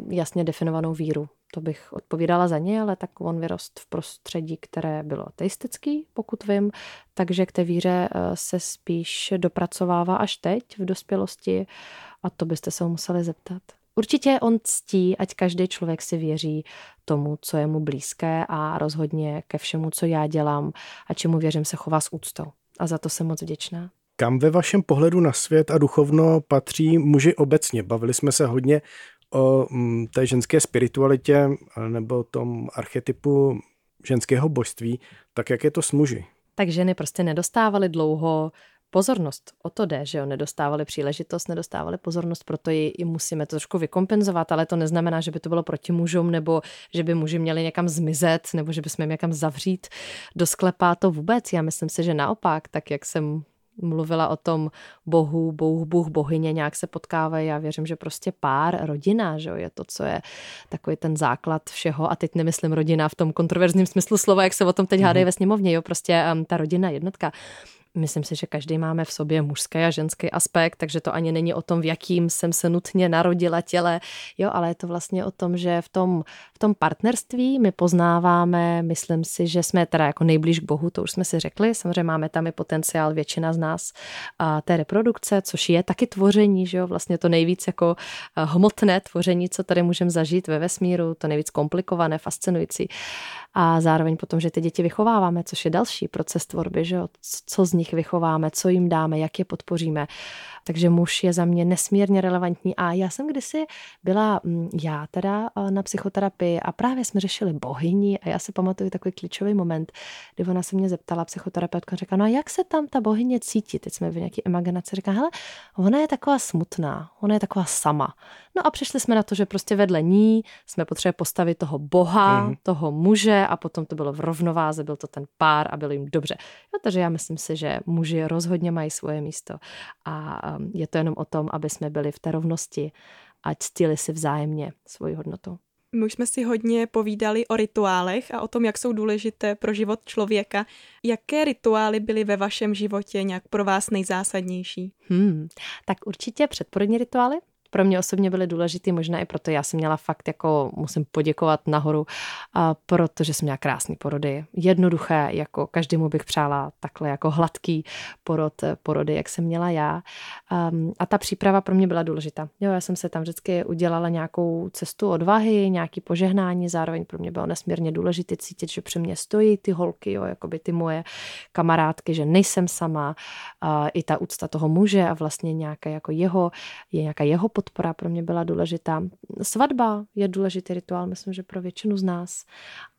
jasně 0.10 0.44
definovanou 0.44 0.94
víru 0.94 1.30
to 1.56 1.62
bych 1.62 1.94
odpovídala 1.94 2.48
za 2.48 2.58
ně, 2.58 2.82
ale 2.82 2.96
tak 2.96 3.22
on 3.22 3.40
vyrost 3.40 3.80
v 3.80 3.86
prostředí, 3.86 4.58
které 4.58 5.04
bylo 5.04 5.28
ateistický, 5.28 6.08
pokud 6.14 6.44
vím, 6.48 6.72
takže 7.14 7.46
k 7.46 7.52
té 7.52 7.64
víře 7.64 8.10
eh, 8.12 8.20
se 8.34 8.60
spíš 8.60 9.34
dopracovává 9.38 10.16
až 10.16 10.38
teď 10.38 10.64
v 10.80 10.86
dospělosti 10.86 11.68
a 12.24 12.30
to 12.30 12.46
byste 12.46 12.72
se 12.72 12.84
ho 12.84 12.90
museli 12.90 13.24
zeptat. 13.24 13.62
Určitě 13.96 14.40
on 14.42 14.58
ctí, 14.64 15.18
ať 15.18 15.34
každý 15.34 15.68
člověk 15.68 16.02
si 16.02 16.18
věří 16.18 16.64
tomu, 17.06 17.38
co 17.42 17.58
je 17.58 17.68
mu 17.68 17.80
blízké 17.80 18.46
a 18.50 18.78
rozhodně 18.78 19.44
ke 19.48 19.58
všemu, 19.58 19.90
co 19.90 20.06
já 20.06 20.28
dělám 20.28 20.72
a 21.08 21.14
čemu 21.14 21.38
věřím, 21.38 21.66
se 21.66 21.78
chová 21.78 22.02
s 22.02 22.14
úctou. 22.14 22.46
A 22.80 22.88
za 22.88 22.98
to 22.98 23.10
jsem 23.10 23.28
moc 23.28 23.42
vděčná. 23.42 23.90
Kam 24.18 24.40
ve 24.40 24.50
vašem 24.50 24.84
pohledu 24.84 25.20
na 25.20 25.34
svět 25.34 25.72
a 25.72 25.78
duchovno 25.78 26.42
patří 26.42 26.98
muži 26.98 27.36
obecně? 27.36 27.84
Bavili 27.84 28.14
jsme 28.14 28.32
se 28.32 28.46
hodně 28.46 28.82
o 29.36 29.68
mm, 29.72 30.08
té 30.08 30.26
ženské 30.26 30.60
spiritualitě 30.60 31.50
nebo 31.88 32.24
tom 32.24 32.68
archetypu 32.74 33.60
ženského 34.08 34.50
božství, 34.50 35.00
tak 35.34 35.50
jak 35.50 35.64
je 35.64 35.72
to 35.72 35.82
s 35.82 35.92
muži? 35.92 36.26
Tak 36.56 36.70
ženy 36.70 36.94
prostě 36.94 37.24
nedostávaly 37.24 37.90
dlouho 37.90 38.52
pozornost. 38.90 39.54
O 39.64 39.70
to 39.70 39.86
jde, 39.86 40.06
že 40.06 40.18
jo, 40.18 40.26
nedostávali 40.26 40.86
příležitost, 40.86 41.50
nedostávali 41.50 41.98
pozornost, 41.98 42.44
proto 42.44 42.70
ji, 42.70 42.94
ji 42.98 43.06
musíme 43.06 43.46
to 43.46 43.50
trošku 43.50 43.78
vykompenzovat, 43.78 44.52
ale 44.52 44.66
to 44.66 44.76
neznamená, 44.76 45.22
že 45.22 45.32
by 45.32 45.40
to 45.40 45.50
bylo 45.50 45.64
proti 45.64 45.92
mužům, 45.92 46.32
nebo 46.32 46.62
že 46.94 47.04
by 47.04 47.14
muži 47.14 47.40
měli 47.40 47.64
někam 47.64 47.90
zmizet, 47.90 48.48
nebo 48.54 48.72
že 48.72 48.82
bychom 48.82 49.10
někam 49.10 49.34
zavřít 49.34 49.88
do 50.36 50.46
sklepa, 50.46 50.96
to 50.96 51.12
vůbec. 51.12 51.54
Já 51.54 51.62
myslím 51.62 51.90
si, 51.90 52.04
že 52.04 52.14
naopak, 52.14 52.68
tak 52.68 52.92
jak 52.92 53.06
jsem 53.06 53.44
mluvila 53.82 54.28
o 54.28 54.38
tom 54.38 54.72
bohu, 55.06 55.52
bůh, 55.52 55.88
bůh, 55.88 56.08
bohyně, 56.08 56.54
nějak 56.54 56.76
se 56.76 56.88
potkávají. 56.88 57.48
Já 57.48 57.58
věřím, 57.58 57.86
že 57.86 57.96
prostě 57.96 58.32
pár, 58.40 58.86
rodina, 58.86 59.38
že 59.38 59.50
jo, 59.50 59.56
je 59.56 59.70
to, 59.70 59.84
co 59.88 60.04
je 60.04 60.22
takový 60.70 60.96
ten 60.96 61.18
základ 61.18 61.70
všeho. 61.70 62.12
A 62.12 62.16
teď 62.16 62.36
nemyslím 62.36 62.74
rodina 62.74 63.10
v 63.10 63.16
tom 63.16 63.34
kontroverzním 63.34 63.86
smyslu 63.86 64.18
slova, 64.18 64.44
jak 64.44 64.54
se 64.54 64.66
o 64.66 64.74
tom 64.74 64.86
teď 64.86 65.02
hádají 65.02 65.24
mm-hmm. 65.24 65.26
ve 65.26 65.32
sněmovně, 65.32 65.72
jo, 65.72 65.82
prostě 65.82 66.24
um, 66.34 66.46
ta 66.46 66.58
rodina 66.58 66.90
jednotka. 66.90 67.32
Myslím 67.96 68.24
si, 68.24 68.36
že 68.36 68.48
každý 68.48 68.78
máme 68.78 69.06
v 69.06 69.12
sobě 69.12 69.42
mužský 69.42 69.78
a 69.78 69.90
ženský 69.90 70.32
aspekt, 70.32 70.76
takže 70.76 71.02
to 71.02 71.14
ani 71.14 71.32
není 71.32 71.54
o 71.54 71.62
tom, 71.62 71.82
v 71.82 71.86
jakým 71.86 72.30
jsem 72.30 72.54
se 72.54 72.70
nutně 72.70 73.10
narodila 73.10 73.62
těle, 73.62 74.00
jo, 74.38 74.50
ale 74.54 74.68
je 74.68 74.76
to 74.76 74.88
vlastně 74.88 75.26
o 75.26 75.32
tom, 75.32 75.58
že 75.58 75.82
v 75.82 75.90
tom, 75.90 76.24
v 76.54 76.60
tom 76.60 76.76
partnerství 76.76 77.60
my 77.60 77.72
poznáváme, 77.72 78.82
myslím 78.82 79.24
si, 79.24 79.48
že 79.48 79.64
jsme 79.64 79.86
teda 79.86 80.06
jako 80.06 80.24
nejblíž 80.24 80.60
k 80.60 80.64
Bohu, 80.64 80.90
to 80.90 81.04
už 81.04 81.12
jsme 81.12 81.26
si 81.26 81.40
řekli, 81.40 81.76
samozřejmě 81.76 82.04
máme 82.04 82.30
tam 82.30 82.48
i 82.48 82.52
potenciál 82.52 83.14
většina 83.14 83.54
z 83.54 83.58
nás 83.58 83.94
a 84.40 84.62
té 84.62 84.78
reprodukce, 84.78 85.42
což 85.42 85.70
je 85.70 85.84
taky 85.84 86.08
tvoření, 86.08 86.68
že 86.68 86.78
jo, 86.78 86.88
vlastně 86.88 87.18
to 87.18 87.30
nejvíc 87.30 87.68
jako 87.68 87.96
hmotné 88.36 89.02
tvoření, 89.02 89.50
co 89.50 89.64
tady 89.64 89.84
můžeme 89.84 90.12
zažít 90.12 90.48
ve 90.48 90.60
vesmíru, 90.60 91.16
to 91.16 91.28
nejvíc 91.28 91.50
komplikované, 91.50 92.18
fascinující. 92.18 92.88
A 93.54 93.82
zároveň 93.82 94.18
potom, 94.18 94.40
že 94.40 94.52
ty 94.52 94.62
děti 94.62 94.84
vychováváme, 94.84 95.44
což 95.44 95.66
je 95.66 95.72
další 95.72 96.08
proces 96.08 96.46
tvorby, 96.46 96.86
že 96.86 96.96
jo? 96.96 97.08
co 97.46 97.66
z 97.66 97.74
nich 97.74 97.85
vychováme, 97.94 98.52
co 98.52 98.70
jim 98.70 98.90
dáme, 98.90 99.20
jak 99.20 99.40
je 99.40 99.46
podpoříme. 99.46 100.08
Takže 100.68 100.90
muž 100.90 101.24
je 101.24 101.34
za 101.34 101.46
mě 101.46 101.66
nesmírně 101.66 102.22
relevantní. 102.22 102.76
A 102.76 102.92
já 102.92 103.10
jsem 103.10 103.28
kdysi 103.28 103.66
byla 104.04 104.42
mm, 104.44 104.70
já 104.84 105.08
teda 105.12 105.50
na 105.70 105.84
psychoterapii 105.84 106.60
a 106.60 106.72
právě 106.72 107.06
jsme 107.06 107.20
řešili 107.20 107.54
bohyni 107.54 108.20
a 108.20 108.30
já 108.30 108.40
si 108.40 108.52
pamatuju 108.52 108.90
takový 108.90 109.12
klíčový 109.12 109.54
moment, 109.54 109.92
kdy 110.36 110.50
ona 110.50 110.64
se 110.64 110.76
mě 110.76 110.90
zeptala, 110.90 111.26
psychoterapeutka 111.26 111.96
řekla, 111.96 112.18
no 112.18 112.26
a 112.26 112.28
jak 112.28 112.50
se 112.50 112.64
tam 112.64 112.88
ta 112.88 113.02
bohyně 113.02 113.40
cítí? 113.40 113.80
Teď 113.80 113.94
jsme 113.94 114.10
v 114.10 114.18
nějaký 114.18 114.42
imaginaci, 114.46 114.96
říká, 114.96 115.12
hele, 115.12 115.30
ona 115.78 116.00
je 116.00 116.08
taková 116.08 116.40
smutná, 116.40 117.12
ona 117.22 117.34
je 117.34 117.40
taková 117.40 117.66
sama. 117.66 118.14
No 118.56 118.68
a 118.68 118.72
přišli 118.72 119.00
jsme 119.00 119.16
na 119.16 119.24
to, 119.24 119.36
že 119.36 119.46
prostě 119.46 119.76
vedle 119.76 120.02
ní 120.02 120.44
jsme 120.66 120.86
potřebovali 120.86 121.16
postavit 121.16 121.58
toho 121.58 121.80
boha, 121.80 122.48
mm. 122.48 122.56
toho 122.64 122.92
muže 122.92 123.46
a 123.50 123.58
potom 123.58 123.86
to 123.86 123.96
bylo 123.96 124.14
v 124.14 124.20
rovnováze, 124.20 124.84
byl 124.84 124.96
to 124.96 125.08
ten 125.08 125.26
pár 125.38 125.68
a 125.72 125.78
bylo 125.78 125.92
jim 125.92 126.06
dobře. 126.06 126.36
Jo, 126.74 126.80
takže 126.84 127.00
já 127.00 127.10
myslím 127.10 127.38
si, 127.38 127.56
že 127.56 127.75
muži 127.86 128.28
rozhodně 128.28 128.72
mají 128.72 128.92
svoje 128.92 129.22
místo 129.22 129.58
a 130.06 130.56
um, 130.58 130.72
je 130.74 130.88
to 130.88 130.98
jenom 130.98 131.14
o 131.18 131.26
tom, 131.26 131.50
aby 131.52 131.70
jsme 131.70 131.90
byli 131.90 132.12
v 132.12 132.20
té 132.20 132.32
rovnosti 132.32 132.92
a 133.44 133.56
ctili 133.56 133.98
si 133.98 134.12
vzájemně 134.12 134.74
svoji 134.88 135.16
hodnotu. 135.16 135.60
My 135.96 136.06
už 136.06 136.14
jsme 136.14 136.28
si 136.28 136.44
hodně 136.44 136.88
povídali 136.88 137.48
o 137.48 137.56
rituálech 137.56 138.34
a 138.34 138.42
o 138.42 138.48
tom, 138.48 138.66
jak 138.66 138.78
jsou 138.78 138.94
důležité 138.94 139.56
pro 139.56 139.74
život 139.74 140.00
člověka. 140.06 140.66
Jaké 141.04 141.46
rituály 141.46 142.00
byly 142.00 142.24
ve 142.24 142.38
vašem 142.38 142.74
životě 142.74 143.24
nějak 143.24 143.48
pro 143.48 143.66
vás 143.66 143.90
nejzásadnější? 143.90 144.94
Hmm, 145.10 145.48
tak 145.86 145.98
určitě 146.06 146.48
předporodní 146.48 146.98
rituály, 146.98 147.38
pro 147.76 147.86
mě 147.86 148.00
osobně 148.00 148.30
byly 148.30 148.48
důležitý, 148.48 148.92
možná 148.92 149.20
i 149.20 149.26
proto 149.26 149.52
já 149.52 149.64
jsem 149.64 149.78
měla 149.78 149.98
fakt 149.98 150.28
jako, 150.28 150.72
musím 150.76 151.06
poděkovat 151.12 151.68
nahoru, 151.68 152.06
a 152.54 152.76
protože 152.86 153.34
jsem 153.34 153.46
měla 153.46 153.58
krásný 153.58 153.96
porody. 153.96 154.46
Jednoduché, 154.54 155.28
jako 155.32 155.68
každému 155.68 156.10
bych 156.10 156.24
přála 156.24 156.72
takhle 156.80 157.10
jako 157.10 157.32
hladký 157.32 157.84
porod, 158.24 158.54
porody, 158.84 159.16
jak 159.16 159.30
jsem 159.30 159.46
měla 159.46 159.70
já. 159.70 160.04
Um, 160.72 160.94
a 161.00 161.06
ta 161.06 161.18
příprava 161.18 161.62
pro 161.62 161.76
mě 161.76 161.88
byla 161.88 162.04
důležitá. 162.04 162.50
Jo, 162.60 162.72
já 162.72 162.82
jsem 162.82 162.96
se 162.96 163.10
tam 163.10 163.22
vždycky 163.22 163.64
udělala 163.64 164.10
nějakou 164.10 164.70
cestu 164.74 165.10
odvahy, 165.10 165.70
nějaký 165.70 166.02
požehnání, 166.02 166.70
zároveň 166.70 167.06
pro 167.06 167.18
mě 167.18 167.32
bylo 167.32 167.46
nesmírně 167.46 167.92
důležité 167.92 168.38
cítit, 168.38 168.72
že 168.72 168.82
při 168.82 169.00
mě 169.00 169.16
stojí 169.16 169.58
ty 169.58 169.72
holky, 169.72 170.12
jo, 170.12 170.24
jako 170.24 170.48
by 170.48 170.60
ty 170.60 170.72
moje 170.72 171.04
kamarádky, 171.52 172.14
že 172.14 172.26
nejsem 172.26 172.68
sama, 172.68 173.16
uh, 173.64 173.88
i 173.94 174.04
ta 174.04 174.22
úcta 174.22 174.48
toho 174.48 174.70
muže 174.70 175.04
a 175.04 175.14
vlastně 175.14 175.54
nějaká 175.54 175.90
jako 175.90 176.12
jeho, 176.12 176.52
je 176.92 177.02
nějaká 177.02 177.24
jeho 177.24 177.50
podpora 177.66 177.94
pro 177.94 178.10
mě 178.10 178.24
byla 178.24 178.44
důležitá. 178.44 179.04
Svatba 179.42 180.06
je 180.16 180.28
důležitý 180.28 180.74
rituál, 180.74 181.08
myslím, 181.08 181.34
že 181.34 181.44
pro 181.44 181.62
většinu 181.62 181.98
z 181.98 182.04
nás. 182.04 182.46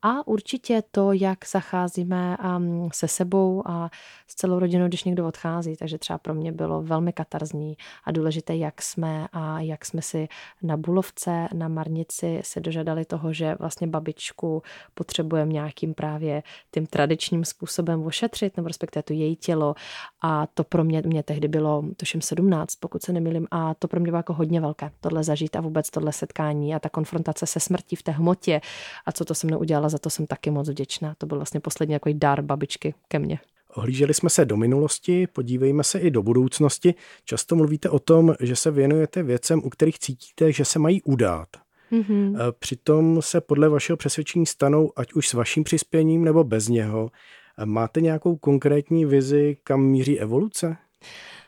A 0.03 0.27
určitě 0.27 0.83
to, 0.91 1.13
jak 1.13 1.39
zacházíme 1.53 2.37
um, 2.57 2.89
se 2.93 3.09
sebou 3.09 3.63
a 3.67 3.91
s 4.27 4.35
celou 4.35 4.59
rodinou, 4.59 4.89
když 4.89 5.05
někdo 5.05 5.27
odchází. 5.27 5.77
Takže 5.77 5.99
třeba 5.99 6.19
pro 6.19 6.35
mě 6.35 6.53
bylo 6.53 6.83
velmi 6.83 7.13
katarzní 7.13 7.77
a 8.05 8.13
důležité, 8.13 8.57
jak 8.57 8.83
jsme 8.83 9.27
a 9.33 9.61
jak 9.61 9.85
jsme 9.85 10.03
si 10.03 10.29
na 10.63 10.77
Bulovce, 10.77 11.49
na 11.55 11.69
Marnici 11.69 12.41
si 12.45 12.61
dožadali 12.61 13.05
toho, 13.05 13.33
že 13.33 13.57
vlastně 13.59 13.87
babičku 13.87 14.63
potřebujeme 14.95 15.53
nějakým 15.53 15.95
právě 15.95 16.43
tím 16.75 16.87
tradičním 16.87 17.45
způsobem 17.45 18.03
ošetřit, 18.07 18.57
nebo 18.57 18.69
respektive 18.69 19.03
to 19.03 19.13
její 19.13 19.37
tělo. 19.37 19.75
A 20.23 20.47
to 20.47 20.65
pro 20.65 20.85
mě, 20.85 21.03
mě 21.07 21.23
tehdy 21.23 21.49
bylo, 21.49 21.85
tuším 21.97 22.21
17, 22.21 22.75
pokud 22.77 23.03
se 23.03 23.13
nemýlím, 23.13 23.47
a 23.51 23.75
to 23.75 23.89
pro 23.89 24.01
mě 24.01 24.11
bylo 24.11 24.19
jako 24.19 24.33
hodně 24.33 24.46
velké, 24.47 24.91
tohle 25.01 25.25
zažít 25.25 25.57
a 25.57 25.61
vůbec 25.61 25.91
tohle 25.91 26.13
setkání 26.13 26.75
a 26.75 26.79
ta 26.79 26.89
konfrontace 26.89 27.47
se 27.47 27.61
smrtí 27.61 27.97
v 27.97 28.03
té 28.03 28.13
hmotě 28.13 28.61
a 29.07 29.13
co 29.13 29.25
to 29.25 29.35
se 29.35 29.47
mnou 29.47 29.59
udělala, 29.59 29.89
za 29.89 29.99
to 29.99 30.11
jsem 30.11 30.27
taky 30.27 30.51
moc 30.51 30.69
vděčná. 30.69 31.15
To 31.19 31.27
byl 31.27 31.39
vlastně 31.39 31.61
poslední 31.61 31.93
jako 31.93 32.11
dár 32.13 32.43
babičky 32.43 32.95
ke 33.09 33.19
mně. 33.19 33.39
Ohlíželi 33.75 34.15
jsme 34.15 34.31
se 34.31 34.45
do 34.45 34.57
minulosti, 34.57 35.27
podívejme 35.27 35.85
se 35.85 35.99
i 35.99 36.11
do 36.11 36.23
budoucnosti. 36.23 36.95
Často 37.25 37.57
mluvíte 37.57 37.91
o 37.91 37.99
tom, 37.99 38.35
že 38.41 38.57
se 38.57 38.71
věnujete 38.71 39.23
věcem, 39.23 39.61
u 39.65 39.71
kterých 39.71 39.99
cítíte, 39.99 40.53
že 40.53 40.65
se 40.65 40.79
mají 40.79 41.03
udát. 41.03 41.49
Mm-hmm. 41.93 42.53
Přitom 42.59 43.23
se 43.23 43.41
podle 43.41 43.69
vašeho 43.69 43.97
přesvědčení 43.97 44.47
stanou, 44.47 44.93
ať 44.97 45.13
už 45.13 45.29
s 45.29 45.33
vaším 45.33 45.65
přispěním 45.65 46.25
nebo 46.25 46.45
bez 46.45 46.69
něho. 46.69 47.11
Máte 47.65 48.01
nějakou 48.01 48.37
konkrétní 48.37 49.05
vizi, 49.05 49.57
kam 49.65 49.83
míří 49.83 50.21
evoluce? 50.21 50.77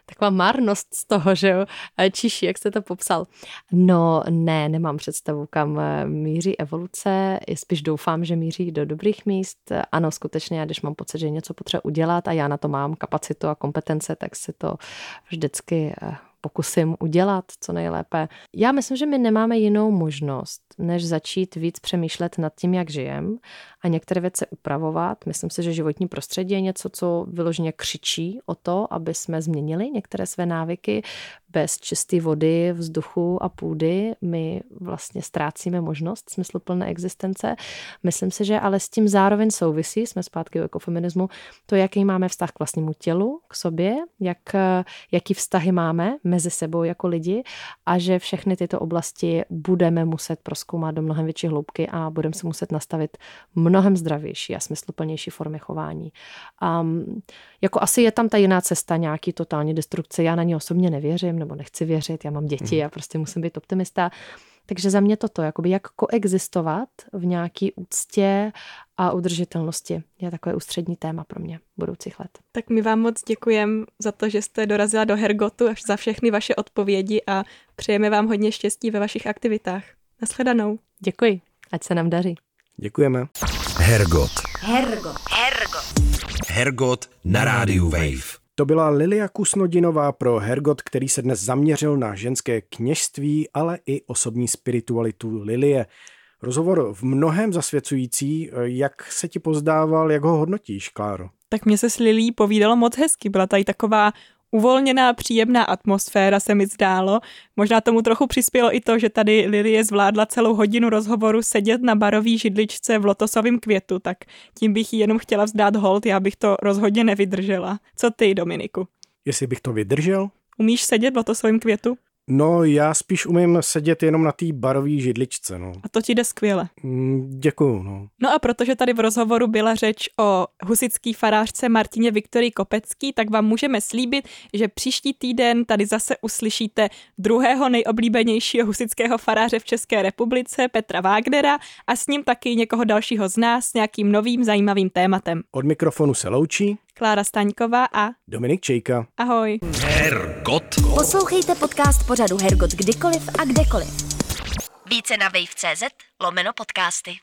Taková 0.09 0.31
marnost 0.31 0.95
z 0.95 1.07
toho, 1.07 1.35
že 1.35 1.49
jo, 1.49 1.67
čiší, 2.13 2.47
jak 2.47 2.59
jste 2.59 2.71
to 2.71 2.83
popsal. 2.83 3.27
No 3.73 4.23
ne, 4.31 4.69
nemám 4.69 4.97
představu, 4.97 5.47
kam 5.51 5.81
eh, 5.81 6.07
míří 6.07 6.59
evoluce, 6.59 7.41
spíš 7.55 7.83
doufám, 7.83 8.25
že 8.25 8.37
míří 8.37 8.73
do 8.73 8.85
dobrých 8.85 9.27
míst. 9.27 9.73
Ano, 9.93 10.11
skutečně, 10.11 10.67
když 10.67 10.83
mám 10.83 10.95
pocit, 10.95 11.19
že 11.19 11.31
něco 11.31 11.55
potřeba 11.55 11.85
udělat 11.85 12.29
a 12.29 12.33
já 12.33 12.49
na 12.49 12.57
to 12.57 12.69
mám 12.69 12.95
kapacitu 12.95 13.49
a 13.49 13.55
kompetence, 13.55 14.17
tak 14.17 14.37
si 14.37 14.53
to 14.53 14.77
vždycky 15.31 15.95
eh, 16.03 16.17
pokusím 16.41 16.97
udělat 17.01 17.45
co 17.61 17.73
nejlépe. 17.73 18.29
Já 18.57 18.73
myslím, 18.73 18.97
že 18.97 19.07
my 19.07 19.19
nemáme 19.19 19.59
jinou 19.59 19.91
možnost, 19.91 20.63
než 20.79 21.07
začít 21.07 21.55
víc 21.55 21.79
přemýšlet 21.79 22.39
nad 22.39 22.53
tím, 22.55 22.75
jak 22.75 22.91
žijem 22.91 23.39
a 23.83 23.89
některé 23.89 24.21
věci 24.21 24.47
upravovat. 24.51 25.27
Myslím 25.27 25.51
si, 25.51 25.63
že 25.63 25.73
životní 25.73 26.09
prostředí 26.09 26.55
je 26.55 26.61
něco, 26.61 26.89
co 26.89 27.27
vyloženě 27.29 27.73
křičí 27.73 28.41
o 28.47 28.55
to, 28.55 28.93
aby 28.93 29.15
jsme 29.15 29.43
změnili 29.43 29.91
některé 29.91 30.27
své 30.27 30.47
návyky. 30.47 31.03
Bez 31.51 31.79
čisté 31.79 32.21
vody, 32.21 32.73
vzduchu 32.73 33.43
a 33.43 33.49
půdy 33.49 34.15
my 34.21 34.63
vlastně 34.81 35.23
ztrácíme 35.23 35.81
možnost 35.81 36.31
smysluplné 36.31 36.87
existence. 36.87 37.57
Myslím 38.03 38.31
si, 38.31 38.45
že 38.45 38.61
ale 38.61 38.81
s 38.81 38.89
tím 38.89 39.09
zároveň 39.09 39.51
souvisí, 39.51 40.07
jsme 40.07 40.23
zpátky 40.23 40.61
u 40.61 40.65
ekofeminismu, 40.65 41.29
to, 41.67 41.77
jaký 41.77 42.05
máme 42.05 42.29
vztah 42.29 42.53
k 42.53 42.59
vlastnímu 42.59 42.93
tělu, 42.99 43.41
k 43.49 43.55
sobě, 43.55 43.97
jak, 44.21 44.39
jaký 45.13 45.35
vztahy 45.35 45.73
máme 45.73 46.17
mezi 46.25 46.51
sebou 46.51 46.83
jako 46.83 47.09
lidi 47.09 47.43
a 47.87 47.99
že 47.99 48.19
všechny 48.19 48.57
tyto 48.57 48.81
oblasti 48.81 49.43
budeme 49.51 50.05
muset 50.05 50.41
proskoumat 50.43 50.95
do 50.95 51.03
mnohem 51.03 51.25
větší 51.25 51.47
hloubky 51.47 51.89
a 51.89 52.11
budeme 52.11 52.35
si 52.35 52.47
muset 52.47 52.73
nastavit 52.73 53.17
mnohem 53.55 53.68
zdravější 53.95 54.57
a 54.57 54.61
smysluplnější 54.61 55.31
formy 55.31 55.59
chování. 55.59 56.13
Um, 56.81 57.23
jako 57.61 57.83
asi 57.83 58.03
je 58.03 58.13
tam 58.13 58.29
ta 58.29 58.37
jiná 58.37 58.61
cesta, 58.61 58.97
nějaký 58.97 59.33
totální 59.33 59.75
destrukce. 59.75 60.23
Já 60.23 60.35
na 60.35 60.43
ní 60.43 60.57
osobně 60.57 60.91
nevěřím, 60.91 61.39
nebo 61.39 61.55
nechci 61.55 61.85
věřit, 61.85 62.25
já 62.25 62.31
mám 62.31 62.47
děti, 62.47 62.77
já 62.77 62.89
prostě 62.89 63.19
musím 63.19 63.43
být 63.43 63.57
optimista. 63.57 64.11
Takže 64.67 64.91
za 64.91 65.01
mě 65.01 65.17
toto, 65.17 65.43
jakoby 65.43 65.71
jak 65.71 65.83
koexistovat 65.89 66.89
v 67.13 67.27
nějaký 67.27 67.73
úctě 67.73 68.53
a 68.97 69.13
udržitelnosti 69.13 70.03
je 70.21 70.31
takové 70.31 70.55
ústřední 70.55 70.97
téma 70.97 71.25
pro 71.25 71.41
mě 71.41 71.61
budoucích 71.77 72.21
let. 72.21 72.31
Tak 72.53 72.71
my 72.71 72.83
vám 72.83 73.01
moc 73.01 73.25
děkujeme 73.25 73.85
za 73.99 74.13
to, 74.13 74.29
že 74.29 74.43
jste 74.43 74.67
dorazila 74.67 75.05
do 75.05 75.17
Hergotu 75.17 75.69
a 75.69 75.75
za 75.87 75.97
všechny 75.97 76.31
vaše 76.31 76.55
odpovědi 76.55 77.23
a 77.27 77.45
přejeme 77.77 78.11
vám 78.11 78.27
hodně 78.27 78.53
štěstí 78.53 78.91
ve 78.91 79.01
vašich 79.01 79.27
aktivitách. 79.27 79.85
Naschledanou. 80.21 80.79
Děkuji, 81.01 81.41
ať 81.73 81.85
se 81.85 81.95
nám 81.95 82.11
daří. 82.11 82.35
Děkujeme. 82.81 83.27
Hergot. 83.77 84.31
Hergot. 84.61 85.17
Hergot. 85.31 85.85
Hergot 86.49 87.11
na 87.25 87.45
rádiu 87.45 87.91
Wave. 87.91 88.39
To 88.55 88.65
byla 88.65 88.89
Lilia 88.89 89.29
Kusnodinová 89.29 90.13
pro 90.13 90.39
Hergot, 90.39 90.83
který 90.83 91.09
se 91.09 91.23
dnes 91.23 91.45
zaměřil 91.45 91.97
na 91.97 92.15
ženské 92.15 92.61
kněžství, 92.61 93.49
ale 93.55 93.79
i 93.87 94.03
osobní 94.03 94.49
spiritualitu 94.49 95.43
Lilie. 95.43 95.87
Rozhovor 96.43 96.95
v 96.95 97.03
mnohem 97.03 97.53
zasvěcující. 97.53 98.51
Jak 98.63 99.13
se 99.13 99.29
ti 99.29 99.39
pozdával, 99.39 100.13
jak 100.13 100.23
ho 100.23 100.37
hodnotíš, 100.37 100.89
Kláro? 100.89 101.29
Tak 101.49 101.67
mě 101.67 101.79
se 101.79 101.91
s 101.91 101.99
Lilí 101.99 102.33
povídalo 102.33 102.77
moc 102.77 102.99
hezky. 102.99 103.29
Byla 103.29 103.47
tady 103.47 103.65
taková 103.65 104.13
uvolněná, 104.51 105.13
příjemná 105.13 105.63
atmosféra 105.65 106.41
se 106.41 106.55
mi 106.55 106.67
zdálo. 106.67 107.21
Možná 107.57 107.81
tomu 107.81 108.03
trochu 108.03 108.27
přispělo 108.27 108.77
i 108.77 108.81
to, 108.81 108.99
že 108.99 109.09
tady 109.09 109.47
Lilie 109.47 109.85
zvládla 109.85 110.27
celou 110.27 110.55
hodinu 110.55 110.91
rozhovoru 110.91 111.43
sedět 111.43 111.83
na 111.83 111.95
barový 111.95 112.39
židličce 112.39 112.99
v 112.99 113.05
lotosovém 113.05 113.59
květu, 113.59 113.99
tak 113.99 114.19
tím 114.59 114.73
bych 114.73 114.93
jí 114.93 114.99
jenom 114.99 115.19
chtěla 115.19 115.45
vzdát 115.45 115.77
hold, 115.77 116.07
já 116.07 116.21
bych 116.21 116.37
to 116.37 116.57
rozhodně 116.63 117.05
nevydržela. 117.05 117.81
Co 117.97 118.11
ty, 118.11 118.35
Dominiku? 118.35 118.89
Jestli 119.25 119.47
bych 119.47 119.61
to 119.61 119.73
vydržel? 119.73 120.29
Umíš 120.59 120.83
sedět 120.83 121.15
v 121.15 121.17
lotosovém 121.17 121.59
květu? 121.61 121.97
No, 122.31 122.65
já 122.65 122.95
spíš 122.95 123.27
umím 123.27 123.59
sedět 123.61 124.03
jenom 124.03 124.23
na 124.23 124.33
té 124.33 124.47
barové 124.53 124.91
židličce, 124.91 125.59
no. 125.59 125.73
A 125.83 125.89
to 125.89 126.03
ti 126.03 126.15
jde 126.15 126.25
skvěle. 126.25 126.69
Mm, 126.83 127.31
děkuju, 127.41 127.83
no. 127.83 128.09
No 128.23 128.33
a 128.35 128.39
protože 128.39 128.77
tady 128.77 128.93
v 128.93 129.01
rozhovoru 129.01 129.47
byla 129.47 129.75
řeč 129.75 130.09
o 130.21 130.47
husický 130.67 131.13
farářce 131.13 131.69
Martině 131.69 132.11
Viktorii 132.11 132.51
Kopecký, 132.51 133.13
tak 133.13 133.31
vám 133.31 133.45
můžeme 133.45 133.81
slíbit, 133.81 134.29
že 134.55 134.69
příští 134.69 135.15
týden 135.15 135.65
tady 135.65 135.87
zase 135.87 136.15
uslyšíte 136.23 136.89
druhého 137.19 137.69
nejoblíbenějšího 137.69 138.67
husického 138.67 139.19
faráře 139.19 139.59
v 139.59 139.65
České 139.65 140.03
republice, 140.03 140.69
Petra 140.69 141.01
Wagnera, 141.01 141.59
a 141.87 141.97
s 141.97 142.07
ním 142.07 142.25
taky 142.25 142.57
někoho 142.57 142.85
dalšího 142.85 143.29
z 143.29 143.37
nás 143.37 143.67
s 143.67 143.75
nějakým 143.75 144.13
novým 144.13 144.45
zajímavým 144.45 144.91
tématem. 144.91 145.43
Od 145.51 145.65
mikrofonu 145.65 146.15
se 146.15 146.29
loučí 146.29 146.79
Klára 146.99 147.25
Staňková 147.25 147.85
a 147.95 148.09
Dominik 148.29 148.61
Čejka. 148.61 149.07
Ahoj. 149.17 149.59
Hergot. 149.87 150.65
Poslouchejte 150.95 151.55
podcast 151.55 152.07
pořadu 152.07 152.37
Hergot 152.43 152.71
kdykoliv 152.71 153.29
a 153.39 153.45
kdekoliv. 153.45 153.89
Více 154.91 155.17
na 155.17 155.29
wave.cz 155.29 155.83
lomeno 156.21 156.53
podcasty. 156.53 157.19